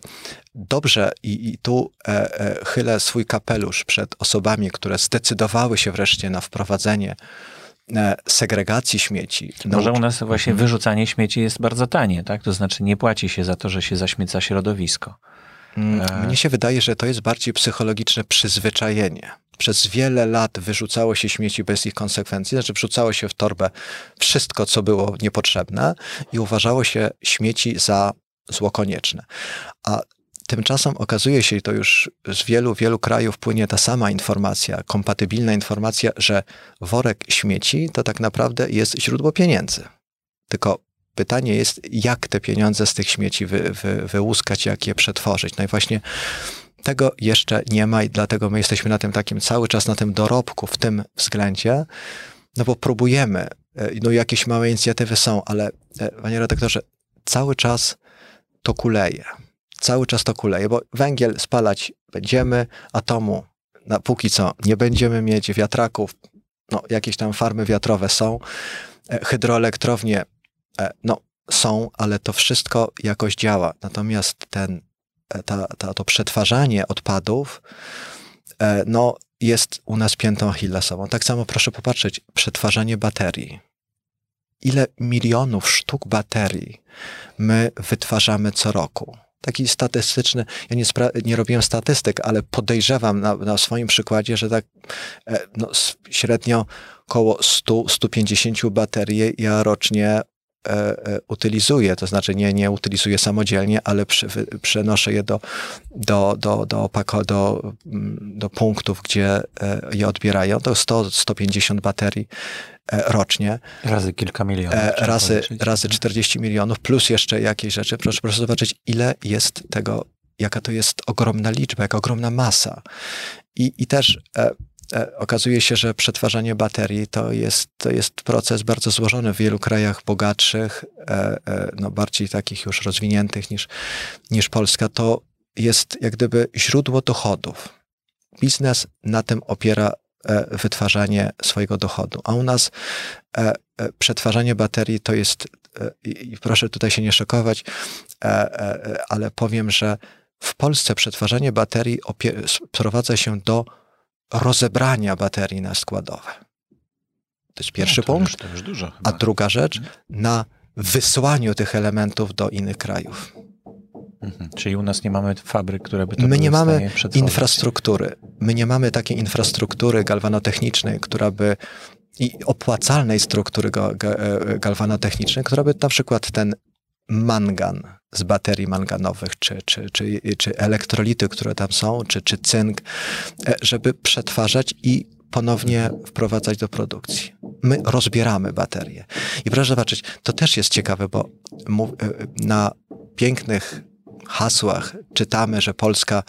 dobrze, 0.55 1.13
i, 1.23 1.49
i 1.49 1.59
tu 1.59 1.93
e, 2.09 2.41
e, 2.41 2.65
chylę 2.65 3.01
swój 3.01 3.27
kapelusz 3.27 3.85
przed 3.85 4.15
osobami, 4.19 4.71
które 4.71 4.99
zdecydowały 4.99 5.79
się 5.79 5.93
wreszcie 5.93 6.31
na 6.31 6.41
wprowadzenie 6.41 7.17
e, 7.97 8.17
segregacji 8.27 8.99
śmieci. 8.99 9.53
Może 9.65 9.93
u 9.93 9.99
nas 9.99 10.19
właśnie 10.23 10.53
mhm. 10.53 10.57
wyrzucanie 10.57 11.07
śmieci 11.07 11.41
jest 11.41 11.61
bardzo 11.61 11.87
tanie, 11.87 12.25
tak? 12.25 12.43
To 12.43 12.53
znaczy 12.53 12.83
nie 12.83 12.97
płaci 12.97 13.29
się 13.29 13.45
za 13.45 13.57
to, 13.57 13.69
że 13.69 13.83
się 13.83 13.97
zaśmieca 13.97 14.41
środowisko. 14.41 15.19
Mm, 15.77 16.01
e. 16.01 16.27
Mnie 16.27 16.37
się 16.37 16.49
wydaje, 16.49 16.81
że 16.81 16.97
to 16.97 17.07
jest 17.07 17.21
bardziej 17.21 17.55
psychologiczne 17.55 18.25
przyzwyczajenie 18.25 19.31
przez 19.61 19.87
wiele 19.87 20.27
lat 20.27 20.59
wyrzucało 20.61 21.15
się 21.15 21.29
śmieci 21.29 21.65
bez 21.65 21.87
ich 21.87 21.95
konsekwencji, 21.95 22.57
znaczy 22.57 22.73
wrzucało 22.73 23.13
się 23.13 23.29
w 23.29 23.35
torbę 23.35 23.71
wszystko, 24.19 24.67
co 24.67 24.83
było 24.83 25.17
niepotrzebne 25.23 25.95
i 26.33 26.39
uważało 26.39 26.85
się 26.85 27.11
śmieci 27.25 27.79
za 27.79 28.13
zło 28.49 28.71
konieczne. 28.71 29.25
A 29.87 30.01
Tymczasem 30.49 30.97
okazuje 30.97 31.43
się, 31.43 31.57
i 31.57 31.63
to 31.63 31.73
już 31.73 32.11
z 32.33 32.45
wielu, 32.45 32.75
wielu 32.75 32.99
krajów 32.99 33.39
płynie 33.39 33.67
ta 33.67 33.79
sama 33.79 34.11
informacja, 34.11 34.83
kompatybilna 34.83 35.53
informacja, 35.53 36.11
że 36.17 36.43
worek 36.81 37.25
śmieci 37.29 37.91
to 37.93 38.03
tak 38.03 38.21
naprawdę 38.21 38.71
jest 38.71 39.01
źródło 39.01 39.33
pieniędzy. 39.33 39.85
Tylko 40.49 40.79
pytanie 41.15 41.55
jest, 41.55 41.81
jak 41.91 42.29
te 42.29 42.41
pieniądze 42.41 42.87
z 42.87 42.95
tych 42.95 43.11
śmieci 43.11 43.47
wy, 43.47 43.59
wy, 43.83 44.09
wyłuskać, 44.09 44.67
jak 44.67 44.87
je 44.87 44.95
przetworzyć. 44.95 45.57
No 45.57 45.65
i 45.65 45.67
właśnie 45.67 46.01
tego 46.83 47.13
jeszcze 47.21 47.63
nie 47.71 47.87
ma 47.87 48.03
i 48.03 48.11
dlatego 48.11 48.51
my 48.51 48.59
jesteśmy 48.59 48.91
na 48.91 48.99
tym 48.99 49.13
takim 49.13 49.41
cały 49.41 49.69
czas 49.69 49.87
na 49.87 49.95
tym 49.95 50.13
dorobku 50.13 50.67
w 50.67 50.79
tym 50.79 51.05
względzie, 51.17 51.85
no 52.57 52.65
bo 52.65 52.77
próbujemy, 52.77 53.41
e, 53.77 53.91
no 54.03 54.11
jakieś 54.11 54.47
małe 54.47 54.69
inicjatywy 54.69 55.17
są, 55.17 55.43
ale 55.45 55.71
e, 56.01 56.09
panie 56.09 56.39
redaktorze, 56.39 56.81
cały 57.25 57.57
czas 57.57 57.97
to 58.63 58.75
kuleje. 58.75 59.25
Cały 59.81 60.07
czas 60.07 60.25
to 60.25 60.35
kuleje, 60.35 60.69
bo 60.69 60.81
węgiel 60.93 61.41
spalać 61.41 61.93
będziemy, 62.13 62.67
atomu 62.93 63.43
na 63.87 64.01
póki 64.01 64.31
co 64.31 64.53
nie 64.65 64.77
będziemy 64.77 65.23
mieć, 65.23 65.53
wiatraków, 65.53 66.15
no 66.73 66.83
jakieś 66.91 67.17
tam 67.17 67.33
farmy 67.33 67.65
wiatrowe 67.65 68.09
są, 68.09 68.39
e, 69.09 69.25
hydroelektrownie, 69.25 70.25
no 71.05 71.21
są, 71.51 71.91
ale 71.93 72.19
to 72.19 72.33
wszystko 72.33 72.93
jakoś 73.03 73.35
działa. 73.35 73.73
Natomiast 73.83 74.37
ten 74.51 74.90
ta, 75.45 75.67
ta, 75.79 75.95
to 75.95 76.05
przetwarzanie 76.05 76.89
odpadów 76.89 77.63
e, 78.59 78.85
no, 78.87 79.17
jest 79.41 79.83
u 79.85 79.97
nas 79.97 80.17
piętą 80.17 80.49
Achillesową. 80.49 81.09
Tak 81.09 81.25
samo 81.25 81.47
proszę 81.47 81.71
popatrzeć, 81.71 82.21
przetwarzanie 82.35 82.97
baterii. 82.97 83.61
Ile 84.63 84.87
milionów 85.01 85.71
sztuk 85.71 86.09
baterii 86.09 86.83
my 87.39 87.71
wytwarzamy 87.91 88.53
co 88.53 88.73
roku? 88.73 89.17
Taki 89.41 89.69
statystyczny, 89.69 90.45
ja 90.71 90.77
nie, 90.77 90.85
nie 91.25 91.37
robiłem 91.37 91.63
statystyk, 91.63 92.21
ale 92.21 92.43
podejrzewam 92.43 93.21
na, 93.21 93.37
na 93.37 93.59
swoim 93.59 93.87
przykładzie, 93.87 94.37
że 94.37 94.51
tak 94.51 94.65
e, 95.27 95.39
no, 95.57 95.71
średnio 96.11 96.67
około 97.07 97.35
100-150 97.35 98.71
baterii 98.71 99.35
ja 99.39 99.63
rocznie 99.63 100.21
utylizuję, 101.29 101.97
to 101.97 102.07
znaczy 102.07 102.35
nie, 102.35 102.53
nie 102.53 102.71
utylizuję 102.71 103.19
samodzielnie, 103.19 103.81
ale 103.85 104.07
przy, 104.07 104.27
przenoszę 104.63 105.13
je 105.13 105.23
do, 105.23 105.41
do, 105.91 106.37
do, 106.39 106.67
do, 106.67 106.83
opako, 106.83 107.25
do, 107.25 107.73
mm, 107.87 108.33
do 108.39 108.51
punktów, 108.51 109.03
gdzie 109.03 109.43
e, 109.61 109.81
je 109.93 110.09
odbierają. 110.09 110.61
To 110.61 110.73
100-150 110.73 111.81
baterii 111.81 112.29
rocznie. 112.93 113.59
Razy 113.85 114.13
kilka 114.13 114.45
milionów. 114.45 114.79
Razy, 114.99 115.43
razy 115.61 115.89
40 115.89 116.41
milionów, 116.41 116.79
plus 116.79 117.11
jeszcze 117.11 117.41
jakieś 117.41 117.75
rzeczy. 117.75 117.99
Proszę, 117.99 118.21
proszę 118.23 118.41
zobaczyć, 118.41 118.75
ile 118.87 119.15
jest 119.25 119.63
tego, 119.71 120.05
jaka 120.39 120.61
to 120.61 120.73
jest 120.73 121.03
ogromna 121.07 121.51
liczba, 121.51 121.85
jaka 121.85 121.99
ogromna 121.99 122.31
masa. 122.31 122.83
I, 123.57 123.73
i 123.79 123.87
też 123.87 124.19
E, 124.39 124.51
okazuje 125.17 125.61
się, 125.61 125.77
że 125.77 125.95
przetwarzanie 125.95 126.55
baterii 126.55 127.07
to 127.07 127.33
jest, 127.33 127.69
to 127.77 127.91
jest 127.91 128.15
proces 128.15 128.63
bardzo 128.63 128.91
złożony 128.91 129.35
w 129.35 129.37
wielu 129.37 129.59
krajach 129.59 130.03
bogatszych, 130.05 130.85
e, 130.99 131.39
e, 131.47 131.71
no 131.77 131.91
bardziej 131.91 132.29
takich 132.29 132.67
już 132.67 132.83
rozwiniętych 132.83 133.51
niż, 133.51 133.69
niż 134.31 134.49
Polska. 134.49 134.89
To 134.89 135.21
jest 135.57 135.99
jak 136.01 136.13
gdyby 136.13 136.47
źródło 136.57 137.01
dochodów. 137.01 137.69
Biznes 138.41 138.87
na 139.05 139.23
tym 139.23 139.43
opiera 139.47 139.93
wytwarzanie 140.51 141.31
swojego 141.43 141.77
dochodu. 141.77 142.21
A 142.25 142.35
u 142.35 142.43
nas 142.43 142.71
przetwarzanie 143.99 144.55
baterii 144.55 145.01
to 145.01 145.15
jest, 145.15 145.49
i 146.05 146.37
proszę 146.37 146.69
tutaj 146.69 146.91
się 146.91 147.03
nie 147.03 147.13
szokować, 147.13 147.65
ale 149.09 149.31
powiem, 149.31 149.71
że 149.71 149.99
w 150.41 150.55
Polsce 150.55 150.95
przetwarzanie 150.95 151.53
baterii 151.53 151.99
sprowadza 152.47 153.17
się 153.17 153.41
do 153.41 153.65
rozebrania 154.33 155.17
baterii 155.17 155.61
na 155.61 155.75
składowe. 155.75 156.31
To 157.55 157.65
jest 157.65 157.73
pierwszy 157.73 158.01
No, 158.01 158.05
to 158.05 158.13
punkt. 158.13 158.53
Już, 158.53 158.63
dużo. 158.63 158.93
A 159.05 159.13
druga 159.13 159.49
rzecz, 159.49 159.81
na 160.11 160.45
wysłaniu 160.77 161.55
tych 161.55 161.75
elementów 161.75 162.35
do 162.35 162.49
innych 162.49 162.77
krajów. 162.77 163.33
Mhm. 164.21 164.51
Czyli 164.57 164.77
u 164.77 164.83
nas 164.83 165.05
nie 165.05 165.11
mamy 165.11 165.35
fabryk, 165.35 165.83
które 165.83 166.07
by 166.07 166.17
to 166.17 166.29
My 166.29 166.39
nie 166.39 166.51
mamy 166.51 166.91
infrastruktury. 167.15 168.17
My 168.41 168.55
nie 168.55 168.67
mamy 168.67 168.91
takiej 168.91 169.19
infrastruktury 169.19 170.05
galwanotechnicznej, 170.05 171.01
która 171.01 171.31
by 171.31 171.57
i 172.19 172.45
opłacalnej 172.45 173.21
struktury 173.21 173.71
e, 174.03 174.59
galwanotechnicznej, 174.59 175.45
która 175.45 175.65
by 175.65 175.75
na 175.83 175.89
przykład 175.89 176.31
ten 176.31 176.55
mangan 177.11 177.83
z 178.15 178.23
baterii 178.23 178.67
manganowych, 178.67 179.39
czy, 179.39 179.59
czy, 179.65 179.91
czy, 179.93 180.21
czy 180.39 180.57
elektrolity, 180.57 181.29
które 181.29 181.55
tam 181.55 181.73
są, 181.73 182.01
czy, 182.09 182.23
czy 182.23 182.39
cynk, 182.39 182.81
e, 183.47 183.55
żeby 183.63 183.95
przetwarzać 183.95 184.75
i 184.83 185.07
ponownie 185.31 185.91
wprowadzać 186.07 186.59
do 186.59 186.69
produkcji. 186.69 187.33
My 187.63 187.83
rozbieramy 187.85 188.53
baterie. 188.53 189.05
I 189.45 189.51
proszę 189.51 189.69
zobaczyć, 189.69 190.03
to 190.23 190.33
też 190.33 190.57
jest 190.57 190.73
ciekawe, 190.73 191.09
bo 191.09 191.21
e, 191.21 191.87
na 192.47 192.71
pięknych 193.17 193.83
hasłach 194.29 194.97
czytamy, 195.15 195.61
że 195.61 195.75
Polska 195.75 196.23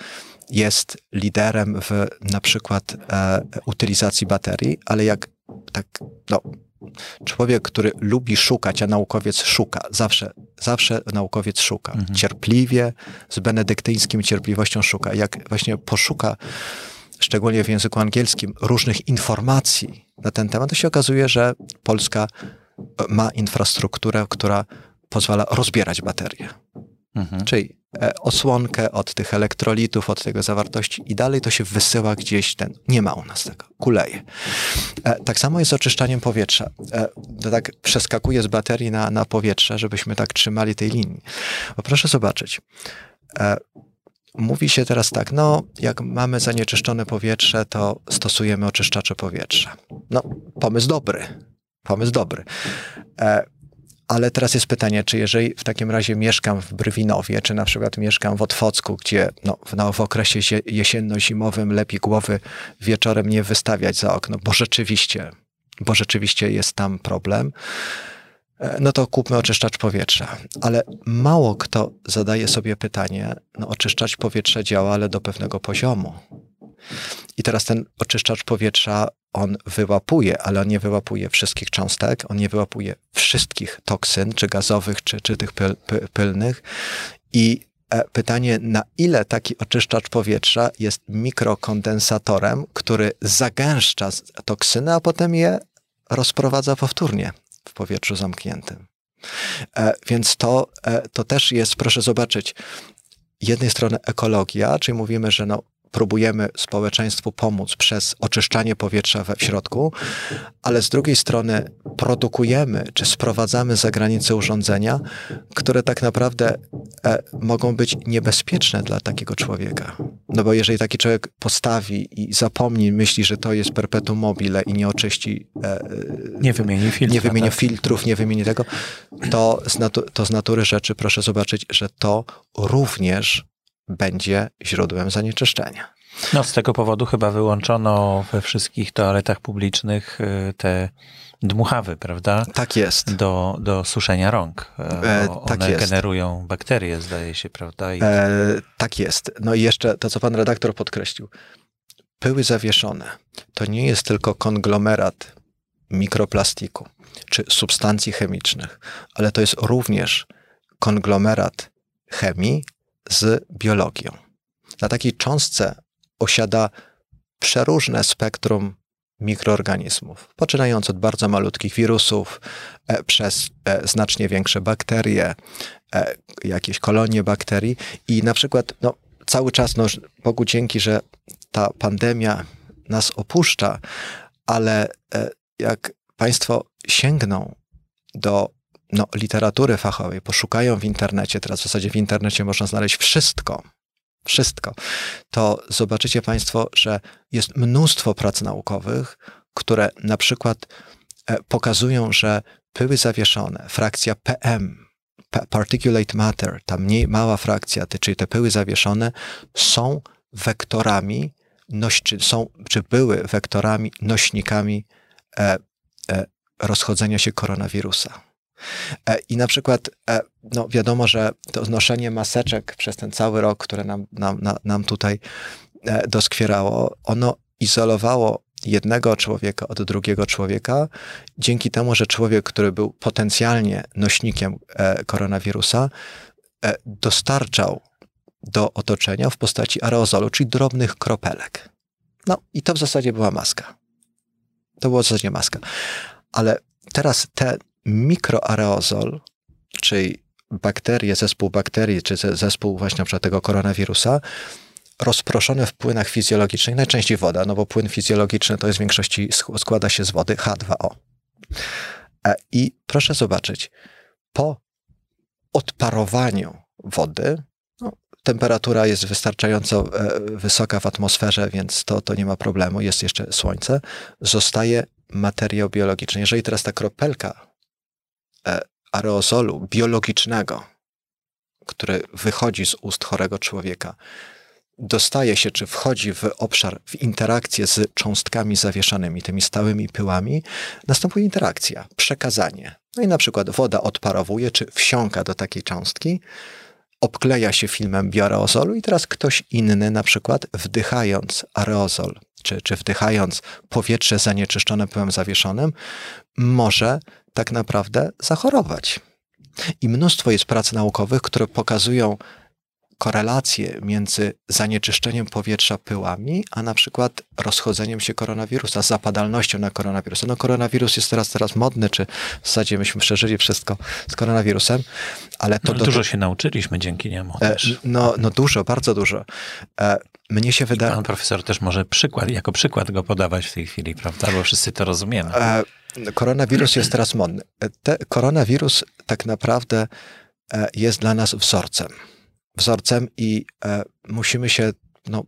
jest 0.50 0.98
liderem 1.14 1.82
w 1.82 2.08
na 2.34 2.42
przykład 2.42 2.96
e, 3.12 3.42
utylizacji 3.66 4.28
baterii, 4.28 4.78
ale 4.86 5.04
jak 5.06 5.30
tak, 5.72 5.88
no, 6.30 6.42
człowiek, 7.26 7.62
który 7.62 7.92
lubi 8.00 8.38
szukać, 8.38 8.82
a 8.82 8.88
naukowiec 8.88 9.44
szuka, 9.44 9.82
zawsze, 9.92 10.32
zawsze 10.62 11.02
naukowiec 11.14 11.60
szuka. 11.60 11.92
Mhm. 11.92 12.16
Cierpliwie, 12.16 12.94
z 13.30 13.40
benedyktyńskim 13.40 14.24
cierpliwością 14.24 14.82
szuka. 14.82 15.14
Jak 15.14 15.50
właśnie 15.50 15.78
poszuka, 15.78 16.36
szczególnie 17.20 17.64
w 17.64 17.70
języku 17.70 18.00
angielskim, 18.00 18.54
różnych 18.62 19.08
informacji 19.08 20.06
na 20.24 20.32
ten 20.32 20.50
temat, 20.50 20.70
to 20.70 20.76
się 20.76 20.88
okazuje, 20.88 21.30
że 21.30 21.54
Polska 21.84 22.28
ma 23.10 23.30
infrastrukturę, 23.30 24.26
która 24.30 24.66
pozwala 25.10 25.46
rozbierać 25.52 26.02
baterie 26.02 26.50
Mhm. 27.16 27.46
czyli 27.46 27.78
e, 28.02 28.14
osłonkę 28.20 28.92
od 28.92 29.14
tych 29.14 29.34
elektrolitów, 29.34 30.10
od 30.10 30.24
tego 30.24 30.44
zawartości 30.44 31.04
i 31.06 31.16
dalej 31.16 31.42
to 31.42 31.50
się 31.50 31.64
wysyła 31.64 32.16
gdzieś 32.16 32.56
ten. 32.56 32.74
Nie 32.88 33.02
ma 33.02 33.14
u 33.14 33.26
nas 33.26 33.44
tego, 33.44 33.66
kuleje. 33.78 34.24
E, 35.04 35.24
Tak 35.24 35.40
samo 35.40 35.60
jest 35.60 35.72
z 35.72 35.74
oczyszczaniem 35.74 36.20
powietrza. 36.20 36.70
E, 36.92 37.08
To 37.42 37.52
tak 37.52 37.72
przeskakuje 37.82 38.42
z 38.42 38.48
baterii 38.48 38.92
na, 38.92 39.12
na 39.12 39.26
powietrze, 39.26 39.78
żebyśmy 39.80 40.16
tak 40.16 40.34
trzymali 40.34 40.76
tej 40.76 40.90
linii. 40.90 41.22
Bo 41.78 41.84
proszę 41.84 42.08
zobaczyć. 42.08 42.62
Mówi 44.36 44.70
się 44.70 44.86
teraz 44.86 45.10
tak, 45.10 45.32
no 45.32 45.64
jak 45.80 46.02
mamy 46.02 46.40
zanieczyszczone 46.40 47.06
powietrze, 47.06 47.66
to 47.66 48.00
stosujemy 48.10 48.66
oczyszczacze 48.66 49.16
powietrza. 49.16 49.78
No, 50.10 50.24
pomysł 50.62 50.88
dobry. 50.88 51.24
Pomysł 51.84 52.12
dobry. 52.12 52.44
Ale 54.12 54.32
teraz 54.32 54.54
jest 54.54 54.68
pytanie, 54.68 55.04
czy 55.04 55.18
jeżeli 55.18 55.54
w 55.58 55.64
takim 55.64 55.92
razie 55.92 56.16
mieszkam 56.16 56.62
w 56.62 56.74
Brwinowie, 56.74 57.42
czy 57.42 57.54
na 57.54 57.66
przykład 57.66 57.98
mieszkam 57.98 58.38
w 58.38 58.42
Otwocku, 58.42 58.98
gdzie 58.98 59.30
no, 59.44 59.58
no, 59.78 59.94
w 59.94 60.02
okresie 60.02 60.40
jesienno-zimowym 60.66 61.72
lepiej 61.74 62.00
głowy 62.00 62.40
wieczorem 62.82 63.30
nie 63.30 63.44
wystawiać 63.44 63.96
za 63.96 64.14
okno, 64.14 64.38
bo 64.44 64.54
rzeczywiście, 64.54 65.32
bo 65.82 65.96
rzeczywiście 65.96 66.52
jest 66.52 66.74
tam 66.74 67.00
problem, 67.00 67.52
e, 68.60 68.78
no 68.80 68.92
to 68.92 69.08
kupmy 69.08 69.38
oczyszczacz 69.38 69.78
powietrza. 69.78 70.38
Ale 70.62 70.84
mało 71.06 71.56
kto 71.56 71.92
zadaje 72.08 72.48
sobie 72.48 72.76
pytanie, 72.76 73.36
no 73.60 73.68
oczyszczacz 73.68 74.18
powietrza 74.18 74.64
działa, 74.64 74.94
ale 74.94 75.10
do 75.10 75.22
pewnego 75.22 75.60
poziomu. 75.60 76.14
I 77.38 77.44
teraz 77.44 77.66
ten 77.66 77.86
oczyszczacz 78.00 78.44
powietrza, 78.44 79.08
on 79.34 79.58
wyłapuje, 79.66 80.42
ale 80.42 80.62
on 80.62 80.68
nie 80.68 80.80
wyłapuje 80.80 81.30
wszystkich 81.30 81.70
cząstek, 81.70 82.32
on 82.32 82.38
nie 82.38 82.50
wyłapuje 82.50 82.96
wszystkich 83.14 83.80
toksyn, 83.86 84.34
czy 84.34 84.48
gazowych, 84.48 85.04
czy, 85.04 85.22
czy 85.22 85.38
tych 85.38 85.52
pyl, 85.52 85.76
py, 85.76 86.08
pylnych. 86.14 86.64
I 87.34 87.62
e, 87.90 88.04
pytanie, 88.04 88.60
na 88.62 88.84
ile 88.98 89.26
taki 89.26 89.58
oczyszczacz 89.58 90.10
powietrza 90.10 90.70
jest 90.80 91.02
mikrokondensatorem, 91.08 92.66
który 92.74 93.12
zagęszcza 93.22 94.10
toksyny, 94.46 94.94
a 94.94 95.00
potem 95.00 95.36
je 95.36 95.60
rozprowadza 96.10 96.76
powtórnie 96.76 97.32
w 97.70 97.74
powietrzu 97.74 98.16
zamkniętym. 98.16 98.88
E, 99.78 99.94
Więc 100.08 100.36
to, 100.36 100.70
e, 100.84 101.02
to 101.10 101.24
też 101.24 101.52
jest, 101.52 101.76
proszę 101.76 102.02
zobaczyć, 102.02 102.56
jednej 103.42 103.70
strony 103.70 103.98
ekologia, 104.08 104.80
czyli 104.80 104.98
mówimy, 104.98 105.32
że 105.32 105.46
no, 105.46 105.64
próbujemy 105.92 106.50
społeczeństwu 106.58 107.32
pomóc 107.32 107.76
przez 107.76 108.16
oczyszczanie 108.20 108.76
powietrza 108.76 109.24
we 109.24 109.36
w 109.36 109.44
środku, 109.44 109.94
ale 110.62 110.82
z 110.82 110.90
drugiej 110.90 111.16
strony 111.16 111.66
produkujemy 111.98 112.84
czy 112.94 113.06
sprowadzamy 113.06 113.76
za 113.76 113.92
granicę 113.92 114.36
urządzenia, 114.36 115.00
które 115.56 115.84
tak 115.84 116.02
naprawdę 116.02 116.58
e, 117.06 117.24
mogą 117.42 117.76
być 117.76 117.98
niebezpieczne 118.08 118.84
dla 118.84 119.00
takiego 119.00 119.36
człowieka. 119.36 119.98
No 120.30 120.44
bo 120.44 120.54
jeżeli 120.54 120.80
taki 120.80 120.98
człowiek 120.98 121.28
postawi 121.40 122.22
i 122.30 122.34
zapomni, 122.34 122.92
myśli, 122.92 123.24
że 123.24 123.38
to 123.38 123.54
jest 123.54 123.72
perpetuum 123.72 124.20
mobile 124.20 124.62
i 124.62 124.74
nie 124.74 124.88
oczyści 124.88 125.48
e, 125.64 125.80
Nie 126.42 126.54
wymieni 126.54 126.92
filtra. 126.92 127.14
nie 127.14 127.22
wymieni 127.22 127.48
tak? 127.50 127.60
filtrów, 127.60 128.06
nie 128.06 128.16
wymieni 128.16 128.44
tego, 128.44 128.66
to 129.32 129.62
z, 129.68 129.78
to 130.14 130.26
z 130.26 130.30
natury 130.30 130.66
rzeczy 130.66 130.96
proszę 130.96 131.22
zobaczyć, 131.22 131.66
że 131.70 131.90
to 132.00 132.26
również 132.58 133.51
będzie 133.98 134.50
źródłem 134.66 135.12
zanieczyszczenia. 135.12 135.94
No 136.34 136.44
z 136.44 136.54
tego 136.54 136.74
powodu 136.74 137.06
chyba 137.06 137.32
wyłączono 137.32 138.26
we 138.32 138.42
wszystkich 138.42 138.92
toaletach 138.92 139.40
publicznych 139.40 140.22
y, 140.22 140.54
te 140.58 140.90
dmuchawy, 141.44 141.98
prawda? 141.98 142.46
Tak 142.54 142.76
jest. 142.76 143.16
Do, 143.16 143.58
do 143.60 143.84
suszenia 143.84 144.32
rąk. 144.32 144.72
E, 144.80 144.84
E, 145.04 145.28
tak 145.48 145.62
One 145.62 145.72
jest. 145.72 145.90
generują 145.90 146.46
bakterie, 146.48 147.02
zdaje 147.02 147.36
się, 147.36 147.50
prawda? 147.50 147.96
I 147.96 148.00
E, 148.04 148.28
tak 148.78 149.00
jest. 149.00 149.32
No 149.40 149.54
i 149.54 149.62
jeszcze 149.62 149.98
to, 149.98 150.10
co 150.10 150.20
pan 150.20 150.36
redaktor 150.36 150.76
podkreślił. 150.76 151.30
Pyły 152.20 152.44
zawieszone 152.44 153.06
to 153.54 153.66
nie 153.66 153.88
jest 153.88 154.04
tylko 154.04 154.36
konglomerat 154.36 155.34
mikroplastiku 155.90 156.88
czy 157.30 157.44
substancji 157.50 158.12
chemicznych, 158.12 158.80
ale 159.16 159.32
to 159.32 159.42
jest 159.42 159.54
również 159.62 160.26
konglomerat 160.80 161.72
chemii 162.12 162.64
z 163.14 163.46
biologią. 163.52 164.12
Na 164.82 164.90
takiej 164.90 165.14
cząstce 165.14 165.76
osiada 166.20 166.70
przeróżne 167.40 168.04
spektrum 168.04 168.76
mikroorganizmów, 169.20 170.30
poczynając 170.36 170.90
od 170.90 171.00
bardzo 171.00 171.28
malutkich 171.28 171.74
wirusów, 171.74 172.42
e, 172.88 173.04
przez 173.04 173.50
e, 173.66 173.88
znacznie 173.88 174.30
większe 174.30 174.62
bakterie, 174.62 175.36
e, 175.96 176.16
jakieś 176.44 176.80
kolonie 176.80 177.24
bakterii 177.24 177.78
i 178.08 178.24
na 178.24 178.34
przykład 178.34 178.74
no, 178.82 178.94
cały 179.26 179.52
czas, 179.52 179.78
no, 179.78 179.86
Bogu 180.24 180.46
dzięki, 180.46 180.80
że 180.80 181.00
ta 181.52 181.70
pandemia 181.80 182.46
nas 182.90 183.12
opuszcza, 183.16 183.80
ale 184.46 184.88
e, 185.16 185.30
jak 185.60 185.92
Państwo 186.18 186.66
sięgną 186.88 187.56
do 188.14 188.50
no, 188.92 189.06
literatury 189.16 189.78
fachowej, 189.78 190.22
poszukają 190.22 190.80
w 190.80 190.84
internecie, 190.84 191.40
teraz 191.40 191.60
w 191.60 191.64
zasadzie 191.64 191.90
w 191.90 191.96
internecie 191.96 192.46
można 192.46 192.68
znaleźć 192.68 192.98
wszystko, 192.98 193.64
wszystko, 194.26 194.74
to 195.30 195.64
zobaczycie 195.70 196.22
Państwo, 196.22 196.70
że 196.76 197.00
jest 197.32 197.58
mnóstwo 197.58 198.14
prac 198.14 198.42
naukowych, 198.42 199.18
które 199.54 199.90
na 200.04 200.18
przykład 200.18 200.58
e, 201.28 201.38
pokazują, 201.44 202.12
że 202.12 202.42
pyły 202.74 202.98
zawieszone, 202.98 203.66
frakcja 203.70 204.16
PM, 204.16 204.86
pa- 205.30 205.46
particulate 205.46 206.18
matter, 206.18 206.60
ta 206.66 206.78
mniej 206.78 207.08
mała 207.08 207.38
frakcja, 207.38 207.86
czyli 208.00 208.16
te 208.16 208.28
pyły 208.28 208.52
zawieszone, 208.52 209.12
są 209.58 210.02
wektorami, 210.34 211.34
noś, 211.70 212.02
czy, 212.02 212.20
są, 212.20 212.48
czy 212.70 212.84
były 212.84 213.24
wektorami, 213.24 213.92
nośnikami 214.02 214.86
e, 215.40 215.58
e, 216.12 216.26
rozchodzenia 216.60 217.18
się 217.18 217.32
koronawirusa. 217.32 218.31
E, 219.10 219.18
I 219.30 219.38
na 219.38 219.48
przykład, 219.48 219.90
e, 220.10 220.20
no 220.56 220.68
wiadomo, 220.70 221.08
że 221.08 221.32
to 221.52 221.62
noszenie 221.62 222.12
maseczek 222.12 222.76
przez 222.76 222.96
ten 222.96 223.12
cały 223.12 223.42
rok, 223.42 223.64
które 223.64 223.84
nam, 223.84 224.06
nam, 224.12 224.40
na- 224.42 224.58
nam 224.64 224.84
tutaj 224.84 225.20
e, 225.84 226.08
doskwierało, 226.08 226.98
ono 227.04 227.36
izolowało 227.60 228.44
jednego 228.66 229.16
człowieka 229.16 229.68
od 229.68 229.84
drugiego 229.84 230.26
człowieka, 230.26 230.88
dzięki 231.38 231.72
temu, 231.72 231.96
że 231.96 232.08
człowiek, 232.08 232.46
który 232.46 232.72
był 232.72 232.94
potencjalnie 232.94 233.84
nośnikiem 233.96 234.60
koronawirusa, 235.06 235.90
dostarczał 236.86 237.82
do 238.44 238.74
otoczenia 238.74 239.30
w 239.30 239.38
postaci 239.38 239.84
aerozolu, 239.84 240.30
czyli 240.30 240.50
drobnych 240.50 240.96
kropelek. 240.96 241.70
No 242.28 242.38
i 242.54 242.62
to 242.62 242.74
w 242.74 242.78
zasadzie 242.78 243.14
była 243.14 243.32
maska. 243.32 243.78
To 244.80 244.90
była 244.90 245.02
w 245.02 245.06
zasadzie 245.06 245.32
maska. 245.32 245.60
Ale 246.32 246.60
teraz 246.94 247.28
ten 247.36 247.58
mikroaerozol, 247.86 249.22
czyli 249.82 250.24
bakterie, 250.52 251.16
zespół 251.16 251.50
bakterii, 251.50 252.02
czy 252.02 252.18
ze- 252.18 252.36
zespół 252.36 252.78
właśnie 252.78 253.06
na 253.14 253.20
tego 253.20 253.42
koronawirusa, 253.42 254.22
rozproszone 255.02 255.66
w 255.66 255.74
płynach 255.74 256.10
fizjologicznych, 256.10 256.76
najczęściej 256.76 257.18
woda, 257.18 257.44
no 257.46 257.56
bo 257.56 257.66
płyn 257.66 257.90
fizjologiczny 257.90 258.58
to 258.58 258.68
jest 258.68 258.78
w 258.78 258.80
większości 258.80 259.30
składa 259.58 259.90
się 259.90 260.06
z 260.06 260.12
wody 260.12 260.36
H2O. 260.36 260.96
E, 262.28 262.36
I 262.52 262.76
proszę 262.86 263.14
zobaczyć, 263.14 263.72
po 264.34 264.62
odparowaniu 265.54 266.58
wody, 266.84 267.44
no, 267.82 267.92
temperatura 268.24 268.88
jest 268.88 269.06
wystarczająco 269.06 270.00
e, 270.00 270.20
wysoka 270.20 270.80
w 270.80 270.86
atmosferze, 270.86 271.50
więc 271.50 271.84
to, 271.84 272.02
to 272.02 272.16
nie 272.16 272.26
ma 272.26 272.38
problemu, 272.38 272.82
jest 272.82 273.04
jeszcze 273.04 273.34
słońce, 273.34 273.82
zostaje 274.22 274.84
materiał 275.10 275.70
biologiczny. 275.70 276.22
Jeżeli 276.22 276.44
teraz 276.44 276.64
ta 276.64 276.72
kropelka 276.72 277.51
aerozolu 278.92 279.68
biologicznego, 279.70 280.64
który 281.66 282.02
wychodzi 282.14 282.66
z 282.66 282.76
ust 282.82 283.04
chorego 283.04 283.40
człowieka, 283.40 283.96
dostaje 284.82 285.36
się, 285.36 285.52
czy 285.52 285.68
wchodzi 285.68 286.14
w 286.14 286.24
obszar, 286.38 286.82
w 286.86 287.02
interakcję 287.02 287.68
z 287.68 287.94
cząstkami 287.94 288.56
zawieszanymi, 288.56 289.22
tymi 289.22 289.42
stałymi 289.42 289.90
pyłami, 289.90 290.44
następuje 290.88 291.26
interakcja, 291.26 291.88
przekazanie. 291.96 292.76
No 292.98 293.04
i 293.04 293.08
na 293.08 293.18
przykład 293.18 293.50
woda 293.50 293.82
odparowuje, 293.82 294.52
czy 294.52 294.66
wsiąka 294.72 295.24
do 295.24 295.36
takiej 295.36 295.64
cząstki, 295.64 296.22
obkleja 297.02 297.52
się 297.52 297.68
filmem 297.68 298.10
bioaerozolu 298.10 298.76
i 298.76 298.82
teraz 298.82 299.08
ktoś 299.08 299.44
inny, 299.52 299.92
na 299.92 300.04
przykład 300.04 300.46
wdychając 300.54 301.46
aerozol, 301.54 302.20
czy, 302.44 302.62
czy 302.62 302.76
wdychając 302.76 303.42
powietrze 303.70 304.20
zanieczyszczone 304.20 304.88
pyłem 304.88 305.12
zawieszonym, 305.12 305.74
może 306.38 307.00
tak 307.34 307.52
naprawdę 307.52 308.10
zachorować. 308.24 309.00
I 309.82 309.90
mnóstwo 309.90 310.32
jest 310.32 310.46
prac 310.46 310.74
naukowych, 310.74 311.22
które 311.22 311.48
pokazują 311.48 312.18
korelację 313.02 313.80
między 313.82 314.34
zanieczyszczeniem 314.48 315.26
powietrza 315.26 315.78
pyłami, 315.78 316.46
a 316.52 316.64
na 316.64 316.74
przykład 316.74 317.22
rozchodzeniem 317.38 318.00
się 318.00 318.14
koronawirusa, 318.14 318.82
zapadalnością 318.82 319.60
na 319.60 319.72
koronawirusa. 319.72 320.28
No 320.28 320.38
koronawirus 320.38 320.98
jest 320.98 321.10
teraz 321.10 321.30
teraz 321.30 321.56
modny, 321.56 321.90
czy 321.90 322.06
w 322.42 322.48
zasadzie 322.48 322.78
myśmy 322.78 323.02
przeżyli 323.02 323.38
wszystko 323.38 323.78
z 324.12 324.16
koronawirusem, 324.16 324.84
ale 325.40 325.60
to... 325.60 325.74
No, 325.74 325.80
do... 325.80 325.86
Dużo 325.86 326.04
się 326.04 326.18
nauczyliśmy 326.18 326.80
dzięki 326.80 327.10
niemu 327.10 327.34
e, 327.42 327.50
też. 327.50 327.80
No, 327.84 328.14
no 328.18 328.30
dużo, 328.30 328.64
bardzo 328.64 328.94
dużo. 328.94 329.26
E, 329.82 329.98
mnie 330.30 330.54
się 330.54 330.66
wydaje... 330.66 330.94
Pan 330.94 331.04
profesor 331.04 331.44
też 331.44 331.62
może 331.62 331.86
przykład, 331.86 332.32
jako 332.32 332.52
przykład 332.52 332.92
go 332.92 333.04
podawać 333.04 333.46
w 333.46 333.54
tej 333.54 333.68
chwili, 333.68 333.96
prawda? 333.96 334.32
Bo 334.32 334.44
wszyscy 334.44 334.72
to 334.72 334.86
rozumiemy. 334.86 335.36
E, 335.36 335.64
koronawirus 336.14 336.76
jest 336.76 336.92
teraz 336.92 337.16
modny. 337.16 337.42
Te, 337.84 337.98
koronawirus 338.10 338.84
tak 339.06 339.26
naprawdę 339.26 339.88
jest 340.76 341.00
dla 341.00 341.14
nas 341.14 341.36
wzorcem 341.36 341.88
wzorcem 342.58 343.08
i 343.18 343.46
e, 343.66 343.84
musimy 344.08 344.50
się 344.50 344.72
no, 345.08 345.24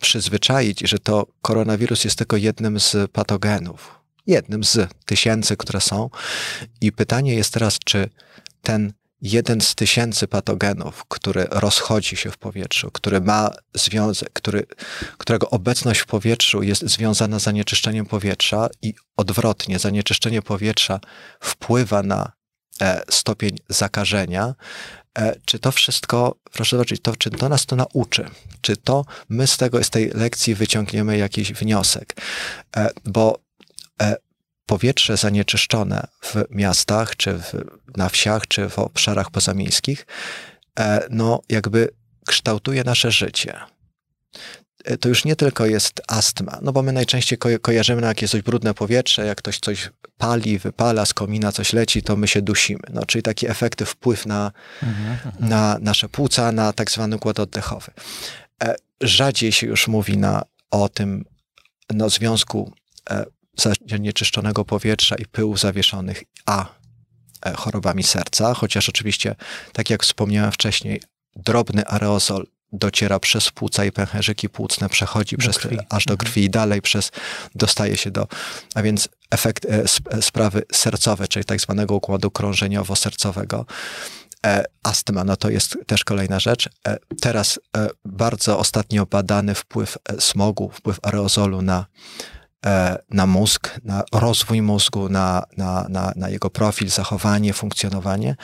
przyzwyczaić, 0.00 0.80
że 0.80 0.98
to 0.98 1.26
koronawirus 1.42 2.04
jest 2.04 2.18
tylko 2.18 2.36
jednym 2.36 2.80
z 2.80 3.10
patogenów. 3.12 3.98
Jednym 4.26 4.64
z 4.64 4.88
tysięcy, 5.06 5.56
które 5.56 5.80
są. 5.80 6.10
I 6.80 6.92
pytanie 6.92 7.34
jest 7.34 7.52
teraz, 7.54 7.78
czy 7.78 8.08
ten 8.62 8.92
jeden 9.22 9.60
z 9.60 9.74
tysięcy 9.74 10.28
patogenów, 10.28 11.04
który 11.08 11.46
rozchodzi 11.50 12.16
się 12.16 12.30
w 12.30 12.38
powietrzu, 12.38 12.90
który 12.90 13.20
ma 13.20 13.50
związek, 13.74 14.32
który, 14.32 14.66
którego 15.18 15.50
obecność 15.50 16.00
w 16.00 16.06
powietrzu 16.06 16.62
jest 16.62 16.82
związana 16.82 17.38
z 17.38 17.42
zanieczyszczeniem 17.42 18.06
powietrza 18.06 18.68
i 18.82 18.94
odwrotnie, 19.16 19.78
zanieczyszczenie 19.78 20.42
powietrza 20.42 21.00
wpływa 21.40 22.02
na 22.02 22.32
e, 22.80 23.02
stopień 23.08 23.56
zakażenia, 23.68 24.54
E, 25.18 25.36
czy 25.44 25.58
to 25.58 25.72
wszystko, 25.72 26.36
proszę 26.52 26.76
zobaczyć, 26.76 27.02
to, 27.02 27.16
czy 27.16 27.30
to 27.30 27.48
nas 27.48 27.66
to 27.66 27.76
nauczy? 27.76 28.30
Czy 28.60 28.76
to 28.76 29.04
my 29.28 29.46
z 29.46 29.56
tego, 29.56 29.84
z 29.84 29.90
tej 29.90 30.10
lekcji 30.10 30.54
wyciągniemy 30.54 31.18
jakiś 31.18 31.52
wniosek? 31.52 32.16
E, 32.76 32.90
bo 33.04 33.38
e, 34.02 34.16
powietrze 34.68 35.16
zanieczyszczone 35.16 36.06
w 36.22 36.44
miastach, 36.50 37.16
czy 37.16 37.32
w, 37.32 37.52
na 37.96 38.08
wsiach, 38.08 38.46
czy 38.46 38.68
w 38.68 38.78
obszarach 38.78 39.30
pozamiejskich, 39.30 40.06
no 41.10 41.40
jakby 41.48 41.88
kształtuje 42.26 42.84
nasze 42.84 43.10
życie. 43.10 43.54
E, 44.84 44.98
to 44.98 45.08
już 45.08 45.24
nie 45.24 45.36
tylko 45.36 45.66
jest 45.66 46.00
astma, 46.08 46.58
no 46.62 46.72
bo 46.72 46.82
my 46.82 46.92
najczęściej 46.92 47.38
ko 47.38 47.48
kojarzymy, 47.62 48.02
jak 48.02 48.22
jest 48.22 48.32
coś 48.32 48.42
brudne 48.42 48.74
powietrze, 48.74 49.26
jak 49.26 49.38
ktoś 49.38 49.58
coś 49.58 49.90
pali, 50.18 50.58
wypala 50.58 51.06
z 51.06 51.14
komina, 51.14 51.52
coś 51.52 51.72
leci, 51.72 52.02
to 52.02 52.16
my 52.16 52.28
się 52.28 52.42
dusimy. 52.42 52.82
No, 52.92 53.06
czyli 53.06 53.22
takie 53.22 53.50
efekty, 53.50 53.84
wpływ 53.84 54.26
na, 54.26 54.52
mhm, 54.82 55.12
mhm. 55.12 55.48
na 55.48 55.78
nasze 55.80 56.08
płuca, 56.08 56.52
na 56.52 56.72
tak 56.72 56.90
zwany 56.90 57.16
układ 57.16 57.40
oddechowy. 57.40 57.92
E, 58.62 58.74
rzadziej 59.00 59.52
się 59.52 59.66
już 59.66 59.88
mówi 59.88 60.18
na, 60.18 60.42
o 60.70 60.88
tym 60.88 61.24
no, 61.94 62.10
związku 62.10 62.72
e, 63.10 63.24
zanieczyszczonego 63.88 64.64
powietrza 64.64 65.16
i 65.16 65.26
pyłów 65.26 65.60
zawieszonych, 65.60 66.24
a 66.46 66.66
chorobami 67.56 68.02
serca, 68.02 68.54
chociaż 68.54 68.88
oczywiście, 68.88 69.34
tak 69.72 69.90
jak 69.90 70.02
wspomniałem 70.02 70.52
wcześniej, 70.52 71.02
drobny 71.36 71.86
aerozol 71.86 72.46
dociera 72.72 73.18
przez 73.18 73.50
płuca 73.50 73.84
i 73.84 73.92
pęcherzyki 73.92 74.48
płucne, 74.48 74.88
przechodzi 74.88 75.36
do 75.36 75.40
przez, 75.40 75.58
krwi. 75.58 75.78
aż 75.90 76.04
do 76.04 76.14
mhm. 76.14 76.18
krwi 76.18 76.44
i 76.44 76.50
dalej 76.50 76.82
przez, 76.82 77.10
dostaje 77.54 77.96
się 77.96 78.10
do, 78.10 78.28
a 78.74 78.82
więc 78.82 79.08
efekt, 79.30 79.64
e, 79.64 79.84
e, 80.10 80.22
sprawy 80.22 80.62
sercowe, 80.72 81.28
czyli 81.28 81.44
tak 81.44 81.60
zwanego 81.60 81.94
układu 81.94 82.28
krążeniowo-sercowego. 82.28 83.64
E, 84.46 84.64
astma, 84.82 85.24
no 85.24 85.36
to 85.36 85.50
jest 85.50 85.78
też 85.86 86.04
kolejna 86.04 86.40
rzecz. 86.40 86.68
E, 86.88 86.96
teraz 87.20 87.60
e, 87.76 87.88
bardzo 88.04 88.58
ostatnio 88.58 89.06
badany 89.06 89.54
wpływ 89.54 89.98
e, 90.08 90.20
smogu, 90.20 90.70
wpływ 90.74 90.98
aerozolu 91.02 91.62
na, 91.62 91.86
na 93.10 93.26
mózg, 93.26 93.80
na 93.84 94.02
rozwój 94.12 94.62
mózgu, 94.62 95.08
na, 95.08 95.44
na, 95.56 95.86
na, 95.88 96.12
na 96.16 96.28
jego 96.28 96.50
profil, 96.50 96.88
zachowanie, 96.88 97.52
funkcjonowanie. 97.52 98.36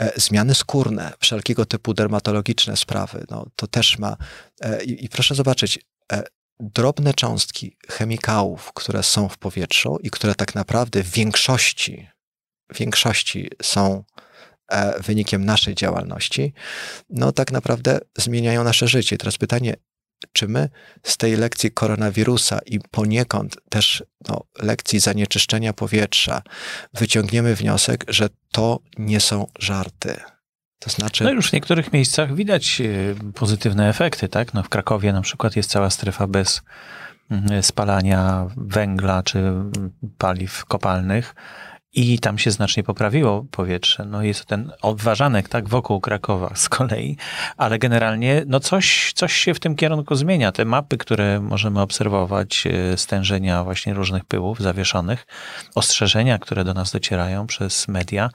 E, 0.00 0.20
zmiany 0.20 0.54
skórne, 0.54 1.12
wszelkiego 1.20 1.66
typu 1.66 1.94
dermatologiczne 1.94 2.76
sprawy, 2.76 3.24
no, 3.30 3.46
to 3.56 3.66
też 3.66 3.98
ma. 3.98 4.16
E, 4.60 4.84
I, 4.84 5.04
i 5.04 5.08
proszę 5.08 5.34
zobaczyć, 5.34 5.78
e, 6.12 6.22
drobne 6.60 7.14
cząstki 7.14 7.76
chemikałów, 7.88 8.72
które 8.72 9.02
są 9.02 9.28
w 9.28 9.38
powietrzu 9.38 9.98
i 10.02 10.10
które 10.10 10.34
tak 10.34 10.54
naprawdę 10.54 11.02
w 11.02 11.10
większości, 11.10 12.08
w 12.72 12.78
większości 12.78 13.50
są 13.62 14.04
wynikiem 15.00 15.44
naszej 15.44 15.74
działalności, 15.74 16.52
no 17.08 17.32
tak 17.32 17.52
naprawdę 17.52 18.00
zmieniają 18.18 18.64
nasze 18.64 18.88
życie. 18.88 19.18
Teraz 19.18 19.38
pytanie, 19.38 19.74
czy 20.32 20.48
my 20.48 20.68
z 21.02 21.16
tej 21.16 21.36
lekcji 21.36 21.70
koronawirusa 21.70 22.58
i 22.66 22.80
poniekąd 22.90 23.56
też 23.68 24.04
no, 24.28 24.44
lekcji 24.62 25.00
zanieczyszczenia 25.00 25.72
powietrza 25.72 26.42
wyciągniemy 26.94 27.54
wniosek, 27.54 28.04
że 28.08 28.28
to 28.52 28.80
nie 28.98 29.20
są 29.20 29.46
żarty. 29.58 30.16
To 30.78 30.90
znaczy... 30.90 31.24
No 31.24 31.30
już 31.30 31.50
w 31.50 31.52
niektórych 31.52 31.92
miejscach 31.92 32.34
widać 32.34 32.80
e, 32.80 33.32
pozytywne 33.34 33.88
efekty, 33.88 34.28
tak? 34.28 34.54
No 34.54 34.62
w 34.62 34.68
Krakowie 34.68 35.12
na 35.12 35.20
przykład 35.20 35.56
jest 35.56 35.70
cała 35.70 35.90
strefa 35.90 36.26
bez 36.26 36.62
mm, 37.30 37.62
spalania 37.62 38.46
węgla 38.56 39.22
czy 39.22 39.52
paliw 40.18 40.64
kopalnych 40.64 41.34
i 41.92 42.18
tam 42.18 42.38
się 42.38 42.50
znacznie 42.50 42.82
poprawiło 42.82 43.44
powietrze. 43.50 44.04
No 44.04 44.22
jest 44.22 44.44
ten 44.44 44.72
obważanek, 44.82 45.48
tak, 45.48 45.68
wokół 45.68 46.00
Krakowa 46.00 46.52
z 46.54 46.68
kolei, 46.68 47.16
ale 47.56 47.78
generalnie 47.78 48.42
no 48.46 48.60
coś, 48.60 49.12
coś 49.14 49.32
się 49.32 49.54
w 49.54 49.60
tym 49.60 49.76
kierunku 49.76 50.14
zmienia. 50.14 50.52
Te 50.52 50.64
mapy, 50.64 50.98
które 50.98 51.40
możemy 51.40 51.80
obserwować, 51.80 52.66
e, 52.66 52.96
stężenia 52.96 53.64
właśnie 53.64 53.94
różnych 53.94 54.24
pyłów 54.24 54.60
zawieszonych, 54.60 55.26
ostrzeżenia, 55.74 56.38
które 56.38 56.64
do 56.64 56.74
nas 56.74 56.92
docierają 56.92 57.46
przez 57.46 57.88
media, 57.88 58.30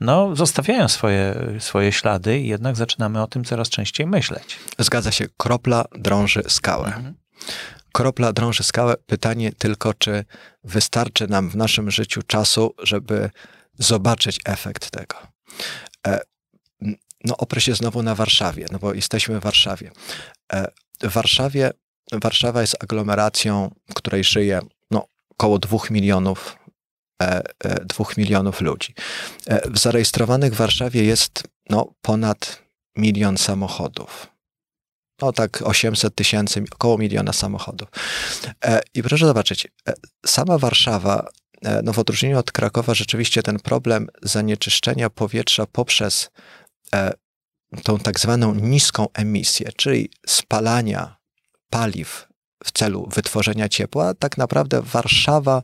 no 0.00 0.36
zostawiają 0.36 0.88
swoje, 0.88 1.34
swoje 1.58 1.92
ślady 1.92 2.38
i 2.38 2.48
jednak 2.48 2.76
zaczynamy 2.76 3.22
o 3.22 3.26
tym 3.26 3.44
coraz 3.44 3.68
częściej 3.68 4.06
myśleć. 4.06 4.58
Zgadza 4.78 5.12
się, 5.12 5.24
kropla 5.36 5.84
drąży 5.92 6.42
skałę. 6.48 6.86
Mhm 6.86 7.14
kropla 7.92 8.32
drąży 8.32 8.62
skałę. 8.62 8.94
Pytanie 9.06 9.52
tylko, 9.52 9.94
czy 9.94 10.24
wystarczy 10.64 11.28
nam 11.28 11.50
w 11.50 11.56
naszym 11.56 11.90
życiu 11.90 12.22
czasu, 12.22 12.74
żeby 12.82 13.30
zobaczyć 13.78 14.40
efekt 14.44 14.90
tego. 14.90 15.16
E, 16.06 16.20
no, 17.24 17.36
oprę 17.36 17.60
się 17.60 17.74
znowu 17.74 18.02
na 18.02 18.14
Warszawie, 18.14 18.66
no 18.72 18.78
bo 18.78 18.94
jesteśmy 18.94 19.40
w 19.40 19.42
Warszawie. 19.42 19.90
E, 20.52 20.66
w 21.02 21.12
Warszawie, 21.12 21.70
Warszawa 22.12 22.60
jest 22.60 22.76
aglomeracją, 22.82 23.74
w 23.90 23.94
której 23.94 24.24
żyje 24.24 24.60
no, 24.90 25.06
około 25.30 25.58
dwóch 25.58 25.90
milionów, 25.90 26.56
e, 27.22 27.42
dwóch 27.84 28.16
milionów 28.16 28.60
ludzi. 28.60 28.94
W 29.70 29.78
zarejestrowanych 29.78 30.54
w 30.54 30.56
Warszawie 30.56 31.04
jest 31.04 31.42
no, 31.70 31.94
ponad 32.02 32.62
milion 32.96 33.38
samochodów 33.38 34.29
no 35.22 35.32
tak 35.32 35.62
800 35.62 36.14
tysięcy, 36.14 36.64
około 36.72 36.98
miliona 36.98 37.32
samochodów. 37.32 37.88
E, 38.64 38.80
I 38.94 39.02
proszę 39.02 39.26
zobaczyć, 39.26 39.66
e, 39.88 39.92
sama 40.26 40.58
Warszawa, 40.58 41.28
e, 41.62 41.82
no 41.82 41.92
w 41.92 41.98
odróżnieniu 41.98 42.38
od 42.38 42.52
Krakowa, 42.52 42.94
rzeczywiście 42.94 43.42
ten 43.42 43.58
problem 43.58 44.08
zanieczyszczenia 44.22 45.10
powietrza 45.10 45.66
poprzez 45.66 46.30
tą 47.82 47.98
tak 47.98 48.20
zwaną 48.20 48.54
niską 48.54 49.06
emisję, 49.14 49.70
czyli 49.76 50.10
spalania 50.26 51.16
paliw 51.70 52.29
w 52.64 52.72
celu 52.72 53.08
wytworzenia 53.14 53.68
ciepła, 53.68 54.14
tak 54.14 54.38
naprawdę 54.38 54.82
Warszawa 54.82 55.62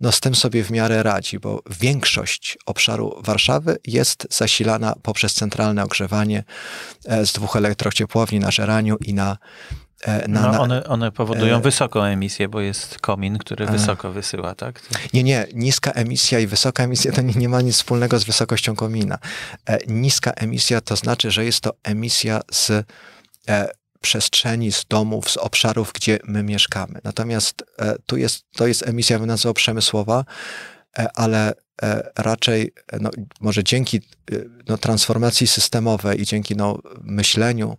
no, 0.00 0.12
z 0.12 0.20
tym 0.20 0.34
sobie 0.34 0.64
w 0.64 0.70
miarę 0.70 1.02
radzi, 1.02 1.38
bo 1.38 1.62
większość 1.80 2.58
obszaru 2.66 3.14
Warszawy 3.24 3.78
jest 3.86 4.26
zasilana 4.30 4.94
poprzez 5.02 5.34
centralne 5.34 5.84
ogrzewanie 5.84 6.44
e, 7.04 7.26
z 7.26 7.32
dwóch 7.32 7.56
elektrociepłowni 7.56 8.40
na 8.40 8.50
Żeraniu 8.50 8.96
i 9.00 9.14
na 9.14 9.36
e, 10.04 10.28
na, 10.28 10.52
no, 10.52 10.60
one, 10.60 10.84
one 10.84 11.12
powodują 11.12 11.56
e, 11.56 11.60
wysoką 11.60 12.02
emisję, 12.02 12.48
bo 12.48 12.60
jest 12.60 12.98
komin, 12.98 13.38
który 13.38 13.66
e, 13.66 13.72
wysoko 13.72 14.12
wysyła, 14.12 14.54
tak? 14.54 14.82
Nie, 15.12 15.22
nie. 15.22 15.46
Niska 15.54 15.90
emisja 15.90 16.38
i 16.38 16.46
wysoka 16.46 16.84
emisja 16.84 17.12
to 17.12 17.22
nie, 17.22 17.34
nie 17.34 17.48
ma 17.48 17.60
nic 17.60 17.74
wspólnego 17.74 18.18
z 18.18 18.24
wysokością 18.24 18.76
komina. 18.76 19.18
E, 19.66 19.78
niska 19.86 20.30
emisja 20.30 20.80
to 20.80 20.96
znaczy, 20.96 21.30
że 21.30 21.44
jest 21.44 21.60
to 21.60 21.72
emisja 21.84 22.40
z 22.50 22.70
e, 23.48 23.68
przestrzeni, 24.00 24.72
z 24.72 24.84
domów, 24.84 25.30
z 25.30 25.36
obszarów, 25.36 25.92
gdzie 25.94 26.18
my 26.24 26.42
mieszkamy. 26.42 27.00
Natomiast 27.04 27.64
e, 27.78 27.96
tu 28.06 28.16
jest, 28.16 28.44
to 28.56 28.66
jest 28.66 28.88
emisja 28.88 29.18
nazwał 29.18 29.54
przemysłowa, 29.54 30.24
e, 30.98 31.08
ale 31.14 31.52
e, 31.82 32.10
raczej 32.16 32.72
no, 33.00 33.10
może 33.40 33.64
dzięki 33.64 34.00
no, 34.68 34.78
transformacji 34.78 35.46
systemowej 35.46 36.20
i 36.20 36.24
dzięki 36.24 36.56
no, 36.56 36.78
myśleniu 37.02 37.76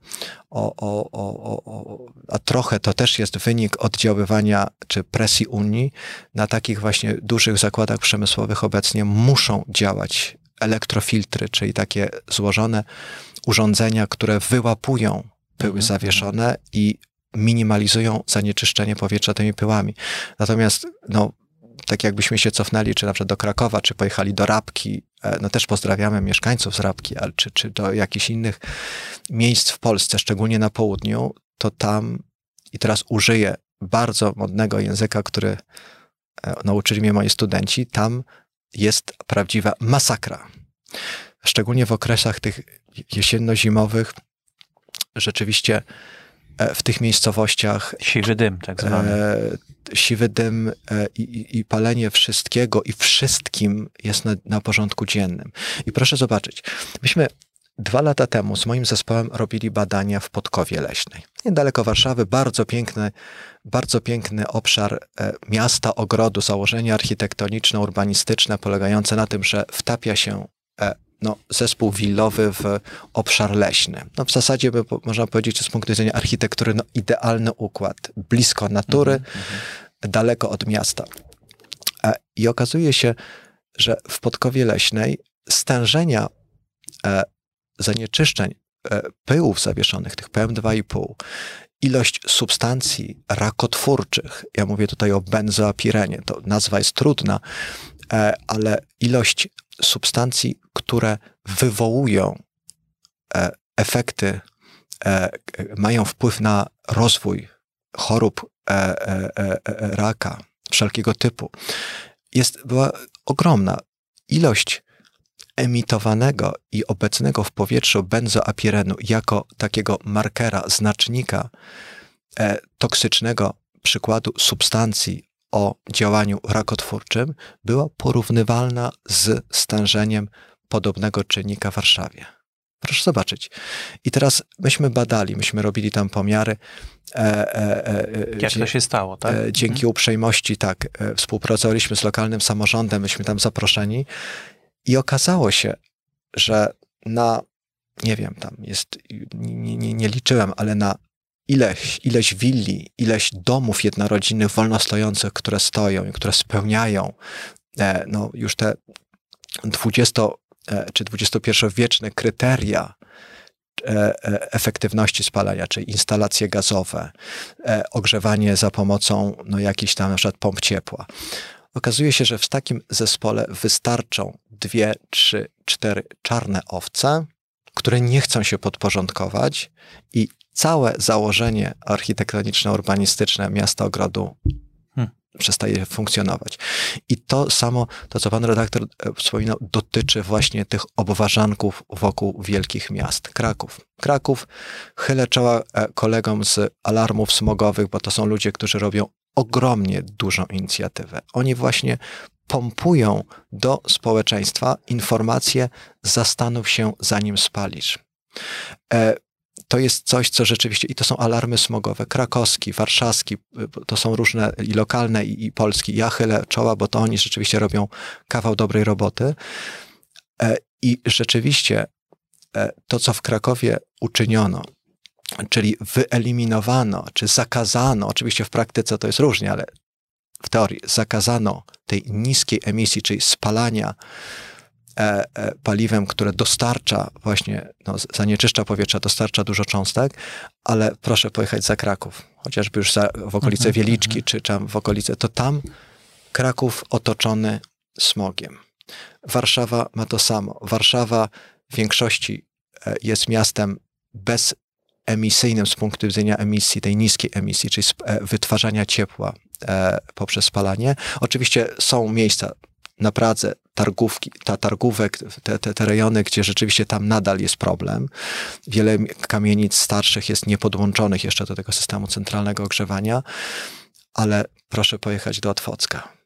o, 0.49 0.75
o, 0.75 1.11
o, 1.11 1.63
o, 1.65 1.97
a 2.27 2.39
trochę 2.39 2.79
to 2.79 2.93
też 2.93 3.19
jest 3.19 3.37
wynik 3.37 3.83
oddziaływania 3.83 4.67
czy 4.87 5.03
presji 5.03 5.45
Unii, 5.45 5.91
na 6.35 6.47
takich 6.47 6.79
właśnie 6.79 7.13
dużych 7.21 7.57
zakładach 7.57 7.99
przemysłowych 7.99 8.63
obecnie 8.63 9.05
muszą 9.05 9.63
działać 9.69 10.37
elektrofiltry, 10.61 11.49
czyli 11.49 11.73
takie 11.73 12.09
złożone 12.29 12.83
urządzenia, 13.47 14.07
które 14.07 14.39
wyłapują 14.39 15.23
pyły 15.59 15.79
mhm. 15.79 15.87
zawieszone 15.87 16.57
i 16.73 16.95
minimalizują 17.35 18.23
zanieczyszczenie 18.27 18.95
powietrza 18.95 19.33
tymi 19.33 19.53
pyłami. 19.53 19.95
Natomiast, 20.39 20.87
no, 21.09 21.33
tak 21.85 22.03
jakbyśmy 22.03 22.37
się 22.37 22.51
cofnęli, 22.51 22.95
czy 22.95 23.05
na 23.05 23.13
przykład 23.13 23.29
do 23.29 23.37
Krakowa, 23.37 23.81
czy 23.81 23.95
pojechali 23.95 24.33
do 24.33 24.45
Rabki, 24.45 25.03
e, 25.23 25.37
no 25.41 25.49
też 25.49 25.67
pozdrawiamy 25.67 26.21
mieszkańców 26.21 26.75
z 26.75 26.79
Rabki, 26.79 27.17
ale 27.17 27.31
czy, 27.35 27.51
czy 27.51 27.69
do 27.69 27.93
jakichś 27.93 28.29
innych 28.29 28.59
miejsc 29.29 29.69
w 29.69 29.79
Polsce, 29.79 30.19
szczególnie 30.19 30.59
na 30.59 30.69
południu, 30.69 31.33
to 31.57 31.71
tam, 31.71 32.23
i 32.73 32.79
teraz 32.79 33.03
użyję 33.09 33.55
bardzo 33.81 34.33
modnego 34.35 34.79
języka, 34.79 35.23
który 35.23 35.57
e, 36.43 36.55
nauczyli 36.65 37.01
mnie 37.01 37.13
moi 37.13 37.29
studenci, 37.29 37.85
tam 37.85 38.23
jest 38.73 39.13
prawdziwa 39.27 39.73
masakra. 39.79 40.47
Szczególnie 41.45 41.85
w 41.85 41.91
okresach 41.91 42.39
tych 42.39 42.61
jesienno-zimowych, 43.11 44.13
rzeczywiście 45.19 45.81
e, 46.57 46.75
w 46.75 46.83
tych 46.83 47.01
miejscowościach. 47.01 47.95
Siwy 48.01 48.35
dym, 48.35 48.57
tak 48.57 48.81
zwany. 48.81 49.11
E, 49.11 49.39
siwy 49.93 50.29
dym 50.29 50.71
e, 50.91 51.07
i, 51.17 51.57
i, 51.59 51.65
palenie 51.65 52.09
wszystkiego 52.09 52.83
i 52.83 52.93
wszystkim 52.93 53.89
jest 54.03 54.25
na, 54.25 54.35
na 54.45 54.61
porządku 54.61 55.05
dziennym. 55.05 55.51
I 55.85 55.91
proszę 55.91 56.17
zobaczyć, 56.17 56.63
myśmy 57.03 57.27
dwa 57.79 58.01
lata 58.01 58.27
temu 58.27 58.55
z 58.55 58.65
moim 58.65 58.85
zespołem 58.85 59.29
robili 59.33 59.71
badania 59.71 60.19
w 60.19 60.29
Podkowie 60.29 60.81
Leśnej. 60.81 61.23
Niedaleko 61.45 61.83
Warszawy, 61.83 62.25
bardzo 62.25 62.65
piękny, 62.65 63.11
bardzo 63.65 64.01
piękny 64.01 64.47
obszar 64.47 64.99
e, 65.19 65.33
miasta, 65.49 65.95
ogrodu, 65.95 66.41
założenie 66.41 66.93
architektoniczno-urbanistyczne 66.93 68.57
polegające 68.57 69.15
na 69.15 69.27
tym, 69.27 69.43
że 69.43 69.65
wtapia 69.71 70.15
się 70.15 70.47
e, 70.81 70.95
no, 71.21 71.37
zespół 71.49 71.91
willowy 71.91 72.51
w 72.53 72.63
obszar 73.13 73.55
leśny. 73.55 74.05
No, 74.17 74.25
w 74.25 74.31
zasadzie 74.31 74.71
by, 74.71 74.83
można 75.05 75.27
powiedzieć, 75.27 75.57
że 75.57 75.63
z 75.63 75.69
punktu 75.69 75.91
widzenia 75.91 76.13
architektury 76.13 76.73
no, 76.73 76.83
idealny 76.93 77.53
układ. 77.53 77.97
Blisko 78.17 78.69
natury, 78.69 79.11
mm 79.11 79.23
-hmm. 79.23 80.09
daleko 80.09 80.49
od 80.49 80.67
miasta. 80.67 81.03
E, 82.03 82.13
I 82.35 82.47
okazuje 82.47 82.93
się, 82.93 83.15
że 83.77 83.97
w 84.09 84.19
Podkowie 84.19 84.65
Leśnej 84.65 85.17
stężenia 85.49 86.27
e, 87.05 87.23
zanieczyszczeń 87.79 88.55
e, 88.91 89.01
pyłów 89.25 89.61
zawieszonych, 89.61 90.15
tych 90.15 90.29
PM2,5, 90.29 91.13
ilość 91.81 92.19
substancji 92.27 93.23
rakotwórczych, 93.29 94.45
ja 94.57 94.65
mówię 94.65 94.87
tutaj 94.87 95.11
o 95.11 95.21
benzoapirenie, 95.21 96.21
to 96.25 96.41
nazwa 96.45 96.77
jest 96.77 96.93
trudna, 96.93 97.39
e, 98.13 98.33
ale 98.47 98.77
ilość 98.99 99.47
substancji, 99.81 100.59
które 100.73 101.17
wywołują 101.45 102.39
e, 103.35 103.51
efekty, 103.77 104.39
e, 105.05 105.29
mają 105.77 106.05
wpływ 106.05 106.41
na 106.41 106.67
rozwój 106.87 107.47
chorób 107.97 108.49
e, 108.69 108.95
raka 109.79 110.37
wszelkiego 110.71 111.13
typu, 111.13 111.51
jest, 112.33 112.65
była 112.65 112.91
ogromna. 113.25 113.77
Ilość 114.31 114.83
emitowanego 115.55 116.53
i 116.71 116.87
obecnego 116.87 117.43
w 117.43 117.51
powietrzu 117.51 118.03
benzoapirenu 118.03 118.95
jako 118.99 119.47
takiego 119.57 119.99
markera, 120.03 120.63
znacznika 120.67 121.49
toksycznego 122.77 123.53
przykładu 123.83 124.33
substancji 124.37 125.28
o 125.51 125.75
działaniu 125.93 126.39
rakotwórczym 126.43 127.33
była 127.63 127.87
porównywalna 127.97 128.91
z 129.09 129.45
stężeniem 129.51 130.29
podobnego 130.67 131.23
czynnika 131.23 131.71
w 131.71 131.75
Warszawie. 131.75 132.25
Proszę 132.79 133.03
zobaczyć. 133.03 133.51
I 134.03 134.11
teraz 134.11 134.43
myśmy 134.59 134.89
badali, 134.89 135.35
myśmy 135.35 135.61
robili 135.61 135.91
tam 135.91 136.09
pomiary. 136.09 136.57
E, 137.15 137.55
e, 137.55 137.87
e, 137.87 138.39
Jak 138.39 138.53
to 138.53 138.65
się 138.65 138.81
stało, 138.81 139.17
tak? 139.17 139.35
E, 139.35 139.51
dzięki 139.51 139.75
mhm. 139.75 139.89
uprzejmości, 139.89 140.57
tak, 140.57 140.87
e, 140.99 141.15
współpracowaliśmy 141.15 141.95
z 141.95 142.03
lokalnym 142.03 142.41
samorządem, 142.41 143.01
myśmy 143.01 143.25
tam 143.25 143.39
zaproszeni 143.39 144.05
i 144.85 144.97
okazało 144.97 145.51
się, 145.51 145.73
że 146.35 146.73
na, 147.05 147.41
nie 148.03 148.15
wiem, 148.15 148.35
tam 148.39 148.55
jest, 148.59 148.97
nie, 149.33 149.77
nie, 149.77 149.93
nie 149.93 150.07
liczyłem, 150.07 150.53
ale 150.57 150.75
na 150.75 150.95
ileś, 151.49 151.99
ileś 152.03 152.35
willi, 152.35 152.91
ileś 152.97 153.29
domów 153.33 153.83
jednorodzinnych 153.83 154.51
wolnostojących, 154.51 155.33
które 155.33 155.59
stoją 155.59 156.05
i 156.05 156.11
które 156.11 156.33
spełniają 156.33 157.13
e, 157.79 158.05
no, 158.07 158.29
już 158.33 158.55
te 158.55 158.73
20 159.63 160.21
e, 160.67 160.85
czy 160.93 161.03
21-wieczne 161.03 162.11
kryteria 162.11 162.93
e, 163.87 164.13
efektywności 164.53 165.23
spalania, 165.23 165.67
czyli 165.67 165.91
instalacje 165.91 166.49
gazowe, 166.49 167.11
ogrzewanie 167.91 168.55
za 168.55 168.71
pomocą 168.71 169.35
no, 169.45 169.59
jakichś 169.59 169.95
tam 169.95 170.11
na 170.11 170.15
przykład 170.15 170.37
pomp 170.37 170.61
ciepła. 170.61 171.05
Okazuje 171.73 172.11
się, 172.11 172.25
że 172.25 172.37
w 172.37 172.49
takim 172.49 172.81
zespole 172.89 173.45
wystarczą 173.61 174.37
dwie, 174.51 174.93
trzy, 175.09 175.47
cztery 175.65 176.03
czarne 176.21 176.61
owce, 176.67 177.25
które 177.75 178.01
nie 178.01 178.21
chcą 178.21 178.43
się 178.43 178.57
podporządkować 178.57 179.71
i 180.13 180.27
całe 180.59 180.93
założenie 180.97 181.73
architektoniczno-urbanistyczne 181.85 183.51
miasta 183.51 183.85
ogrodu 183.85 184.35
hmm. 184.95 185.15
przestaje 185.37 185.85
funkcjonować. 185.85 186.59
I 187.09 187.17
to 187.17 187.49
samo, 187.49 187.87
to 188.09 188.19
co 188.19 188.29
pan 188.29 188.45
redaktor 188.45 188.83
e, 188.83 189.13
wspominał, 189.13 189.57
dotyczy 189.61 190.23
właśnie 190.23 190.65
tych 190.65 190.81
obwarzanków 190.95 191.83
wokół 191.89 192.43
wielkich 192.43 192.91
miast. 192.91 193.29
Kraków. 193.29 193.81
Kraków, 194.01 194.47
chylę 194.95 195.27
czoła 195.27 195.61
e, 195.73 195.87
kolegom 195.93 196.45
z 196.45 196.59
alarmów 196.83 197.31
smogowych, 197.31 197.87
bo 197.87 197.99
to 197.99 198.11
są 198.11 198.25
ludzie, 198.25 198.51
którzy 198.51 198.79
robią 198.79 199.05
ogromnie 199.35 200.01
dużą 200.03 200.45
inicjatywę. 200.45 201.19
Oni 201.33 201.55
właśnie 201.55 201.97
pompują 202.47 203.23
do 203.51 203.81
społeczeństwa 203.87 204.75
informacje, 204.87 205.69
zastanów 206.03 206.69
się 206.69 206.93
zanim 206.99 207.37
spalisz. 207.37 207.99
To 209.67 209.77
jest 209.77 210.07
coś, 210.07 210.29
co 210.29 210.45
rzeczywiście, 210.45 210.87
i 210.87 210.95
to 210.95 211.03
są 211.03 211.17
alarmy 211.17 211.57
smogowe, 211.57 212.05
krakowski, 212.05 212.73
warszawski, 212.73 213.37
to 213.87 213.97
są 213.97 214.15
różne 214.15 214.53
i 214.63 214.71
lokalne, 214.71 215.25
i, 215.25 215.45
i 215.45 215.51
polski. 215.51 215.95
Ja 215.95 216.09
chylę 216.09 216.43
czoła, 216.47 216.75
bo 216.75 216.87
to 216.87 216.99
oni 216.99 217.17
rzeczywiście 217.17 217.59
robią 217.59 217.87
kawał 218.27 218.55
dobrej 218.55 218.83
roboty. 218.83 219.35
E, 220.41 220.57
I 220.81 221.01
rzeczywiście 221.05 221.85
e, 222.57 222.71
to, 222.87 222.99
co 222.99 223.13
w 223.13 223.21
Krakowie 223.21 223.77
uczyniono, 224.01 224.61
czyli 225.49 225.75
wyeliminowano, 225.81 227.05
czy 227.13 227.27
zakazano, 227.27 228.07
oczywiście 228.07 228.45
w 228.45 228.49
praktyce 228.49 228.97
to 228.97 229.07
jest 229.07 229.19
różnie, 229.19 229.51
ale 229.51 229.65
w 230.43 230.49
teorii 230.49 230.79
zakazano 230.83 231.63
tej 231.85 232.03
niskiej 232.07 232.59
emisji, 232.65 233.01
czyli 233.01 233.21
spalania 233.21 233.93
paliwem, 235.63 236.05
które 236.05 236.33
dostarcza 236.33 237.09
właśnie, 237.23 237.67
no, 237.87 237.95
zanieczyszcza 238.13 238.65
powietrza, 238.65 238.99
dostarcza 238.99 239.43
dużo 239.43 239.65
cząstek, 239.65 240.13
ale 240.63 240.91
proszę 241.01 241.31
pojechać 241.31 241.63
za 241.63 241.75
Kraków, 241.75 242.27
chociażby 242.37 242.79
już 242.79 242.93
za, 242.93 243.09
w 243.15 243.35
okolice 243.35 243.67
mhm, 243.67 243.73
Wieliczki, 243.73 244.19
mhm. 244.19 244.23
czy 244.23 244.41
tam 244.41 244.67
w 244.67 244.75
okolice, 244.75 245.15
to 245.15 245.27
tam 245.27 245.61
Kraków 246.31 246.83
otoczony 246.89 247.59
smogiem. 247.99 248.57
Warszawa 249.27 249.89
ma 249.95 250.05
to 250.05 250.19
samo. 250.19 250.59
Warszawa 250.61 251.29
w 251.71 251.75
większości 251.75 252.45
e, 252.85 252.95
jest 253.03 253.29
miastem 253.29 253.79
bez 254.13 254.55
emisyjnym 255.05 255.67
z 255.67 255.75
punktu 255.75 256.07
widzenia 256.07 256.37
emisji, 256.37 256.81
tej 256.81 256.95
niskiej 256.95 257.31
emisji, 257.33 257.69
czyli 257.69 257.87
e, 258.05 258.25
wytwarzania 258.25 258.85
ciepła 258.85 259.33
e, 259.67 259.97
poprzez 260.15 260.45
spalanie. 260.45 260.95
Oczywiście 261.21 261.67
są 261.79 262.09
miejsca 262.09 262.51
na 262.99 263.11
Pradze, 263.11 263.53
targówki, 263.73 264.31
ta 264.43 264.57
targówek, 264.57 265.17
te, 265.43 265.59
te, 265.59 265.73
te 265.73 265.85
rejony, 265.85 266.23
gdzie 266.23 266.43
rzeczywiście 266.43 266.85
tam 266.85 267.07
nadal 267.07 267.39
jest 267.39 267.57
problem. 267.57 268.07
Wiele 268.67 268.97
kamienic 269.27 269.75
starszych 269.75 270.29
jest 270.29 270.47
niepodłączonych 270.47 271.23
jeszcze 271.23 271.45
do 271.45 271.55
tego 271.55 271.71
systemu 271.71 272.07
centralnego 272.07 272.63
ogrzewania, 272.63 273.23
ale 274.13 274.45
proszę 274.69 274.99
pojechać 274.99 275.39
do 275.39 275.49
Otwocka 275.49 276.19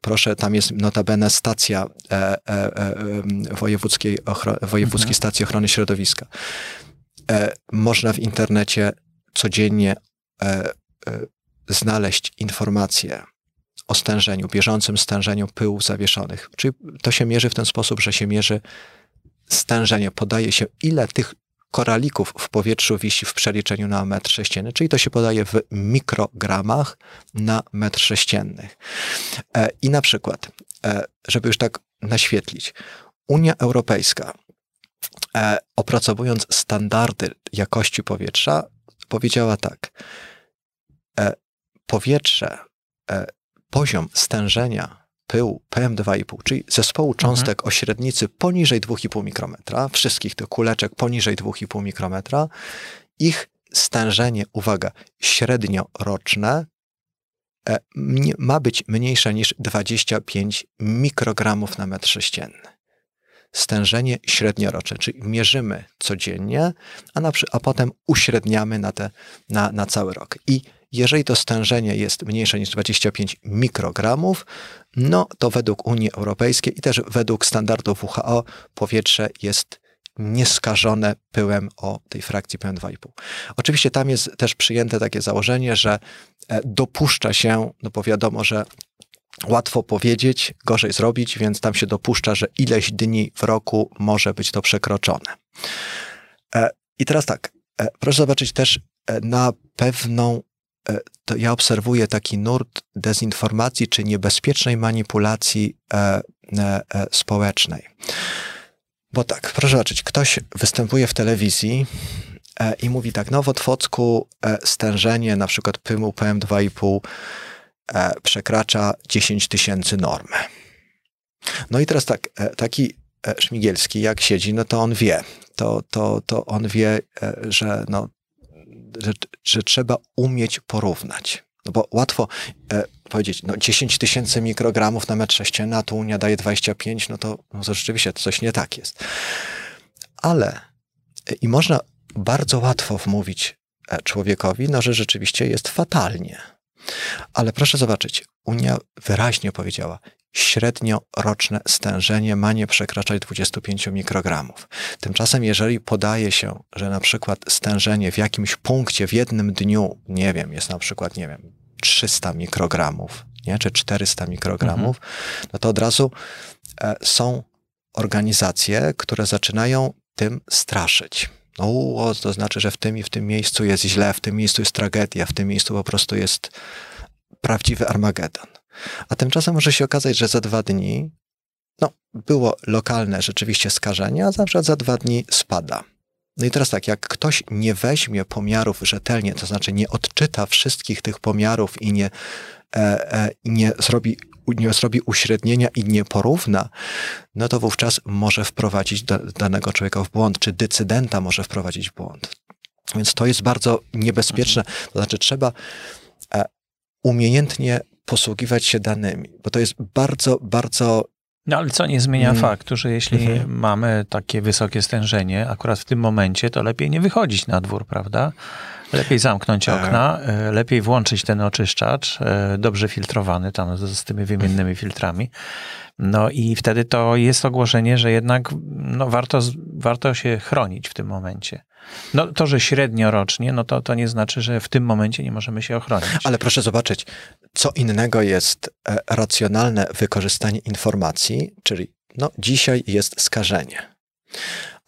proszę, 0.00 0.36
tam 0.36 0.54
jest 0.54 0.72
notabene 0.72 1.30
stacja 1.30 1.86
e, 2.10 2.14
e, 2.14 2.38
e, 2.48 3.22
wojewódzkiej, 3.50 4.18
wojewódzkiej 4.62 5.08
mhm. 5.08 5.14
stacji 5.14 5.44
ochrony 5.44 5.68
środowiska. 5.68 6.26
E, 7.30 7.52
można 7.72 8.12
w 8.12 8.18
internecie 8.18 8.92
codziennie 9.34 9.96
e, 10.42 10.46
e, 10.46 10.72
znaleźć 11.68 12.32
informacje 12.38 13.22
o 13.88 13.94
stężeniu, 13.94 14.48
bieżącym 14.48 14.98
stężeniu 14.98 15.46
pyłów 15.46 15.84
zawieszonych. 15.84 16.50
Czyli 16.56 16.74
to 17.02 17.10
się 17.10 17.26
mierzy 17.26 17.50
w 17.50 17.54
ten 17.54 17.66
sposób, 17.66 18.00
że 18.00 18.12
się 18.12 18.26
mierzy 18.26 18.60
stężenie, 19.48 20.10
podaje 20.10 20.52
się 20.52 20.66
ile 20.82 21.08
tych 21.08 21.34
koralików 21.70 22.34
w 22.38 22.48
powietrzu 22.48 22.98
wisi 22.98 23.26
w 23.26 23.34
przeliczeniu 23.34 23.88
na 23.88 24.04
metr 24.04 24.30
sześcienny, 24.30 24.72
czyli 24.72 24.88
to 24.88 24.98
się 24.98 25.10
podaje 25.10 25.44
w 25.44 25.54
mikrogramach 25.70 26.98
na 27.34 27.62
metr 27.72 28.00
sześcienny. 28.00 28.68
E, 29.56 29.68
I 29.82 29.90
na 29.90 30.00
przykład, 30.00 30.50
e, 30.86 31.04
żeby 31.28 31.48
już 31.48 31.58
tak 31.58 31.78
naświetlić, 32.02 32.74
Unia 33.28 33.54
Europejska, 33.58 34.32
e, 35.36 35.58
opracowując 35.76 36.46
standardy 36.50 37.30
jakości 37.52 38.02
powietrza, 38.02 38.64
powiedziała 39.08 39.56
tak: 39.56 40.04
powietrze, 41.86 42.58
poziom 43.70 44.08
stężenia 44.14 45.08
pyłu 45.26 45.62
PM2,5, 45.70 46.42
czyli 46.44 46.64
zespołu 46.68 47.14
cząstek 47.14 47.58
mhm. 47.58 47.68
o 47.68 47.70
średnicy 47.70 48.28
poniżej 48.28 48.80
2,5 48.80 49.24
mikrometra, 49.24 49.88
wszystkich 49.88 50.34
tych 50.34 50.48
kuleczek 50.48 50.94
poniżej 50.94 51.36
2,5 51.36 51.82
mikrometra, 51.82 52.48
ich 53.18 53.48
stężenie, 53.72 54.44
uwaga, 54.52 54.90
średnioroczne 55.18 56.66
e, 57.68 57.78
ma 58.38 58.60
być 58.60 58.84
mniejsze 58.88 59.34
niż 59.34 59.54
25 59.58 60.66
mikrogramów 60.80 61.78
na 61.78 61.86
metr 61.86 62.08
sześcienny. 62.08 62.78
Stężenie 63.52 64.18
średnioroczne, 64.26 64.98
czyli 64.98 65.20
mierzymy 65.22 65.84
codziennie, 65.98 66.72
a, 67.14 67.20
na, 67.20 67.32
a 67.52 67.60
potem 67.60 67.90
uśredniamy 68.06 68.78
na, 68.78 68.92
te, 68.92 69.10
na, 69.48 69.72
na 69.72 69.86
cały 69.86 70.14
rok. 70.14 70.38
I 70.46 70.60
jeżeli 70.92 71.24
to 71.24 71.36
stężenie 71.36 71.96
jest 71.96 72.22
mniejsze 72.22 72.58
niż 72.58 72.70
25 72.70 73.36
mikrogramów, 73.44 74.46
no 74.96 75.26
to 75.38 75.50
według 75.50 75.86
Unii 75.86 76.12
Europejskiej 76.12 76.78
i 76.78 76.80
też 76.80 77.00
według 77.06 77.46
standardów 77.46 78.04
WHO 78.04 78.44
powietrze 78.74 79.28
jest 79.42 79.80
nieskażone 80.18 81.16
pyłem 81.32 81.68
o 81.76 82.00
tej 82.08 82.22
frakcji 82.22 82.58
PM2,5. 82.58 82.94
Oczywiście 83.56 83.90
tam 83.90 84.10
jest 84.10 84.30
też 84.36 84.54
przyjęte 84.54 85.00
takie 85.00 85.22
założenie, 85.22 85.76
że 85.76 85.98
e, 86.48 86.60
dopuszcza 86.64 87.32
się, 87.32 87.70
no 87.82 87.90
bo 87.90 88.02
wiadomo, 88.02 88.44
że 88.44 88.64
łatwo 89.46 89.82
powiedzieć, 89.82 90.54
gorzej 90.64 90.92
zrobić, 90.92 91.38
więc 91.38 91.60
tam 91.60 91.74
się 91.74 91.86
dopuszcza, 91.86 92.34
że 92.34 92.46
ileś 92.58 92.92
dni 92.92 93.32
w 93.34 93.42
roku 93.42 93.90
może 93.98 94.34
być 94.34 94.50
to 94.50 94.62
przekroczone. 94.62 95.36
E, 96.54 96.70
I 96.98 97.04
teraz 97.04 97.26
tak, 97.26 97.52
e, 97.80 97.88
proszę 97.98 98.16
zobaczyć 98.16 98.52
też 98.52 98.80
na 99.22 99.52
pewną 99.76 100.42
to 101.24 101.36
ja 101.36 101.52
obserwuję 101.52 102.06
taki 102.06 102.38
nurt 102.38 102.80
dezinformacji 102.96 103.88
czy 103.88 104.04
niebezpiecznej 104.04 104.76
manipulacji 104.76 105.76
e, 105.92 105.96
e, 105.96 106.20
e, 106.94 107.06
społecznej. 107.10 107.86
Bo 109.12 109.24
tak, 109.24 109.52
proszę 109.52 109.72
zobaczyć, 109.72 110.02
ktoś 110.02 110.40
występuje 110.56 111.06
w 111.06 111.14
telewizji 111.14 111.86
e, 112.60 112.74
i 112.74 112.90
mówi 112.90 113.12
tak, 113.12 113.30
no 113.30 113.42
w 113.42 113.48
Otwocku 113.48 114.28
e, 114.46 114.58
stężenie 114.64 115.36
na 115.36 115.46
przykład 115.46 115.78
pymu 115.78 116.10
PM2,5 116.10 117.00
przekracza 118.22 118.94
10 119.08 119.48
tysięcy 119.48 119.96
normy. 119.96 120.36
No 121.70 121.80
i 121.80 121.86
teraz 121.86 122.04
tak, 122.04 122.28
taki 122.56 122.94
Szmigielski 123.38 124.00
jak 124.00 124.20
siedzi, 124.20 124.54
no 124.54 124.64
to 124.64 124.80
on 124.80 124.94
wie, 124.94 125.24
to, 125.56 125.82
to, 125.90 126.22
to 126.26 126.46
on 126.46 126.68
wie, 126.68 126.98
że 127.48 127.84
no, 127.88 128.08
że, 128.98 129.12
że 129.44 129.62
trzeba 129.62 129.96
umieć 130.16 130.60
porównać. 130.60 131.44
No 131.66 131.72
bo 131.72 131.88
łatwo 131.90 132.28
e, 132.72 132.84
powiedzieć, 133.08 133.42
no 133.42 133.56
10 133.56 133.98
tysięcy 133.98 134.40
mikrogramów 134.40 135.08
na 135.08 135.16
metr 135.16 135.34
sześcienny, 135.34 135.76
a 135.76 135.82
tu 135.82 135.96
Unia 135.96 136.18
daje 136.18 136.36
25, 136.36 137.08
no 137.08 137.18
to, 137.18 137.38
no 137.54 137.64
to 137.64 137.74
rzeczywiście 137.74 138.12
coś 138.12 138.42
nie 138.42 138.52
tak 138.52 138.78
jest. 138.78 139.04
Ale 140.16 140.60
e, 141.30 141.34
i 141.34 141.48
można 141.48 141.80
bardzo 142.14 142.58
łatwo 142.58 142.98
wmówić 142.98 143.58
e, 143.88 144.02
człowiekowi, 144.02 144.68
no 144.68 144.82
że 144.82 144.94
rzeczywiście 144.94 145.46
jest 145.46 145.68
fatalnie. 145.68 146.38
Ale 147.32 147.52
proszę 147.52 147.78
zobaczyć, 147.78 148.24
Unia 148.44 148.78
wyraźnie 149.06 149.52
powiedziała, 149.52 149.98
średnioroczne 150.32 151.60
stężenie 151.68 152.36
ma 152.36 152.52
nie 152.52 152.66
przekraczać 152.66 153.20
25 153.20 153.86
mikrogramów. 153.86 154.68
Tymczasem, 155.00 155.44
jeżeli 155.44 155.80
podaje 155.80 156.32
się, 156.32 156.62
że 156.76 156.90
na 156.90 157.00
przykład 157.00 157.38
stężenie 157.48 158.12
w 158.12 158.18
jakimś 158.18 158.56
punkcie 158.56 159.06
w 159.06 159.12
jednym 159.12 159.52
dniu, 159.52 159.98
nie 160.08 160.32
wiem, 160.32 160.52
jest 160.52 160.70
na 160.70 160.78
przykład, 160.78 161.16
nie 161.16 161.28
wiem, 161.28 161.52
300 161.80 162.32
mikrogramów, 162.32 163.26
nie, 163.46 163.58
czy 163.58 163.70
400 163.70 164.26
mikrogramów, 164.26 164.96
mhm. 164.96 165.48
no 165.52 165.58
to 165.58 165.68
od 165.68 165.78
razu 165.78 166.10
e, 166.80 166.94
są 167.02 167.42
organizacje, 167.94 168.94
które 168.96 169.26
zaczynają 169.26 169.92
tym 170.14 170.40
straszyć. 170.50 171.30
No, 171.58 171.66
to 172.22 172.32
znaczy, 172.32 172.60
że 172.60 172.70
w 172.70 172.76
tym 172.76 172.98
i 172.98 173.02
w 173.02 173.10
tym 173.10 173.26
miejscu 173.26 173.64
jest 173.64 173.84
źle, 173.84 174.12
w 174.12 174.20
tym 174.20 174.36
miejscu 174.36 174.62
jest 174.62 174.72
tragedia, 174.72 175.26
w 175.26 175.32
tym 175.32 175.48
miejscu 175.48 175.74
po 175.74 175.84
prostu 175.84 176.16
jest 176.16 176.50
prawdziwy 177.40 177.88
Armagedon. 177.88 178.57
A 179.08 179.16
tymczasem 179.16 179.54
może 179.54 179.72
się 179.72 179.84
okazać, 179.84 180.16
że 180.16 180.28
za 180.28 180.40
dwa 180.40 180.62
dni 180.62 181.10
no, 181.80 181.90
było 182.14 182.56
lokalne 182.66 183.22
rzeczywiście 183.22 183.70
skażenie, 183.70 184.26
a 184.26 184.32
zawsze 184.32 184.62
za 184.62 184.76
dwa 184.76 184.96
dni 184.96 185.24
spada. 185.30 185.84
No 186.36 186.46
i 186.46 186.50
teraz 186.50 186.70
tak, 186.70 186.88
jak 186.88 187.00
ktoś 187.00 187.42
nie 187.50 187.74
weźmie 187.74 188.24
pomiarów 188.24 188.80
rzetelnie, 188.82 189.34
to 189.34 189.46
znaczy 189.46 189.72
nie 189.72 189.88
odczyta 189.88 190.46
wszystkich 190.46 191.02
tych 191.02 191.20
pomiarów 191.20 191.82
i 191.82 191.92
nie, 191.92 192.10
e, 192.76 193.12
e, 193.12 193.30
nie, 193.44 193.72
zrobi, 193.78 194.16
nie 194.46 194.72
zrobi 194.72 195.00
uśrednienia 195.00 195.68
i 195.76 195.84
nie 195.84 196.04
porówna, 196.04 196.68
no 197.34 197.48
to 197.48 197.60
wówczas 197.60 198.00
może 198.04 198.44
wprowadzić 198.44 199.02
do, 199.02 199.18
danego 199.18 199.72
człowieka 199.72 200.04
w 200.04 200.10
błąd, 200.10 200.38
czy 200.38 200.52
decydenta 200.52 201.20
może 201.20 201.44
wprowadzić 201.44 201.90
w 201.90 201.94
błąd. 201.94 202.36
Więc 202.94 203.14
to 203.14 203.26
jest 203.26 203.42
bardzo 203.42 203.80
niebezpieczne. 203.94 204.64
To 204.64 204.98
znaczy 204.98 205.18
trzeba 205.18 205.52
e, 206.34 206.44
umiejętnie 207.02 207.80
posługiwać 208.08 208.64
się 208.64 208.80
danymi, 208.80 209.28
bo 209.44 209.50
to 209.50 209.58
jest 209.58 209.74
bardzo, 209.94 210.38
bardzo. 210.42 211.04
No 211.46 211.56
ale 211.56 211.70
co 211.70 211.86
nie 211.86 212.00
zmienia 212.00 212.26
hmm. 212.26 212.42
faktu, 212.42 212.76
że 212.76 212.90
jeśli 212.90 213.26
hmm. 213.26 213.58
mamy 213.58 214.04
takie 214.08 214.42
wysokie 214.42 214.82
stężenie, 214.82 215.48
akurat 215.48 215.78
w 215.78 215.84
tym 215.84 215.98
momencie, 215.98 216.50
to 216.50 216.62
lepiej 216.62 216.90
nie 216.90 217.00
wychodzić 217.00 217.46
na 217.46 217.60
dwór, 217.60 217.86
prawda? 217.86 218.32
Lepiej 218.92 219.18
zamknąć 219.18 219.64
tak. 219.64 219.84
okna, 219.84 220.18
e, 220.18 220.52
lepiej 220.52 220.80
włączyć 220.80 221.22
ten 221.22 221.40
oczyszczacz, 221.40 222.18
e, 222.20 222.56
dobrze 222.58 222.88
filtrowany 222.88 223.52
tam 223.52 223.76
z, 223.76 223.98
z 223.98 224.04
tymi 224.04 224.24
wymiennymi 224.24 224.74
filtrami. 224.74 225.30
No 225.98 226.30
i 226.30 226.56
wtedy 226.56 226.84
to 226.84 227.16
jest 227.16 227.44
ogłoszenie, 227.44 227.98
że 227.98 228.10
jednak 228.10 228.48
no, 228.70 229.10
warto, 229.10 229.40
warto 229.76 230.14
się 230.14 230.38
chronić 230.38 230.88
w 230.88 230.94
tym 230.94 231.06
momencie. 231.06 231.62
No 232.14 232.26
to, 232.26 232.46
że 232.46 232.60
średnio 232.60 233.10
rocznie, 233.10 233.52
no 233.52 233.64
to, 233.64 233.82
to 233.82 233.94
nie 233.94 234.08
znaczy, 234.08 234.42
że 234.42 234.60
w 234.60 234.68
tym 234.68 234.84
momencie 234.84 235.22
nie 235.22 235.32
możemy 235.32 235.62
się 235.62 235.76
ochronić. 235.76 236.08
Ale 236.24 236.38
proszę 236.38 236.62
zobaczyć, 236.62 237.06
co 237.54 237.70
innego 237.74 238.22
jest 238.22 238.70
e, 238.88 238.96
racjonalne 239.10 239.86
wykorzystanie 239.98 240.58
informacji, 240.58 241.50
czyli 241.62 241.92
no 242.16 242.30
dzisiaj 242.38 242.84
jest 242.86 243.20
skażenie. 243.20 243.98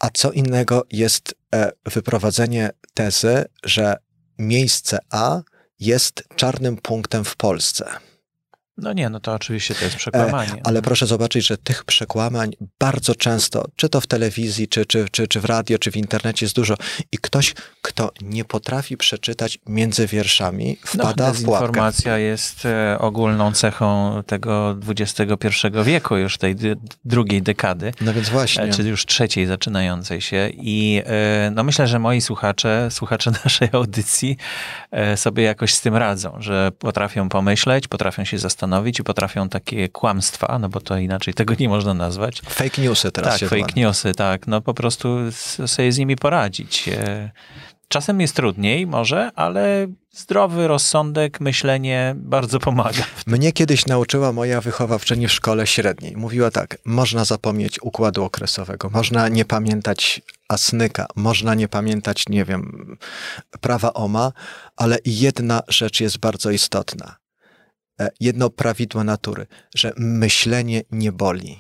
A 0.00 0.10
co 0.10 0.32
innego 0.32 0.86
jest 0.90 1.34
e, 1.54 1.72
wyprowadzenie 1.84 2.70
tezy, 2.94 3.44
że 3.64 3.96
miejsce 4.38 4.98
A 5.10 5.42
jest 5.80 6.22
czarnym 6.36 6.76
punktem 6.76 7.24
w 7.24 7.36
Polsce. 7.36 7.90
No 8.80 8.92
nie, 8.92 9.10
no 9.10 9.20
to 9.20 9.32
oczywiście 9.32 9.74
to 9.74 9.84
jest 9.84 9.96
przekłamanie. 9.96 10.52
E, 10.52 10.60
ale 10.64 10.82
proszę 10.82 11.06
zobaczyć, 11.06 11.46
że 11.46 11.58
tych 11.58 11.84
przekłamań 11.84 12.50
bardzo 12.80 13.14
często, 13.14 13.64
czy 13.76 13.88
to 13.88 14.00
w 14.00 14.06
telewizji, 14.06 14.68
czy, 14.68 14.86
czy, 14.86 15.06
czy, 15.10 15.28
czy 15.28 15.40
w 15.40 15.44
radio, 15.44 15.78
czy 15.78 15.90
w 15.90 15.96
internecie 15.96 16.46
jest 16.46 16.56
dużo. 16.56 16.74
I 17.12 17.18
ktoś, 17.18 17.54
kto 17.82 18.10
nie 18.20 18.44
potrafi 18.44 18.96
przeczytać 18.96 19.58
między 19.66 20.06
wierszami, 20.06 20.76
no, 20.94 21.04
wpada 21.04 21.32
w 21.32 21.42
pułapkę. 21.42 21.66
Informacja 21.66 22.18
jest 22.18 22.66
e, 22.66 22.98
ogólną 22.98 23.52
cechą 23.52 24.20
tego 24.26 24.76
XXI 24.88 25.26
wieku, 25.84 26.16
już 26.16 26.38
tej 26.38 26.56
drugiej 27.04 27.42
dekady. 27.42 27.92
No 28.00 28.14
więc 28.14 28.28
właśnie. 28.28 28.68
Czy 28.72 28.82
już 28.82 29.06
trzeciej 29.06 29.46
zaczynającej 29.46 30.20
się. 30.20 30.50
I 30.52 31.02
no 31.52 31.64
myślę, 31.64 31.86
że 31.86 31.98
moi 31.98 32.20
słuchacze, 32.20 32.88
słuchacze 32.90 33.30
naszej 33.44 33.68
audycji 33.72 34.36
sobie 35.16 35.42
jakoś 35.42 35.74
z 35.74 35.80
tym 35.80 35.96
radzą, 35.96 36.36
że 36.38 36.72
potrafią 36.78 37.28
pomyśleć, 37.28 37.88
potrafią 37.88 38.24
się 38.24 38.38
zastanowić, 38.38 38.69
zastanowić 38.70 39.00
i 39.00 39.04
potrafią 39.04 39.48
takie 39.48 39.88
kłamstwa, 39.88 40.58
no 40.58 40.68
bo 40.68 40.80
to 40.80 40.98
inaczej 40.98 41.34
tego 41.34 41.54
nie 41.58 41.68
można 41.68 41.94
nazwać. 41.94 42.42
Fake 42.48 42.82
newsy 42.82 43.10
teraz 43.10 43.30
tak, 43.30 43.40
się 43.40 43.48
fake 43.48 43.72
newsy, 43.76 44.12
tak. 44.12 44.46
No 44.46 44.60
po 44.60 44.74
prostu 44.74 45.18
sobie 45.66 45.92
z 45.92 45.98
nimi 45.98 46.16
poradzić. 46.16 46.88
E, 46.88 47.30
czasem 47.88 48.20
jest 48.20 48.36
trudniej 48.36 48.86
może, 48.86 49.30
ale 49.34 49.86
zdrowy 50.12 50.68
rozsądek, 50.68 51.40
myślenie 51.40 52.14
bardzo 52.16 52.58
pomaga. 52.58 53.04
Mnie 53.26 53.52
kiedyś 53.52 53.86
nauczyła 53.86 54.32
moja 54.32 54.60
wychowawczyni 54.60 55.28
w 55.28 55.32
szkole 55.32 55.66
średniej. 55.66 56.16
Mówiła 56.16 56.50
tak, 56.50 56.78
można 56.84 57.24
zapomnieć 57.24 57.82
układu 57.82 58.24
okresowego, 58.24 58.90
można 58.90 59.28
nie 59.28 59.44
pamiętać 59.44 60.22
Asnyka, 60.48 61.06
można 61.16 61.54
nie 61.54 61.68
pamiętać, 61.68 62.28
nie 62.28 62.44
wiem, 62.44 62.96
prawa 63.60 63.92
OMA, 63.92 64.32
ale 64.76 64.98
jedna 65.04 65.62
rzecz 65.68 66.00
jest 66.00 66.18
bardzo 66.18 66.50
istotna. 66.50 67.19
E, 68.00 68.10
jedno 68.20 68.50
prawidło 68.50 69.04
natury, 69.04 69.46
że 69.74 69.92
myślenie 69.96 70.82
nie 70.90 71.12
boli. 71.12 71.58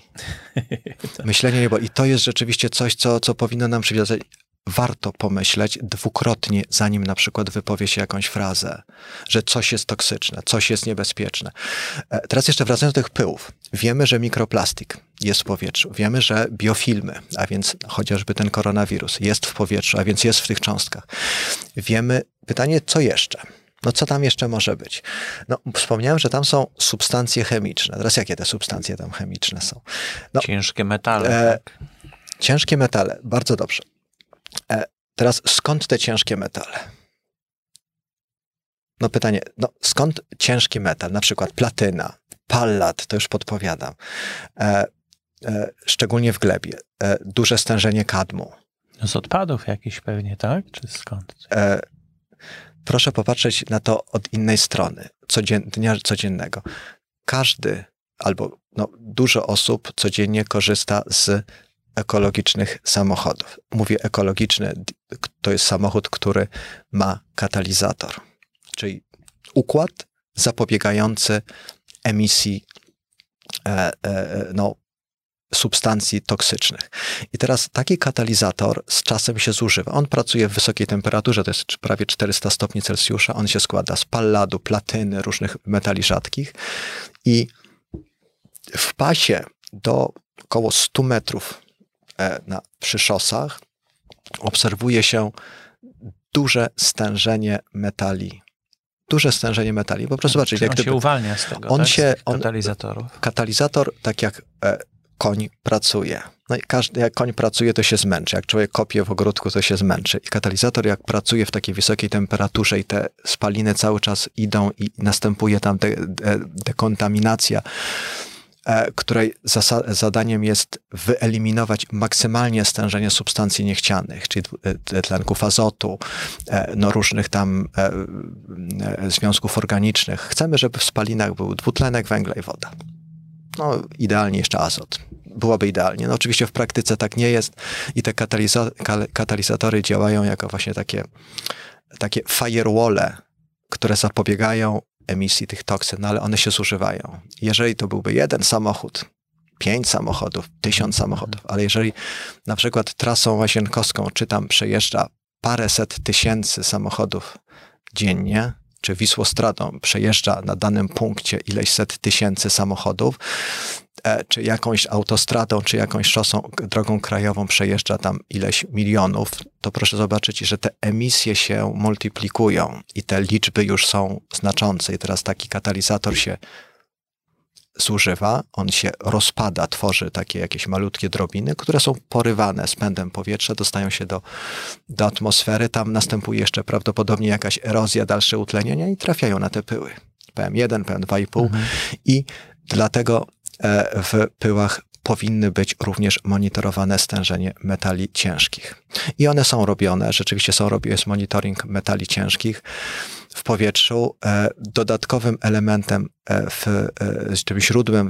Myślenie 1.24 1.60
nie 1.60 1.70
boli. 1.70 1.86
I 1.86 1.90
to 1.90 2.04
jest 2.04 2.24
rzeczywiście 2.24 2.70
coś, 2.70 2.94
co, 2.94 3.20
co 3.20 3.34
powinno 3.34 3.68
nam 3.68 3.82
przywiązać. 3.82 4.20
Warto 4.66 5.12
pomyśleć 5.12 5.78
dwukrotnie, 5.82 6.64
zanim 6.68 7.04
na 7.04 7.14
przykład 7.14 7.50
wypowie 7.50 7.86
się 7.86 8.00
jakąś 8.00 8.26
frazę, 8.26 8.82
że 9.28 9.42
coś 9.42 9.72
jest 9.72 9.86
toksyczne, 9.86 10.42
coś 10.46 10.70
jest 10.70 10.86
niebezpieczne. 10.86 11.50
E, 12.10 12.28
teraz 12.28 12.48
jeszcze 12.48 12.64
wracając 12.64 12.94
do 12.94 13.02
tych 13.02 13.10
pyłów. 13.10 13.52
Wiemy, 13.72 14.06
że 14.06 14.20
mikroplastik 14.20 14.96
jest 15.20 15.40
w 15.40 15.44
powietrzu. 15.44 15.92
Wiemy, 15.92 16.22
że 16.22 16.46
biofilmy, 16.50 17.20
a 17.36 17.46
więc 17.46 17.76
chociażby 17.86 18.34
ten 18.34 18.50
koronawirus 18.50 19.20
jest 19.20 19.46
w 19.46 19.54
powietrzu, 19.54 19.98
a 19.98 20.04
więc 20.04 20.24
jest 20.24 20.40
w 20.40 20.46
tych 20.46 20.60
cząstkach. 20.60 21.06
Wiemy, 21.76 22.22
pytanie, 22.46 22.80
co 22.86 23.00
jeszcze? 23.00 23.42
No 23.82 23.92
co 23.92 24.06
tam 24.06 24.24
jeszcze 24.24 24.48
może 24.48 24.76
być? 24.76 25.02
No, 25.48 25.58
wspomniałem, 25.74 26.18
że 26.18 26.30
tam 26.30 26.44
są 26.44 26.66
substancje 26.78 27.44
chemiczne. 27.44 27.96
Teraz 27.96 28.16
jakie 28.16 28.36
te 28.36 28.44
substancje 28.44 28.96
tam 28.96 29.10
chemiczne 29.10 29.60
są? 29.60 29.80
No, 30.34 30.40
ciężkie 30.40 30.84
metale. 30.84 31.50
E, 31.50 31.58
tak. 31.58 31.78
Ciężkie 32.38 32.76
metale, 32.76 33.18
bardzo 33.22 33.56
dobrze. 33.56 33.82
E, 34.72 34.84
teraz 35.14 35.42
skąd 35.46 35.86
te 35.86 35.98
ciężkie 35.98 36.36
metale? 36.36 36.78
No 39.00 39.08
pytanie, 39.08 39.40
no 39.58 39.68
skąd 39.80 40.20
ciężki 40.38 40.80
metal, 40.80 41.12
na 41.12 41.20
przykład 41.20 41.52
platyna, 41.52 42.16
pallat, 42.46 43.06
to 43.06 43.16
już 43.16 43.28
podpowiadam, 43.28 43.94
e, 44.60 44.86
e 45.44 45.70
szczególnie 45.86 46.32
w 46.32 46.38
glebie, 46.38 46.78
e, 47.02 47.18
duże 47.24 47.58
stężenie 47.58 48.04
kadmu. 48.04 48.52
Z 49.02 49.16
odpadów 49.16 49.66
jakichś 49.66 50.00
pewnie, 50.00 50.36
tak? 50.36 50.64
Czy 50.70 50.88
skąd? 50.88 51.34
E, 52.90 52.92
proszę 52.92 53.12
popatrzeć 53.12 53.64
na 53.70 53.80
to 53.80 54.04
od 54.04 54.32
innej 54.32 54.58
strony, 54.58 55.08
codzien, 55.28 55.62
dnia 55.62 55.96
codziennego. 56.04 56.62
Każdy 57.24 57.84
albo 58.18 58.58
no, 58.76 58.88
dużo 58.98 59.46
osób 59.46 59.92
codziennie 59.96 60.44
korzysta 60.44 61.02
z 61.10 61.46
ekologicznych 61.96 62.78
samochodów. 62.84 63.58
Mówię 63.74 63.96
ekologiczny, 64.02 64.74
to 65.40 65.50
jest 65.50 65.66
samochód, 65.66 66.08
który 66.08 66.48
ma 66.92 67.20
katalizator, 67.34 68.14
czyli 68.76 69.02
układ 69.54 69.90
zapobiegający 70.34 71.42
emisji 72.04 72.64
e, 73.68 73.92
e, 74.02 74.52
no, 74.54 74.74
substancji 75.54 76.20
toksycznych. 76.22 76.90
I 77.32 77.38
teraz 77.38 77.68
taki 77.72 77.98
katalizator 77.98 78.84
z 78.88 79.02
czasem 79.02 79.38
się 79.38 79.52
zużywa. 79.52 79.92
On 79.92 80.06
pracuje 80.06 80.48
w 80.48 80.52
wysokiej 80.52 80.86
temperaturze, 80.86 81.44
to 81.44 81.50
jest 81.50 81.78
prawie 81.80 82.06
400 82.06 82.50
stopni 82.50 82.82
Celsjusza. 82.82 83.34
On 83.34 83.48
się 83.48 83.60
składa 83.60 83.96
z 83.96 84.04
palladu, 84.04 84.60
platyny, 84.60 85.22
różnych 85.22 85.56
metali 85.66 86.02
rzadkich 86.02 86.52
i 87.24 87.46
w 88.76 88.94
pasie 88.94 89.44
do 89.72 90.12
około 90.44 90.70
100 90.70 91.02
metrów 91.02 91.62
e, 92.18 92.40
na, 92.46 92.60
przy 92.78 92.98
szosach 92.98 93.60
obserwuje 94.40 95.02
się 95.02 95.30
duże 96.32 96.68
stężenie 96.76 97.58
metali 97.74 98.42
duże 99.10 99.32
stężenie 99.32 99.72
metali. 99.72 100.08
Po 100.08 100.16
prostu 100.16 100.38
zobaczyć, 100.38 100.60
jak 100.60 100.70
on 100.70 100.76
się 100.76 100.92
uwalnia 100.92 101.36
z 101.36 101.46
tego, 101.46 101.68
on 101.68 101.78
tak? 101.78 101.88
się, 101.88 102.14
on, 102.24 102.36
katalizatorów. 102.36 103.20
Katalizator, 103.20 103.92
tak 104.02 104.22
jak 104.22 104.42
e, 104.64 104.78
koń 105.20 105.48
pracuje. 105.62 106.22
No 106.48 106.56
i 106.56 106.60
każdy, 106.60 107.00
jak 107.00 107.14
koń 107.14 107.32
pracuje, 107.32 107.74
to 107.74 107.82
się 107.82 107.96
zmęczy. 107.96 108.36
Jak 108.36 108.46
człowiek 108.46 108.70
kopie 108.70 109.04
w 109.04 109.10
ogródku, 109.10 109.50
to 109.50 109.62
się 109.62 109.76
zmęczy. 109.76 110.20
I 110.24 110.28
katalizator, 110.28 110.86
jak 110.86 111.02
pracuje 111.04 111.46
w 111.46 111.50
takiej 111.50 111.74
wysokiej 111.74 112.10
temperaturze 112.10 112.78
i 112.78 112.84
te 112.84 113.08
spaliny 113.24 113.74
cały 113.74 114.00
czas 114.00 114.30
idą 114.36 114.70
i 114.78 114.90
następuje 114.98 115.60
tam 115.60 115.78
de, 115.78 115.96
de, 115.96 116.40
dekontaminacja, 116.66 117.62
e, 118.66 118.92
której 118.92 119.34
zadaniem 119.88 120.44
jest 120.44 120.80
wyeliminować 120.92 121.86
maksymalnie 121.92 122.64
stężenie 122.64 123.10
substancji 123.10 123.64
niechcianych, 123.64 124.28
czyli 124.28 124.46
e, 124.92 125.02
tlenków 125.02 125.44
azotu, 125.44 125.98
e, 126.48 126.72
no 126.76 126.90
różnych 126.90 127.28
tam 127.28 127.68
związków 129.08 129.58
organicznych. 129.58 130.20
Chcemy, 130.20 130.58
żeby 130.58 130.78
w 130.78 130.84
spalinach 130.84 131.34
był 131.34 131.54
dwutlenek 131.54 132.06
węgla 132.06 132.34
i 132.34 132.42
woda. 132.42 132.70
No, 133.60 133.82
idealnie 133.98 134.38
jeszcze 134.38 134.58
azot 134.58 134.98
byłoby 135.34 135.68
idealnie. 135.68 136.08
No 136.08 136.14
oczywiście 136.14 136.46
w 136.46 136.52
praktyce 136.52 136.96
tak 136.96 137.16
nie 137.16 137.30
jest 137.30 137.52
i 137.94 138.02
te 138.02 138.12
katalizatory 139.12 139.82
działają 139.82 140.24
jako 140.24 140.48
właśnie 140.48 140.74
takie, 140.74 141.04
takie 141.98 142.20
firewalle, 142.28 143.16
które 143.70 143.96
zapobiegają 143.96 144.82
emisji 145.06 145.46
tych 145.46 145.62
toksyn, 145.62 145.98
no 146.00 146.08
ale 146.08 146.20
one 146.20 146.38
się 146.38 146.50
zużywają. 146.50 147.20
Jeżeli 147.42 147.76
to 147.76 147.88
byłby 147.88 148.12
jeden 148.12 148.42
samochód, 148.42 149.04
pięć 149.58 149.88
samochodów, 149.88 150.48
tysiąc 150.60 150.96
samochodów, 150.96 151.40
ale 151.48 151.62
jeżeli 151.62 151.92
na 152.46 152.56
przykład 152.56 152.94
trasą 152.94 153.36
łazienkowską 153.36 154.06
czy 154.14 154.26
tam 154.26 154.48
przejeżdża 154.48 155.06
paręset 155.40 156.04
tysięcy 156.04 156.64
samochodów 156.64 157.38
dziennie, 157.94 158.52
czy 158.80 158.94
Wisłostradą 158.94 159.78
przejeżdża 159.82 160.42
na 160.44 160.56
danym 160.56 160.88
punkcie 160.88 161.38
ileś 161.46 161.70
set 161.70 161.98
tysięcy 161.98 162.50
samochodów, 162.50 163.18
e, 164.04 164.24
czy 164.24 164.42
jakąś 164.42 164.86
autostradą, 164.86 165.62
czy 165.62 165.76
jakąś 165.76 166.06
szosą, 166.06 166.50
drogą 166.62 167.00
krajową 167.00 167.46
przejeżdża 167.46 167.98
tam 167.98 168.18
ileś 168.30 168.66
milionów, 168.72 169.30
to 169.60 169.72
proszę 169.72 169.96
zobaczyć, 169.96 170.38
że 170.38 170.58
te 170.58 170.70
emisje 170.80 171.36
się 171.36 171.72
multiplikują 171.74 172.80
i 172.94 173.02
te 173.02 173.22
liczby 173.22 173.64
już 173.64 173.86
są 173.86 174.20
znaczące. 174.34 174.94
I 174.94 174.98
teraz 174.98 175.22
taki 175.22 175.48
katalizator 175.48 176.18
się 176.18 176.36
zużywa, 177.78 178.42
on 178.52 178.68
się 178.68 178.90
rozpada, 179.00 179.66
tworzy 179.66 180.10
takie 180.10 180.38
jakieś 180.38 180.66
malutkie 180.66 181.08
drobiny, 181.08 181.56
które 181.56 181.80
są 181.80 181.92
porywane 182.08 182.68
z 182.68 182.76
pędem 182.76 183.10
powietrza, 183.10 183.54
dostają 183.54 183.90
się 183.90 184.06
do, 184.06 184.22
do 184.88 185.06
atmosfery, 185.06 185.68
tam 185.68 185.92
następuje 185.92 186.40
jeszcze 186.40 186.64
prawdopodobnie 186.64 187.28
jakaś 187.28 187.58
erozja, 187.64 188.06
dalsze 188.06 188.38
utlenienia 188.38 188.88
i 188.88 188.96
trafiają 188.96 189.38
na 189.38 189.50
te 189.50 189.62
pyły. 189.62 189.90
PM1, 190.36 190.84
PM2,5 190.84 191.42
mhm. 191.42 191.64
i 192.04 192.24
dlatego 192.64 193.26
e, 193.62 194.02
w 194.02 194.26
pyłach 194.38 194.80
powinny 195.02 195.50
być 195.50 195.76
również 195.82 196.20
monitorowane 196.24 196.98
stężenie 196.98 197.52
metali 197.62 198.08
ciężkich. 198.12 198.82
I 199.18 199.28
one 199.28 199.44
są 199.44 199.66
robione, 199.66 200.12
rzeczywiście 200.12 200.52
są 200.52 200.68
robione, 200.68 200.94
jest 200.94 201.06
monitoring 201.06 201.64
metali 201.64 202.06
ciężkich 202.06 202.62
w 203.34 203.42
powietrzu. 203.42 204.16
E, 204.24 204.48
dodatkowym 204.58 205.38
elementem, 205.40 206.08
w, 206.50 206.88
tym 207.44 207.60
źródłem 207.60 208.08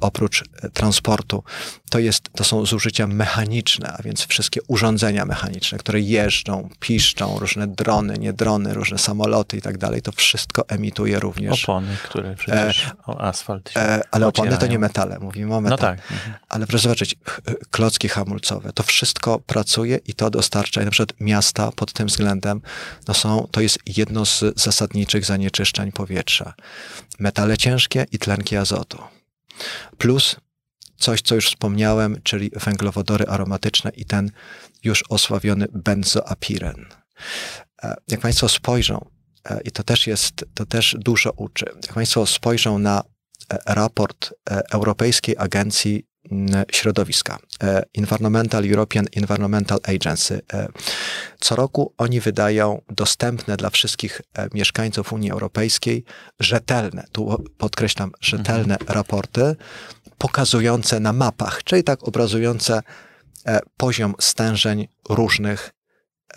oprócz 0.00 0.44
transportu 0.72 1.42
to, 1.90 1.98
jest, 1.98 2.28
to 2.34 2.44
są 2.44 2.66
zużycia 2.66 3.06
mechaniczne, 3.06 3.92
a 3.98 4.02
więc 4.02 4.26
wszystkie 4.26 4.60
urządzenia 4.62 5.24
mechaniczne, 5.24 5.78
które 5.78 6.00
jeżdżą, 6.00 6.68
piszczą, 6.80 7.38
różne 7.38 7.66
drony, 7.66 8.18
nie 8.18 8.32
drony, 8.32 8.74
różne 8.74 8.98
samoloty 8.98 9.56
i 9.56 9.62
tak 9.62 9.78
dalej. 9.78 10.02
To 10.02 10.12
wszystko 10.12 10.68
emituje 10.68 11.20
również. 11.20 11.64
Opony, 11.64 11.96
które 12.04 12.34
przecież 12.34 12.86
e, 12.86 12.92
o 13.06 13.20
asfalt 13.20 13.70
się 13.70 13.80
e, 13.80 14.02
Ale 14.10 14.26
opony 14.26 14.58
to 14.58 14.66
nie 14.66 14.78
metale, 14.78 15.18
mówimy 15.18 15.54
o 15.54 15.60
metalach. 15.60 15.80
No 15.80 16.02
tak. 16.02 16.12
Mhm. 16.12 16.34
Ale 16.48 16.66
proszę 16.66 16.82
zobaczyć, 16.82 17.16
klocki 17.70 18.08
hamulcowe, 18.08 18.72
to 18.72 18.82
wszystko 18.82 19.38
pracuje 19.38 19.98
i 20.06 20.14
to 20.14 20.30
dostarcza. 20.30 20.82
I 20.82 20.84
na 20.84 20.90
przykład 20.90 21.20
miasta 21.20 21.72
pod 21.76 21.92
tym 21.92 22.06
względem 22.06 22.60
no 23.08 23.14
są, 23.14 23.48
to 23.50 23.60
jest 23.60 23.78
jedno 23.96 24.26
z 24.26 24.44
zasadniczych 24.56 25.24
zanieczyszczeń 25.24 25.92
powietrza. 25.92 26.54
Metale 27.36 27.58
ciężkie 27.58 28.06
i 28.12 28.18
tlenki 28.18 28.56
azotu. 28.56 28.98
Plus 29.98 30.36
coś, 30.98 31.22
co 31.22 31.34
już 31.34 31.46
wspomniałem, 31.46 32.20
czyli 32.22 32.50
węglowodory 32.50 33.26
aromatyczne 33.26 33.90
i 33.90 34.04
ten 34.04 34.30
już 34.84 35.04
osławiony 35.08 35.66
benzoapiren. 35.72 36.86
E, 37.82 37.94
jak 38.08 38.20
Państwo 38.20 38.48
spojrzą, 38.48 39.10
e, 39.44 39.60
i 39.64 39.70
to 39.70 39.82
też 39.82 40.06
jest, 40.06 40.44
to 40.54 40.66
też 40.66 40.96
dużo 40.98 41.30
uczy, 41.30 41.66
jak 41.82 41.94
Państwo 41.94 42.26
spojrzą 42.26 42.78
na 42.78 43.02
e, 43.52 43.58
raport 43.66 44.34
Europejskiej 44.72 45.34
Agencji 45.38 46.06
Środowiska, 46.72 47.38
Environmental 47.98 48.70
European 48.70 49.06
Environmental 49.16 49.78
Agency. 49.82 50.40
Co 51.40 51.56
roku 51.56 51.94
oni 51.98 52.20
wydają 52.20 52.82
dostępne 52.90 53.56
dla 53.56 53.70
wszystkich 53.70 54.20
mieszkańców 54.54 55.12
Unii 55.12 55.30
Europejskiej 55.30 56.04
rzetelne, 56.40 57.04
tu 57.12 57.44
podkreślam, 57.58 58.12
rzetelne 58.20 58.78
mhm. 58.78 58.96
raporty 58.96 59.56
pokazujące 60.18 61.00
na 61.00 61.12
mapach, 61.12 61.64
czyli 61.64 61.84
tak 61.84 62.08
obrazujące 62.08 62.82
poziom 63.76 64.14
stężeń 64.18 64.88
różnych 65.08 65.76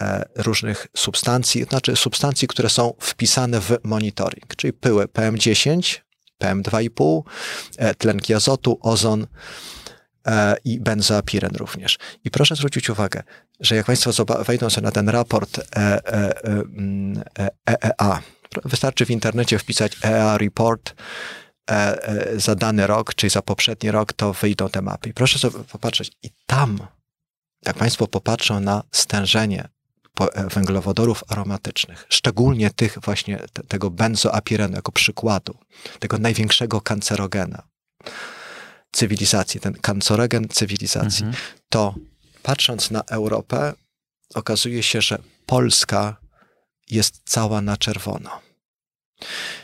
E, 0.01 0.25
różnych 0.35 0.87
substancji, 0.97 1.63
znaczy 1.63 1.95
substancji, 1.95 2.47
które 2.47 2.69
są 2.69 2.93
wpisane 2.99 3.61
w 3.61 3.77
monitoring, 3.83 4.55
czyli 4.55 4.73
pyły 4.73 5.05
PM10, 5.05 5.99
PM2,5, 6.43 7.21
e, 7.77 7.95
tlenki 7.95 8.33
azotu, 8.33 8.79
ozon 8.81 9.23
e, 9.23 9.27
i 10.65 10.79
benzoapiren 10.79 11.55
również. 11.55 11.97
I 12.23 12.31
proszę 12.31 12.55
zwrócić 12.55 12.89
uwagę, 12.89 13.23
że 13.59 13.75
jak 13.75 13.85
Państwo 13.85 14.25
wejdą 14.25 14.69
sobie 14.69 14.85
na 14.85 14.91
ten 14.91 15.09
raport 15.09 15.59
EEA, 17.67 18.19
wystarczy 18.65 19.05
w 19.05 19.11
internecie 19.11 19.59
wpisać 19.59 19.97
EEA 20.03 20.37
report, 20.37 20.95
za 22.37 22.55
dany 22.55 22.87
rok, 22.87 23.15
czyli 23.15 23.29
za 23.29 23.41
poprzedni 23.41 23.91
rok, 23.91 24.13
to 24.13 24.33
wyjdą 24.33 24.69
te 24.69 24.81
mapy. 24.81 25.09
I 25.09 25.13
proszę 25.13 25.39
sobie 25.39 25.63
popatrzeć, 25.63 26.11
i 26.23 26.29
tam, 26.45 26.79
jak 27.65 27.77
Państwo 27.77 28.07
popatrzą 28.07 28.59
na 28.59 28.83
stężenie 28.91 29.69
E, 30.19 30.47
węglowodorów 30.49 31.23
aromatycznych, 31.27 32.05
szczególnie 32.09 32.69
tych 32.69 32.97
właśnie 32.99 33.37
te, 33.53 33.63
tego 33.63 33.89
benzoapirenu 33.89 34.75
jako 34.75 34.91
przykładu, 34.91 35.55
tego 35.99 36.17
największego 36.17 36.81
kancerogena 36.81 37.63
cywilizacji, 38.99 39.59
ten 39.59 39.73
kancerogen 39.73 40.47
cywilizacji, 40.49 41.25
mhm. 41.25 41.43
to 41.69 41.95
patrząc 42.43 42.91
na 42.91 43.01
Europę, 43.01 43.73
okazuje 44.33 44.83
się, 44.83 45.01
że 45.01 45.21
Polska 45.45 46.17
jest 46.89 47.21
cała 47.25 47.61
na 47.61 47.77
czerwono. 47.77 48.41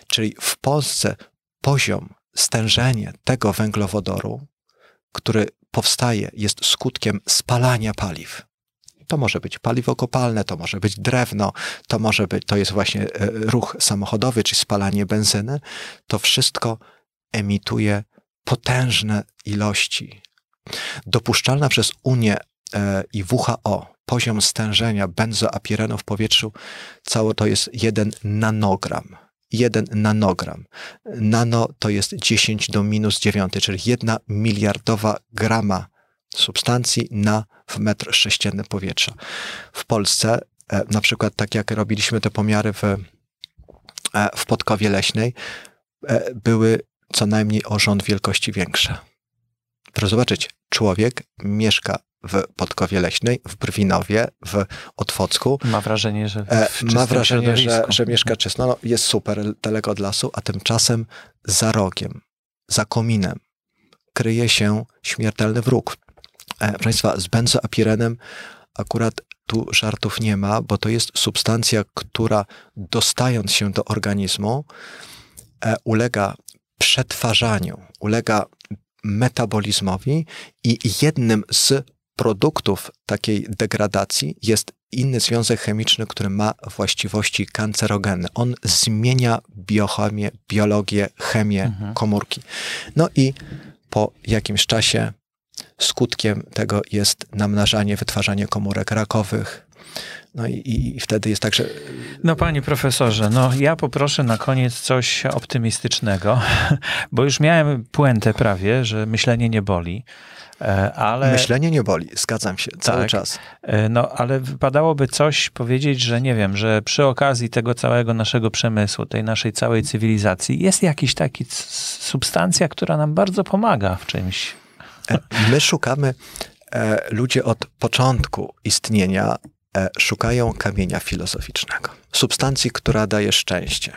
Czyli 0.08 0.36
w 0.42 0.58
Polsce 0.58 1.16
poziom, 1.62 2.14
stężenie 2.36 3.14
tego 3.24 3.54
węglowodoru, 3.54 4.42
który 5.12 5.48
powstaje, 5.72 6.32
jest 6.34 6.66
skutkiem 6.66 7.20
spalania 7.28 7.94
paliw. 7.94 8.42
To 9.08 9.18
może 9.18 9.40
być 9.40 9.60
paliwo 9.60 9.96
kopalne, 9.96 10.44
to 10.44 10.58
może 10.58 10.80
być 10.80 11.00
drewno, 11.00 11.54
to 11.88 12.00
może 12.00 12.28
być, 12.28 12.46
to 12.46 12.58
jest 12.58 12.72
właśnie 12.72 13.02
e, 13.02 13.30
ruch 13.32 13.76
samochodowy, 13.80 14.44
czy 14.44 14.56
spalanie 14.56 15.06
benzyny. 15.06 15.60
To 16.08 16.20
wszystko 16.20 16.78
emituje 17.32 18.04
potężne 18.46 19.24
ilości. 19.46 20.22
Dopuszczalna 21.06 21.70
przez 21.70 21.92
Unię 22.04 22.38
e, 22.74 23.04
i 23.14 23.24
WHO 23.32 23.96
poziom 24.06 24.42
stężenia 24.42 25.08
benzoapirenu 25.08 25.98
w 25.98 26.04
powietrzu 26.04 26.52
cało 27.04 27.34
to 27.34 27.46
jest 27.46 27.70
1 27.74 28.12
nanogram. 28.24 29.18
1 29.52 29.86
nanogram. 29.92 30.66
Nano 31.06 31.68
to 31.80 31.90
jest 31.90 32.16
10 32.16 32.70
do 32.70 32.84
minus 32.84 33.20
9, 33.20 33.54
czyli 33.62 33.80
1 33.86 34.18
miliardowa 34.28 35.18
grama 35.34 35.88
substancji 36.36 37.08
na 37.12 37.46
w 37.68 37.80
metr 37.80 38.14
sześcienny 38.14 38.64
powietrza. 38.64 39.14
W 39.74 39.86
Polsce, 39.86 40.40
e, 40.72 40.84
na 40.90 41.02
przykład 41.02 41.36
tak 41.36 41.56
jak 41.56 41.72
robiliśmy 41.72 42.22
te 42.22 42.32
pomiary 42.32 42.74
w, 42.74 42.84
e, 42.84 42.98
w 44.36 44.46
Podkowie 44.46 44.90
Leśnej, 44.90 45.34
były 46.36 46.80
co 47.16 47.26
najmniej 47.26 47.66
o 47.66 47.80
rząd 47.80 48.04
wielkości 48.04 48.52
większe. 48.52 48.98
Proszę 49.94 50.10
zobaczyć, 50.10 50.50
człowiek 50.70 51.24
mieszka 51.44 52.00
w 52.24 52.44
Podkowie 52.56 53.00
Leśnej, 53.00 53.42
w 53.48 53.56
Brwinowie, 53.56 54.28
w 54.46 54.66
Otwocku. 54.98 55.60
Ma 55.64 55.82
wrażenie, 55.82 56.30
że 56.30 56.46
Ma 56.82 57.06
wrażenie, 57.06 57.58
że, 57.58 57.84
że 57.90 58.06
mieszka 58.06 58.36
czysto. 58.36 58.68
No, 58.68 58.78
jest 58.84 59.04
super 59.04 59.56
daleko 59.62 59.92
od 59.92 60.00
lasu, 60.00 60.32
a 60.34 60.42
tymczasem 60.42 61.06
za 61.46 61.72
rogiem, 61.72 62.22
za 62.68 62.86
kominem 62.86 63.40
kryje 64.14 64.50
się 64.50 64.86
śmiertelny 65.04 65.62
wróg. 65.62 65.98
E, 66.60 66.68
proszę 66.68 66.84
Państwa, 66.84 67.18
z 67.18 67.28
benzoapirenem 67.28 68.18
akurat 68.78 69.14
tu 69.48 69.66
żartów 69.72 70.20
nie 70.20 70.38
ma, 70.38 70.62
bo 70.62 70.78
to 70.78 70.90
jest 70.90 71.12
substancja, 71.18 71.84
która 71.94 72.46
dostając 72.78 73.52
się 73.52 73.72
do 73.72 73.86
organizmu, 73.86 74.66
e, 75.66 75.76
ulega 75.84 76.36
przetwarzaniu, 76.96 77.82
ulega 78.00 78.46
metabolizmowi 79.04 80.26
i 80.64 80.80
jednym 81.02 81.44
z 81.52 81.84
produktów 82.16 82.92
takiej 83.06 83.46
degradacji 83.50 84.38
jest 84.42 84.72
inny 84.92 85.20
związek 85.20 85.60
chemiczny, 85.60 86.08
który 86.08 86.30
ma 86.30 86.54
właściwości 86.78 87.46
kancerogenne. 87.46 88.28
On 88.34 88.56
zmienia 88.64 89.40
biochemię, 89.58 90.32
biologię, 90.50 91.10
chemię 91.20 91.64
mhm. 91.64 91.94
komórki. 91.94 92.42
No 92.96 93.10
i 93.16 93.34
po 93.90 94.12
jakimś 94.28 94.66
czasie 94.66 95.14
skutkiem 95.80 96.44
tego 96.54 96.82
jest 96.92 97.26
namnażanie, 97.34 97.98
wytwarzanie 97.98 98.48
komórek 98.48 98.92
rakowych. 98.92 99.65
No 100.36 100.48
i, 100.48 100.62
i 100.66 101.00
wtedy 101.00 101.30
jest 101.30 101.42
tak, 101.42 101.56
że. 101.56 101.64
No, 102.24 102.36
panie 102.36 102.62
profesorze, 102.62 103.30
no 103.30 103.52
ja 103.60 103.76
poproszę 103.76 104.24
na 104.24 104.38
koniec 104.38 104.80
coś 104.80 105.26
optymistycznego, 105.26 106.42
bo 107.12 107.24
już 107.24 107.40
miałem 107.40 107.86
puentę 107.92 108.34
prawie, 108.34 108.86
że 108.86 109.06
myślenie 109.06 109.50
nie 109.50 109.62
boli. 109.62 110.04
E, 110.62 110.94
ale... 110.94 111.32
Myślenie 111.32 111.72
nie 111.72 111.84
boli, 111.84 112.10
zgadzam 112.16 112.58
się, 112.58 112.72
cały 112.80 113.02
tak, 113.02 113.10
czas. 113.10 113.40
E, 113.62 113.90
no, 113.90 114.10
ale 114.12 114.40
wypadałoby 114.40 115.08
coś 115.08 115.50
powiedzieć, 115.50 116.02
że 116.02 116.22
nie 116.22 116.36
wiem, 116.36 116.58
że 116.58 116.82
przy 116.82 117.06
okazji 117.06 117.50
tego 117.50 117.74
całego 117.74 118.14
naszego 118.14 118.52
przemysłu, 118.52 119.06
tej 119.06 119.24
naszej 119.24 119.54
całej 119.54 119.84
cywilizacji, 119.84 120.64
jest 120.64 120.84
jakiś 120.84 121.14
taki 121.14 121.46
substancja, 122.00 122.68
która 122.68 122.98
nam 122.98 123.14
bardzo 123.14 123.44
pomaga 123.44 123.96
w 123.96 124.06
czymś. 124.06 124.54
E, 125.12 125.18
my 125.52 125.62
szukamy, 125.62 126.14
ludzie 127.12 127.44
od 127.44 127.66
początku 127.80 128.54
istnienia 128.64 129.36
szukają 130.00 130.54
kamienia 130.54 131.00
filozoficznego, 131.00 131.90
substancji, 132.12 132.72
która 132.72 133.08
daje 133.08 133.32
szczęście. 133.32 133.94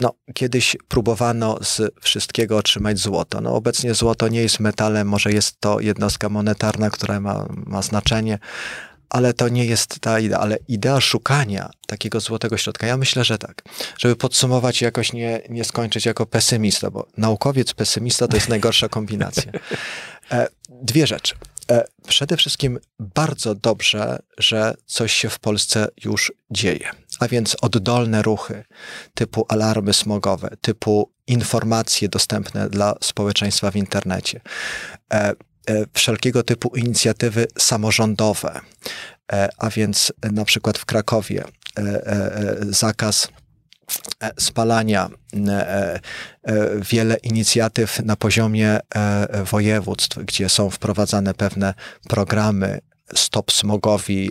No, 0.00 0.14
kiedyś 0.34 0.76
próbowano 0.88 1.58
z 1.62 1.94
wszystkiego 2.00 2.56
otrzymać 2.58 2.98
złoto. 2.98 3.40
No, 3.40 3.54
obecnie 3.54 3.94
złoto 3.94 4.28
nie 4.28 4.42
jest 4.42 4.60
metalem, 4.60 5.08
może 5.08 5.32
jest 5.32 5.60
to 5.60 5.80
jednostka 5.80 6.28
monetarna, 6.28 6.90
która 6.90 7.20
ma, 7.20 7.46
ma 7.50 7.82
znaczenie, 7.82 8.38
ale 9.10 9.32
to 9.32 9.48
nie 9.48 9.64
jest 9.64 10.00
ta 10.00 10.20
idea. 10.20 10.38
Ale 10.38 10.58
idea 10.68 11.00
szukania 11.00 11.70
takiego 11.86 12.20
złotego 12.20 12.56
środka, 12.56 12.86
ja 12.86 12.96
myślę, 12.96 13.24
że 13.24 13.38
tak. 13.38 13.62
Żeby 13.98 14.16
podsumować, 14.16 14.82
jakoś 14.82 15.12
nie, 15.12 15.42
nie 15.48 15.64
skończyć 15.64 16.06
jako 16.06 16.26
pesymista, 16.26 16.90
bo 16.90 17.06
naukowiec, 17.16 17.74
pesymista 17.74 18.28
to 18.28 18.36
jest 18.36 18.48
najgorsza 18.48 18.88
kombinacja. 18.88 19.52
E, 20.30 20.48
dwie 20.68 21.06
rzeczy. 21.06 21.34
E, 21.70 21.84
przede 22.08 22.36
wszystkim 22.36 22.78
bardzo 22.98 23.54
dobrze, 23.54 24.18
że 24.38 24.74
coś 24.86 25.12
się 25.12 25.28
w 25.28 25.38
Polsce 25.38 25.88
już 26.04 26.32
dzieje. 26.50 26.90
A 27.20 27.28
więc 27.28 27.56
oddolne 27.60 28.22
ruchy 28.22 28.64
typu 29.14 29.46
alarmy 29.48 29.92
smogowe, 29.92 30.56
typu 30.60 31.10
informacje 31.26 32.08
dostępne 32.08 32.70
dla 32.70 32.94
społeczeństwa 33.00 33.70
w 33.70 33.76
internecie. 33.76 34.40
E, 35.68 35.84
wszelkiego 35.92 36.42
typu 36.42 36.76
inicjatywy 36.76 37.46
samorządowe, 37.58 38.60
e, 39.32 39.48
a 39.58 39.70
więc 39.70 40.12
na 40.32 40.44
przykład 40.44 40.78
w 40.78 40.84
Krakowie 40.84 41.44
e, 41.78 42.56
zakaz 42.68 43.28
spalania, 44.38 45.10
wiele 46.90 47.16
inicjatyw 47.16 48.00
na 48.04 48.16
poziomie 48.16 48.80
województw, 49.44 50.18
gdzie 50.18 50.48
są 50.48 50.70
wprowadzane 50.70 51.34
pewne 51.34 51.74
programy 52.08 52.78
stop 53.14 53.52
smogowi, 53.52 54.30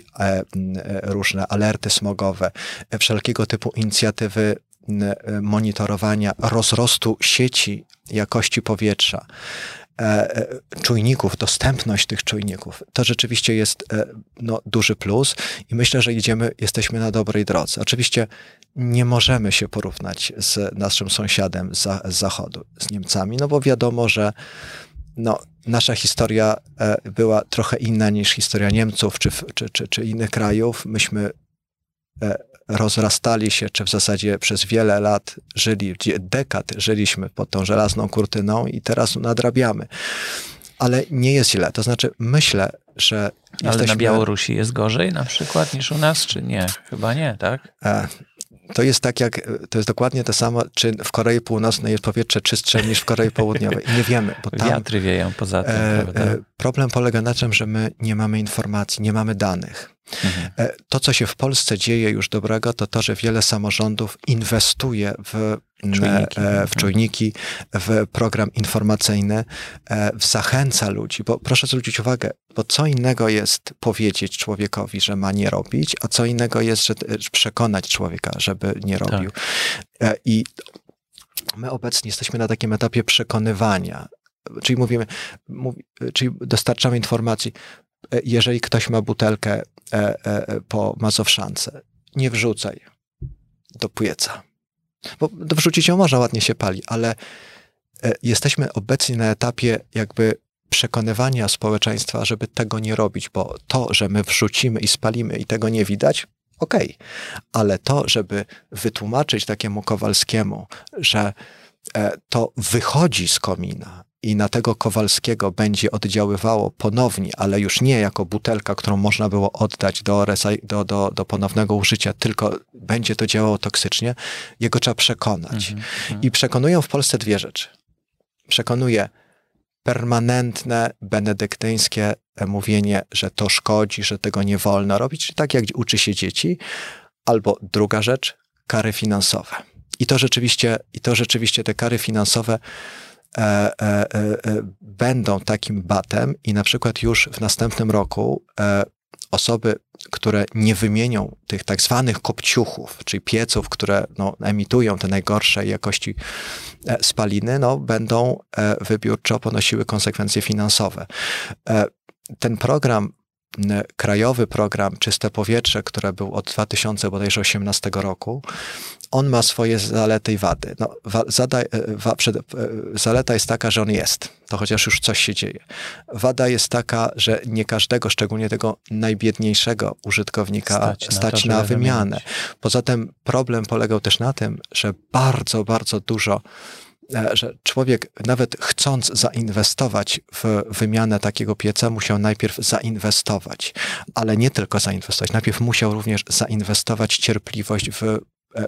różne 1.04 1.48
alerty 1.48 1.90
smogowe, 1.90 2.52
wszelkiego 3.00 3.46
typu 3.46 3.72
inicjatywy 3.76 4.56
monitorowania 5.42 6.32
rozrostu 6.40 7.18
sieci 7.22 7.86
jakości 8.12 8.62
powietrza, 8.62 9.26
czujników, 10.82 11.38
dostępność 11.38 12.06
tych 12.06 12.24
czujników, 12.24 12.84
to 12.94 13.04
rzeczywiście 13.04 13.56
jest 13.56 13.94
e, 13.94 14.06
no, 14.42 14.62
duży 14.66 14.96
plus 14.96 15.36
i 15.70 15.76
myślę, 15.76 16.02
że 16.02 16.14
idziemy, 16.14 16.52
jesteśmy 16.62 17.00
na 17.00 17.12
dobrej 17.12 17.46
drodze. 17.46 17.82
Oczywiście 17.82 18.28
nie 18.76 19.06
możemy 19.06 19.52
się 19.52 19.70
porównać 19.70 20.34
z 20.38 20.78
naszym 20.78 21.10
sąsiadem 21.10 21.76
z, 21.76 21.84
z 22.06 22.14
zachodu, 22.14 22.66
z 22.80 22.92
Niemcami, 22.92 23.38
no 23.38 23.48
bo 23.48 23.62
wiadomo, 23.62 24.10
że 24.10 24.34
no, 25.18 25.40
nasza 25.68 25.96
historia 25.96 26.56
e, 26.80 26.98
była 27.12 27.42
trochę 27.50 27.78
inna 27.78 28.10
niż 28.10 28.32
historia 28.32 28.70
Niemców 28.70 29.20
czy, 29.20 29.30
czy, 29.54 29.70
czy, 29.70 29.88
czy 29.88 30.06
innych 30.06 30.30
krajów. 30.30 30.86
Myśmy 30.86 31.30
e, 32.22 32.38
rozrastali 32.68 33.52
się, 33.52 33.70
czy 33.70 33.84
w 33.84 33.90
zasadzie 33.90 34.40
przez 34.40 34.66
wiele 34.66 35.00
lat 35.00 35.36
żyli, 35.56 35.96
dekad 36.20 36.72
żyliśmy 36.78 37.30
pod 37.30 37.50
tą 37.50 37.66
żelazną 37.66 38.10
kurtyną 38.10 38.68
i 38.68 38.82
teraz 38.82 39.16
nadrabiamy. 39.16 39.88
Ale 40.80 41.04
nie 41.12 41.34
jest 41.34 41.52
źle. 41.52 41.72
To 41.72 41.84
znaczy, 41.84 42.10
myślę, 42.20 42.70
że. 42.96 43.18
Ale 43.18 43.32
jesteśmy... 43.64 43.88
na 43.88 43.96
Białorusi 43.96 44.56
jest 44.56 44.74
gorzej 44.74 45.14
na 45.14 45.26
przykład 45.26 45.74
niż 45.74 45.92
u 45.92 45.98
nas, 45.98 46.26
czy 46.26 46.42
nie? 46.42 46.66
Chyba 46.90 47.14
nie, 47.14 47.36
tak? 47.40 47.74
E, 47.86 48.08
to 48.74 48.84
jest 48.84 49.00
tak 49.00 49.20
jak, 49.20 49.42
to 49.70 49.78
jest 49.78 49.88
dokładnie 49.88 50.24
to 50.24 50.34
samo, 50.34 50.64
czy 50.74 50.92
w 51.04 51.12
Korei 51.12 51.42
Północnej 51.42 51.92
jest 51.92 52.04
powietrze 52.04 52.42
czystsze 52.42 52.82
niż 52.82 53.00
w 53.00 53.06
Korei 53.06 53.32
Południowej. 53.32 53.86
Nie 53.98 54.04
wiemy, 54.04 54.36
bo 54.44 54.50
tam... 54.50 54.70
Wiatry 54.70 55.00
wieją 55.00 55.32
poza 55.38 55.64
tym, 55.64 55.76
e, 55.76 56.06
e, 56.16 56.38
Problem 56.58 56.90
polega 56.90 57.22
na 57.22 57.34
tym, 57.34 57.54
że 57.54 57.66
my 57.66 57.92
nie 58.00 58.16
mamy 58.16 58.40
informacji, 58.40 59.04
nie 59.04 59.14
mamy 59.14 59.36
danych. 59.36 59.97
Mhm. 60.24 60.52
E, 60.58 60.76
to, 60.90 61.00
co 61.00 61.14
się 61.14 61.28
w 61.28 61.36
Polsce 61.36 61.78
dzieje 61.78 62.10
już 62.10 62.30
dobrego, 62.30 62.74
to 62.74 62.88
to, 62.88 63.02
że 63.02 63.16
wiele 63.16 63.42
samorządów 63.42 64.18
inwestuje 64.28 65.14
w 65.26 65.58
czujniki, 65.82 66.40
e, 66.42 66.68
w, 66.68 66.76
czujniki, 66.76 67.34
w 67.74 68.08
program 68.12 68.54
informacyjny, 68.54 69.46
e, 69.90 70.18
w 70.18 70.26
zachęca 70.26 70.90
ludzi, 70.90 71.24
bo 71.24 71.40
proszę 71.40 71.68
zwrócić 71.68 72.00
uwagę, 72.00 72.32
bo 72.56 72.64
co 72.64 72.86
innego 72.86 73.30
jest 73.30 73.74
powiedzieć 73.80 74.38
człowiekowi, 74.38 75.02
że 75.02 75.16
ma 75.16 75.32
nie 75.32 75.50
robić, 75.50 75.96
a 76.02 76.08
co 76.08 76.26
innego 76.26 76.62
jest 76.62 76.86
że, 76.86 76.94
przekonać 77.32 77.88
człowieka, 77.90 78.32
żeby 78.38 78.74
nie 78.84 78.98
robił. 78.98 79.32
Tak. 80.00 80.20
I 80.26 80.44
my 81.58 81.72
obecnie 81.72 82.10
jesteśmy 82.10 82.40
na 82.40 82.48
takim 82.48 82.74
etapie 82.74 83.04
przekonywania. 83.04 84.08
Czyli 84.64 84.80
mówimy, 84.80 85.06
mówi, 85.50 85.86
czyli 86.14 86.32
dostarczamy 86.42 86.98
informacji, 86.98 87.54
jeżeli 88.24 88.62
ktoś 88.62 88.90
ma 88.90 89.02
butelkę 89.02 89.52
E, 89.52 89.60
e, 89.60 89.77
po 90.68 90.96
Mazowszance. 91.00 91.82
Nie 92.16 92.30
wrzucaj 92.32 92.80
do 93.76 93.90
pieca. 93.90 94.44
Bo 95.20 95.30
wrzucić 95.34 95.88
ją 95.88 95.98
można, 95.98 96.20
ładnie 96.20 96.42
się 96.42 96.56
pali, 96.56 96.82
ale 96.88 97.16
e, 98.04 98.14
jesteśmy 98.24 98.74
obecnie 98.74 99.18
na 99.18 99.26
etapie 99.26 99.80
jakby 99.96 100.34
przekonywania 100.70 101.48
społeczeństwa, 101.48 102.26
żeby 102.26 102.48
tego 102.48 102.80
nie 102.80 102.96
robić, 102.96 103.30
bo 103.30 103.56
to, 103.68 103.94
że 103.94 104.10
my 104.10 104.24
wrzucimy 104.24 104.80
i 104.80 104.88
spalimy 104.88 105.38
i 105.38 105.46
tego 105.46 105.70
nie 105.70 105.86
widać, 105.86 106.28
okej, 106.60 106.96
okay. 106.96 107.42
ale 107.54 107.80
to, 107.80 108.04
żeby 108.08 108.46
wytłumaczyć 108.72 109.46
takiemu 109.46 109.82
Kowalskiemu, 109.82 110.68
że 110.98 111.34
to 112.30 112.52
wychodzi 112.58 113.28
z 113.28 113.40
komina, 113.40 114.04
i 114.24 114.36
na 114.36 114.50
tego 114.50 114.76
Kowalskiego 114.76 115.52
będzie 115.52 115.92
oddziaływało 115.92 116.72
ponownie, 116.72 117.32
ale 117.38 117.60
już 117.60 117.82
nie 117.82 118.00
jako 118.00 118.26
butelka, 118.26 118.76
którą 118.76 118.98
można 118.98 119.30
było 119.30 119.52
oddać 119.52 120.04
do, 120.04 120.26
do, 120.64 120.86
do, 120.86 121.12
do 121.16 121.26
ponownego 121.26 121.76
użycia, 121.76 122.14
tylko 122.14 122.60
będzie 122.74 123.16
to 123.16 123.28
działało 123.28 123.58
toksycznie, 123.58 124.16
jego 124.60 124.80
trzeba 124.80 124.96
przekonać. 124.96 125.72
Mm 125.72 125.84
-hmm. 125.84 126.18
I 126.22 126.32
przekonują 126.32 126.82
w 126.82 126.88
Polsce 126.88 127.18
dwie 127.18 127.40
rzeczy. 127.40 127.68
Przekonuje 128.48 129.10
permanentne, 129.84 130.92
benedyktyńskie 131.02 132.14
mówienie, 132.48 133.02
że 133.12 133.32
to 133.32 133.50
szkodzi, 133.50 134.04
że 134.04 134.20
tego 134.20 134.44
nie 134.44 134.58
wolno 134.58 134.98
robić, 134.98 135.34
tak 135.36 135.54
jak 135.54 135.64
uczy 135.76 135.98
się 135.98 136.16
dzieci, 136.16 136.58
albo 137.26 137.58
druga 137.62 138.02
rzecz, 138.02 138.38
kary 138.68 138.94
finansowe. 138.94 139.56
I 140.00 140.06
to 140.06 140.18
rzeczywiście, 140.18 140.78
i 140.94 141.00
to 141.00 141.16
rzeczywiście 141.16 141.64
te 141.64 141.74
kary 141.74 141.98
finansowe 141.98 142.60
będą 144.82 145.40
takim 145.40 145.82
batem 145.82 146.36
i 146.44 146.54
na 146.54 146.64
przykład 146.64 147.02
już 147.02 147.30
w 147.34 147.42
następnym 147.42 147.92
roku 147.92 148.44
osoby, 149.32 149.76
które 150.12 150.46
nie 150.56 150.76
wymienią 150.76 151.36
tych 151.48 151.64
tak 151.64 151.82
zwanych 151.82 152.22
kopciuchów, 152.22 153.00
czyli 153.06 153.22
pieców, 153.22 153.70
które 153.70 154.06
no, 154.18 154.36
emitują 154.42 154.98
te 154.98 155.08
najgorsze 155.08 155.66
jakości 155.66 156.16
spaliny, 157.02 157.60
no, 157.60 157.78
będą 157.78 158.40
wybiórczo 158.82 159.40
ponosiły 159.40 159.86
konsekwencje 159.86 160.42
finansowe. 160.42 161.06
Ten 162.40 162.58
program 162.58 163.14
krajowy 163.96 164.48
program 164.48 164.98
Czyste 164.98 165.30
Powietrze, 165.30 165.84
który 165.84 166.14
był 166.14 166.34
od 166.34 166.46
2018 166.46 167.90
roku, 167.94 168.42
on 169.12 169.30
ma 169.30 169.42
swoje 169.42 169.80
zalety 169.80 170.34
i 170.34 170.38
wady. 170.38 170.76
No, 170.80 170.90
wa, 171.06 171.24
zada, 171.28 171.60
e, 171.60 171.68
wa, 171.88 172.16
przed, 172.16 172.36
e, 172.36 172.42
zaleta 172.94 173.34
jest 173.34 173.48
taka, 173.48 173.72
że 173.72 173.82
on 173.82 173.92
jest, 173.92 174.30
to 174.48 174.58
chociaż 174.58 174.86
już 174.86 175.00
coś 175.00 175.20
się 175.20 175.36
dzieje. 175.36 175.60
Wada 176.14 176.48
jest 176.48 176.70
taka, 176.70 177.12
że 177.16 177.42
nie 177.46 177.66
każdego, 177.66 178.10
szczególnie 178.10 178.50
tego 178.50 178.78
najbiedniejszego 178.92 179.96
użytkownika 180.06 180.76
stać, 180.76 181.14
stać 181.14 181.46
na, 181.46 181.56
to, 181.56 181.62
na 181.62 181.68
wymianę. 181.68 182.22
Poza 182.62 182.82
tym 182.82 183.14
problem 183.24 183.66
polegał 183.66 184.00
też 184.00 184.20
na 184.20 184.34
tym, 184.34 184.60
że 184.74 184.94
bardzo, 185.12 185.64
bardzo 185.64 186.00
dużo 186.00 186.42
że 187.34 187.58
człowiek 187.64 188.12
nawet 188.26 188.56
chcąc 188.62 189.12
zainwestować 189.14 190.22
w 190.34 190.64
wymianę 190.80 191.20
takiego 191.20 191.56
pieca, 191.56 191.90
musiał 191.90 192.20
najpierw 192.20 192.58
zainwestować, 192.58 193.74
ale 194.16 194.38
nie 194.38 194.52
tylko 194.52 194.80
zainwestować, 194.80 195.34
najpierw 195.34 195.62
musiał 195.62 195.94
również 195.94 196.24
zainwestować 196.30 197.18
cierpliwość 197.18 197.90
w 197.92 198.04
e, 198.04 198.20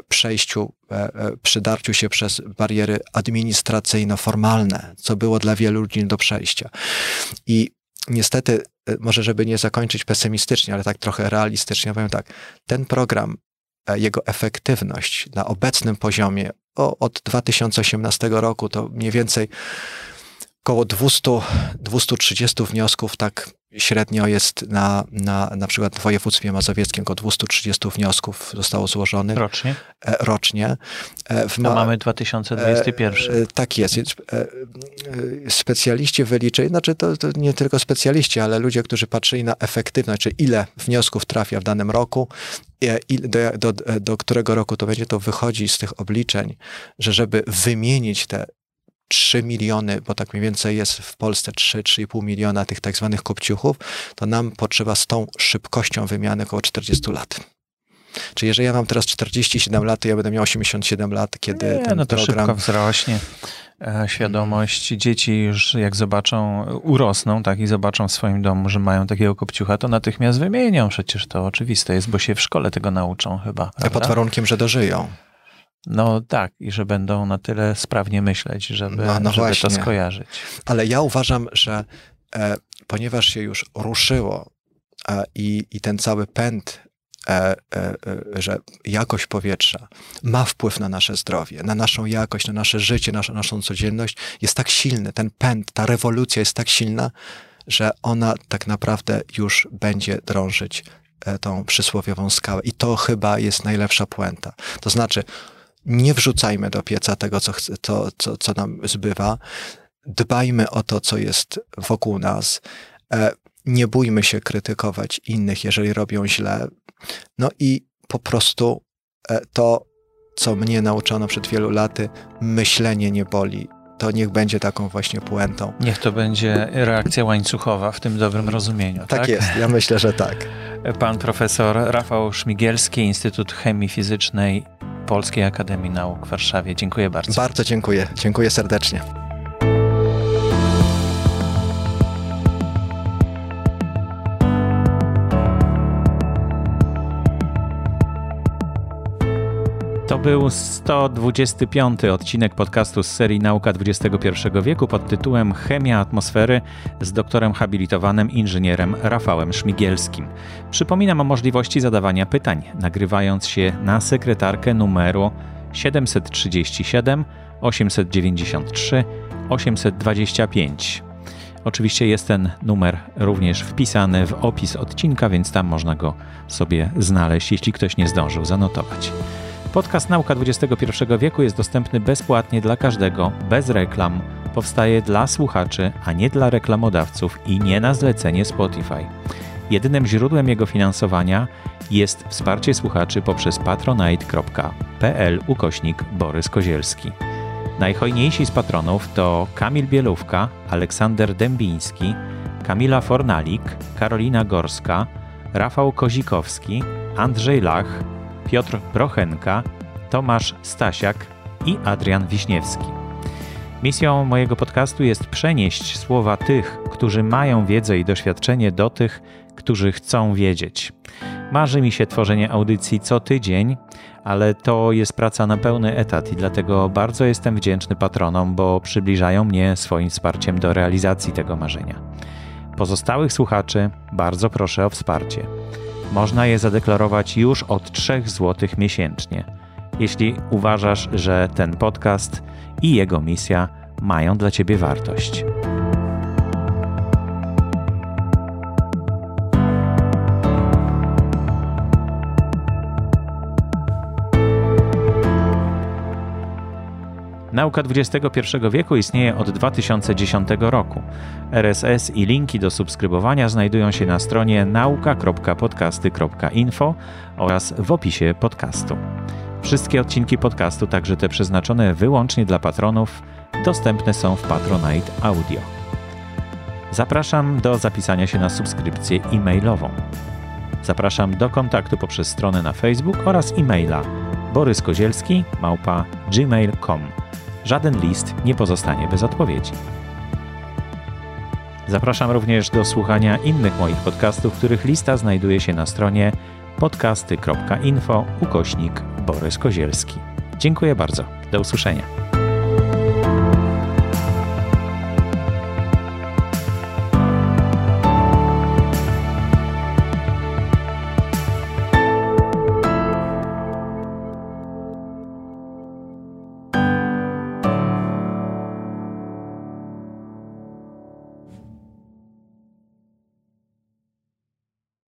przejściu, 0.08 0.74
e, 0.92 1.32
przydarciu 1.44 1.94
się 1.94 2.10
przez 2.10 2.42
bariery 2.58 3.00
administracyjno-formalne, 3.14 4.96
co 4.98 5.16
było 5.16 5.40
dla 5.40 5.56
wielu 5.56 5.82
ludzi 5.82 6.06
do 6.06 6.18
przejścia. 6.18 6.70
I 7.46 7.72
niestety, 8.08 8.62
może 9.00 9.24
żeby 9.24 9.46
nie 9.46 9.58
zakończyć 9.58 10.06
pesymistycznie, 10.06 10.74
ale 10.74 10.84
tak 10.84 10.98
trochę 10.98 11.30
realistycznie, 11.30 11.94
powiem 11.94 12.10
tak, 12.10 12.34
ten 12.68 12.86
program, 12.86 13.38
jego 13.96 14.26
efektywność 14.26 15.30
na 15.36 15.46
obecnym 15.46 15.96
poziomie 15.96 16.50
o, 16.76 16.98
od 17.00 17.22
2018 17.26 18.30
roku 18.32 18.70
to 18.70 18.90
mniej 18.90 19.12
więcej 19.12 19.48
około 20.64 20.86
200, 20.86 21.32
230 21.80 22.64
wniosków 22.64 23.18
tak 23.18 23.50
średnio 23.78 24.28
jest 24.28 24.70
na, 24.70 25.04
na, 25.12 25.52
na 25.58 25.68
przykład 25.68 25.96
w 25.96 26.02
województwie 26.02 26.52
mazowieckim, 26.52 27.02
około 27.02 27.16
230 27.16 27.90
wniosków 27.90 28.52
zostało 28.56 28.88
złożonych. 28.88 29.38
Rocznie? 29.38 29.76
E, 30.06 30.16
rocznie. 30.20 30.78
E, 31.26 31.50
w 31.50 31.58
ma, 31.58 31.76
mamy 31.76 31.98
2021. 31.98 33.44
E, 33.44 33.46
tak 33.54 33.78
jest. 33.78 33.96
Specjaliści 35.50 36.24
wyliczyli, 36.24 36.68
znaczy 36.68 36.96
to, 36.96 37.18
to, 37.18 37.28
nie 37.36 37.54
tylko 37.54 37.80
specjaliści, 37.80 38.40
ale 38.40 38.60
ludzie, 38.60 38.84
którzy 38.84 39.08
patrzyli 39.08 39.44
na 39.44 39.56
efektywność, 39.60 40.22
czyli 40.22 40.36
ile 40.38 40.66
wniosków 40.78 41.26
trafia 41.26 41.60
w 41.60 41.64
danym 41.64 41.92
roku, 41.92 42.28
do, 43.10 43.74
do, 43.74 44.00
do 44.00 44.18
którego 44.18 44.56
roku 44.56 44.78
to 44.78 44.86
będzie, 44.86 45.06
to 45.06 45.20
wychodzi 45.20 45.68
z 45.68 45.78
tych 45.78 46.00
obliczeń, 46.00 46.56
że 47.00 47.14
żeby 47.14 47.44
wymienić 47.48 48.28
te 48.28 48.46
3 49.10 49.44
miliony, 49.44 50.02
bo 50.02 50.16
tak 50.16 50.34
mniej 50.34 50.44
więcej 50.44 50.78
jest 50.78 50.94
w 50.94 51.18
Polsce 51.18 51.52
3-3,5 51.52 52.24
miliona 52.24 52.66
tych 52.66 52.82
tak 52.82 52.98
zwanych 52.98 53.24
kopciuchów, 53.24 53.78
to 54.16 54.26
nam 54.26 54.52
potrzeba 54.52 54.96
z 54.96 55.08
tą 55.08 55.28
szybkością 55.38 56.06
wymiany 56.06 56.44
około 56.44 56.62
40 56.62 57.12
lat. 57.12 57.40
Czyli 58.34 58.48
jeżeli 58.48 58.66
ja 58.66 58.74
mam 58.74 58.86
teraz 58.86 59.06
47 59.06 59.84
lat, 59.84 60.00
to 60.00 60.08
ja 60.08 60.16
będę 60.16 60.32
miał 60.32 60.44
87 60.44 61.14
lat, 61.14 61.40
kiedy 61.40 61.66
Nie, 61.66 61.86
ten 61.86 61.98
no 61.98 62.06
to 62.06 62.16
program... 62.16 62.48
szybko 62.48 62.56
wzrośnie. 62.56 63.20
E, 63.82 64.06
świadomość 64.08 64.88
dzieci 64.88 65.44
już 65.44 65.74
jak 65.74 65.96
zobaczą, 65.96 66.66
urosną, 66.84 67.44
tak, 67.44 67.60
i 67.60 67.68
zobaczą 67.68 68.08
w 68.08 68.12
swoim 68.12 68.42
domu, 68.42 68.70
że 68.70 68.80
mają 68.80 69.08
takiego 69.08 69.36
kopciucha, 69.36 69.78
to 69.78 69.88
natychmiast 69.88 70.40
wymienią. 70.40 70.90
Przecież 70.90 71.28
to 71.28 71.46
oczywiste 71.46 71.94
jest, 71.94 72.10
bo 72.10 72.20
się 72.20 72.36
w 72.36 72.42
szkole 72.42 72.72
tego 72.72 72.92
nauczą 72.92 73.38
chyba. 73.38 73.72
Prawda? 73.76 74.00
Pod 74.00 74.08
warunkiem, 74.08 74.46
że 74.46 74.58
dożyją. 74.58 75.08
No 75.86 76.22
tak, 76.22 76.52
i 76.60 76.72
że 76.72 76.86
będą 76.86 77.26
na 77.26 77.38
tyle 77.38 77.76
sprawnie 77.76 78.22
myśleć, 78.22 78.68
żeby, 78.68 78.96
no, 78.96 79.20
no 79.20 79.32
żeby 79.32 79.56
to 79.56 79.70
skojarzyć. 79.70 80.28
Ale 80.66 80.86
ja 80.86 81.02
uważam, 81.02 81.48
że 81.52 81.86
e, 82.36 82.56
ponieważ 82.88 83.26
się 83.26 83.42
już 83.42 83.66
ruszyło 83.76 84.52
e, 85.10 85.24
i, 85.36 85.64
i 85.72 85.82
ten 85.82 85.98
cały 85.98 86.28
pęd, 86.28 86.82
e, 87.28 87.32
e, 87.32 87.56
e, 87.76 87.96
że 88.42 88.58
jakość 88.86 89.28
powietrza 89.28 89.88
ma 90.24 90.46
wpływ 90.46 90.80
na 90.80 90.90
nasze 90.90 91.16
zdrowie, 91.16 91.64
na 91.64 91.76
naszą 91.76 92.06
jakość, 92.06 92.48
na 92.48 92.54
nasze 92.54 92.80
życie, 92.80 93.12
na 93.12 93.22
naszą 93.34 93.62
codzienność, 93.62 94.18
jest 94.42 94.56
tak 94.56 94.70
silny, 94.70 95.14
ten 95.14 95.30
pęd, 95.38 95.72
ta 95.72 95.86
rewolucja 95.86 96.40
jest 96.40 96.54
tak 96.54 96.70
silna, 96.70 97.12
że 97.68 97.92
ona 98.02 98.34
tak 98.48 98.68
naprawdę 98.68 99.22
już 99.38 99.68
będzie 99.72 100.20
drążyć 100.26 100.84
e, 101.26 101.40
tą 101.40 101.64
przysłowiową 101.64 102.30
skałę. 102.30 102.62
I 102.64 102.72
to 102.72 102.96
chyba 102.96 103.40
jest 103.40 103.66
najlepsza 103.66 104.06
puenta. 104.06 104.54
To 104.82 104.90
znaczy, 104.90 105.24
nie 105.86 106.14
wrzucajmy 106.14 106.70
do 106.70 106.84
pieca 106.84 107.16
tego, 107.16 107.40
co, 107.40 107.52
chce, 107.52 107.78
to, 107.78 108.10
co, 108.18 108.38
co 108.38 108.54
nam 108.58 108.80
zbywa. 108.84 109.38
dbajmy 110.06 110.70
o 110.70 110.84
to, 110.84 111.02
co 111.02 111.18
jest 111.18 111.60
wokół 111.78 112.20
nas. 112.20 112.62
E, 113.14 113.32
nie 113.66 113.88
bójmy 113.88 114.24
się 114.24 114.40
krytykować 114.40 115.22
innych, 115.28 115.64
jeżeli 115.64 115.94
robią 115.94 116.28
źle. 116.28 116.68
No 117.38 117.50
i 117.60 117.86
po 118.08 118.20
prostu 118.20 118.84
e, 119.30 119.42
to, 119.54 119.86
co 120.36 120.56
mnie 120.56 120.82
nauczono 120.82 121.28
przed 121.28 121.48
wielu 121.48 121.70
laty, 121.70 122.10
myślenie 122.42 123.12
nie 123.12 123.26
boli. 123.26 123.68
To 124.00 124.12
niech 124.12 124.30
będzie 124.30 124.60
taką 124.60 124.88
właśnie 124.88 125.22
puentą. 125.22 125.74
Niech 125.80 125.98
to 125.98 126.12
będzie 126.12 126.68
reakcja 126.72 127.26
łańcuchowa 127.26 127.92
w 127.92 128.00
tym 128.00 128.18
dobrym 128.18 128.50
rozumieniu. 128.50 129.00
Tak, 129.00 129.20
tak? 129.20 129.30
jest, 129.30 129.48
ja 129.60 129.68
myślę, 129.68 130.00
że 130.00 130.14
tak. 130.14 130.48
Pan 131.00 131.18
profesor 131.18 131.78
Rafał 131.78 132.34
Szmigielski, 132.34 133.02
Instytut 133.02 133.54
Chemii 133.54 133.90
Fizycznej 133.90 134.64
Polskiej 135.06 135.44
Akademii 135.44 135.90
Nauk 135.90 136.26
w 136.26 136.30
Warszawie. 136.30 136.76
Dziękuję 136.76 137.10
bardzo. 137.10 137.42
Bardzo 137.42 137.64
dziękuję. 137.64 138.08
Dziękuję 138.16 138.50
serdecznie. 138.50 139.29
To 150.10 150.18
był 150.18 150.50
125 150.50 152.06
odcinek 152.06 152.56
podcastu 152.56 153.04
z 153.04 153.08
serii 153.08 153.40
Nauka 153.40 153.72
XXI 153.72 154.30
wieku 154.64 154.88
pod 154.88 155.08
tytułem 155.08 155.54
Chemia 155.54 156.00
atmosfery 156.00 156.62
z 157.02 157.14
doktorem 157.14 157.54
habilitowanym 157.54 158.32
inżynierem 158.32 158.96
Rafałem 159.04 159.54
Szmigielskim. 159.54 160.28
Przypominam 160.72 161.22
o 161.22 161.24
możliwości 161.24 161.80
zadawania 161.80 162.26
pytań, 162.26 162.62
nagrywając 162.80 163.48
się 163.48 163.74
na 163.84 164.02
sekretarkę 164.02 164.74
numeru 164.74 165.32
737 165.74 167.26
893 167.62 169.04
825. 169.50 171.04
Oczywiście 171.66 172.08
jest 172.08 172.28
ten 172.28 172.50
numer 172.64 172.98
również 173.18 173.62
wpisany 173.62 174.28
w 174.28 174.34
opis 174.34 174.76
odcinka, 174.76 175.30
więc 175.30 175.52
tam 175.52 175.68
można 175.68 175.96
go 175.96 176.14
sobie 176.48 176.92
znaleźć, 176.98 177.52
jeśli 177.52 177.74
ktoś 177.74 177.98
nie 177.98 178.08
zdążył 178.08 178.46
zanotować. 178.46 179.12
Podcast 179.74 180.10
Nauka 180.10 180.34
XXI 180.34 180.86
wieku 181.20 181.42
jest 181.42 181.58
dostępny 181.58 182.00
bezpłatnie 182.00 182.62
dla 182.62 182.78
każdego, 182.78 183.32
bez 183.50 183.70
reklam. 183.70 184.22
Powstaje 184.54 185.02
dla 185.02 185.28
słuchaczy, 185.28 185.92
a 186.06 186.14
nie 186.14 186.30
dla 186.30 186.50
reklamodawców 186.50 187.40
i 187.46 187.60
nie 187.60 187.80
na 187.80 187.94
zlecenie 187.94 188.46
Spotify. 188.46 189.06
Jedynym 189.72 190.08
źródłem 190.08 190.50
jego 190.50 190.66
finansowania 190.66 191.48
jest 191.92 192.24
wsparcie 192.28 192.74
słuchaczy 192.74 193.22
poprzez 193.22 193.60
patronite.pl 193.60 195.40
ukośnik 195.48 196.04
Borys 196.04 196.50
Kozielski. 196.50 197.12
Najhojniejsi 197.80 198.46
z 198.46 198.52
patronów 198.52 199.14
to 199.14 199.48
Kamil 199.56 199.88
Bielówka, 199.88 200.50
Aleksander 200.70 201.36
Dębiński, 201.36 202.16
Kamila 202.68 203.02
Fornalik, 203.02 203.62
Karolina 204.00 204.46
Gorska, 204.46 205.08
Rafał 205.54 205.92
Kozikowski, 205.92 206.84
Andrzej 207.18 207.62
Lach, 207.62 208.19
Piotr 208.52 208.80
Prochenka, 208.94 209.64
Tomasz 210.10 210.56
Stasiak 210.62 211.28
i 211.66 211.78
Adrian 211.86 212.28
Wiśniewski. 212.28 212.86
Misją 213.84 214.26
mojego 214.26 214.56
podcastu 214.56 215.04
jest 215.04 215.26
przenieść 215.26 215.98
słowa 215.98 216.38
tych, 216.38 216.78
którzy 216.92 217.24
mają 217.24 217.66
wiedzę 217.66 217.98
i 217.98 218.06
doświadczenie, 218.06 218.72
do 218.72 218.90
tych, 218.90 219.22
którzy 219.56 219.92
chcą 219.92 220.34
wiedzieć. 220.34 220.94
Marzy 221.52 221.82
mi 221.82 221.92
się 221.92 222.06
tworzenie 222.06 222.52
audycji 222.52 223.00
co 223.00 223.20
tydzień, 223.20 223.78
ale 224.24 224.54
to 224.54 224.92
jest 224.92 225.14
praca 225.14 225.48
na 225.48 225.58
pełny 225.58 225.96
etat 225.96 226.32
i 226.32 226.36
dlatego 226.36 226.90
bardzo 226.90 227.26
jestem 227.26 227.56
wdzięczny 227.56 227.96
patronom, 227.96 228.56
bo 228.56 228.80
przybliżają 228.80 229.44
mnie 229.44 229.76
swoim 229.76 230.10
wsparciem 230.10 230.60
do 230.60 230.74
realizacji 230.74 231.34
tego 231.34 231.56
marzenia. 231.56 231.96
Pozostałych 232.78 233.34
słuchaczy 233.34 233.90
bardzo 234.12 234.50
proszę 234.50 234.86
o 234.86 234.90
wsparcie. 234.90 235.46
Można 236.12 236.46
je 236.46 236.60
zadeklarować 236.60 237.38
już 237.38 237.64
od 237.64 237.92
3 237.92 238.24
zł 238.26 238.70
miesięcznie, 238.78 239.44
jeśli 240.00 240.36
uważasz, 240.50 241.10
że 241.14 241.50
ten 241.56 241.78
podcast 241.78 242.44
i 242.82 242.96
jego 242.96 243.22
misja 243.22 243.70
mają 244.02 244.38
dla 244.38 244.52
Ciebie 244.52 244.78
wartość. 244.78 245.46
Nauka 257.60 257.82
XXI 257.82 258.20
wieku 258.72 258.96
istnieje 258.96 259.38
od 259.38 259.50
2010 259.50 260.50
roku. 260.60 261.02
RSS 261.52 262.12
i 262.16 262.26
linki 262.26 262.60
do 262.60 262.72
subskrybowania 262.72 263.50
znajdują 263.50 263.92
się 263.92 264.06
na 264.06 264.20
stronie 264.20 264.66
nauka.podcasty.info 264.66 266.96
oraz 267.38 267.74
w 267.78 267.92
opisie 267.92 268.36
podcastu. 268.40 268.98
Wszystkie 269.62 270.02
odcinki 270.02 270.38
podcastu, 270.38 270.88
także 270.88 271.18
te 271.18 271.30
przeznaczone 271.30 271.94
wyłącznie 271.94 272.46
dla 272.46 272.60
patronów, 272.60 273.24
dostępne 273.66 274.14
są 274.14 274.36
w 274.36 274.42
Patronite 274.42 275.12
Audio. 275.22 275.60
Zapraszam 276.92 277.62
do 277.62 277.78
zapisania 277.78 278.28
się 278.28 278.40
na 278.40 278.50
subskrypcję 278.50 279.24
e-mailową. 279.24 279.90
Zapraszam 280.84 281.38
do 281.38 281.50
kontaktu 281.50 281.98
poprzez 281.98 282.28
stronę 282.28 282.62
na 282.62 282.74
Facebook 282.74 283.18
oraz 283.26 283.54
e-maila 283.58 284.02
boryskozielski 284.54 285.44
małpa 285.62 286.06
gmail.com 286.32 287.02
żaden 287.66 288.00
list 288.02 288.36
nie 288.46 288.56
pozostanie 288.56 289.08
bez 289.08 289.24
odpowiedzi. 289.24 289.72
Zapraszam 291.88 292.32
również 292.32 292.70
do 292.70 292.86
słuchania 292.86 293.38
innych 293.38 293.80
moich 293.80 293.98
podcastów, 293.98 294.54
których 294.54 294.86
lista 294.86 295.18
znajduje 295.18 295.60
się 295.60 295.74
na 295.74 295.86
stronie 295.86 296.32
podcasty.info 296.78 298.26
ukośnik 298.42 299.02
Borys 299.26 299.58
Kozielski. 299.58 300.20
Dziękuję 300.58 300.96
bardzo. 300.96 301.24
Do 301.52 301.60
usłyszenia. 301.60 302.29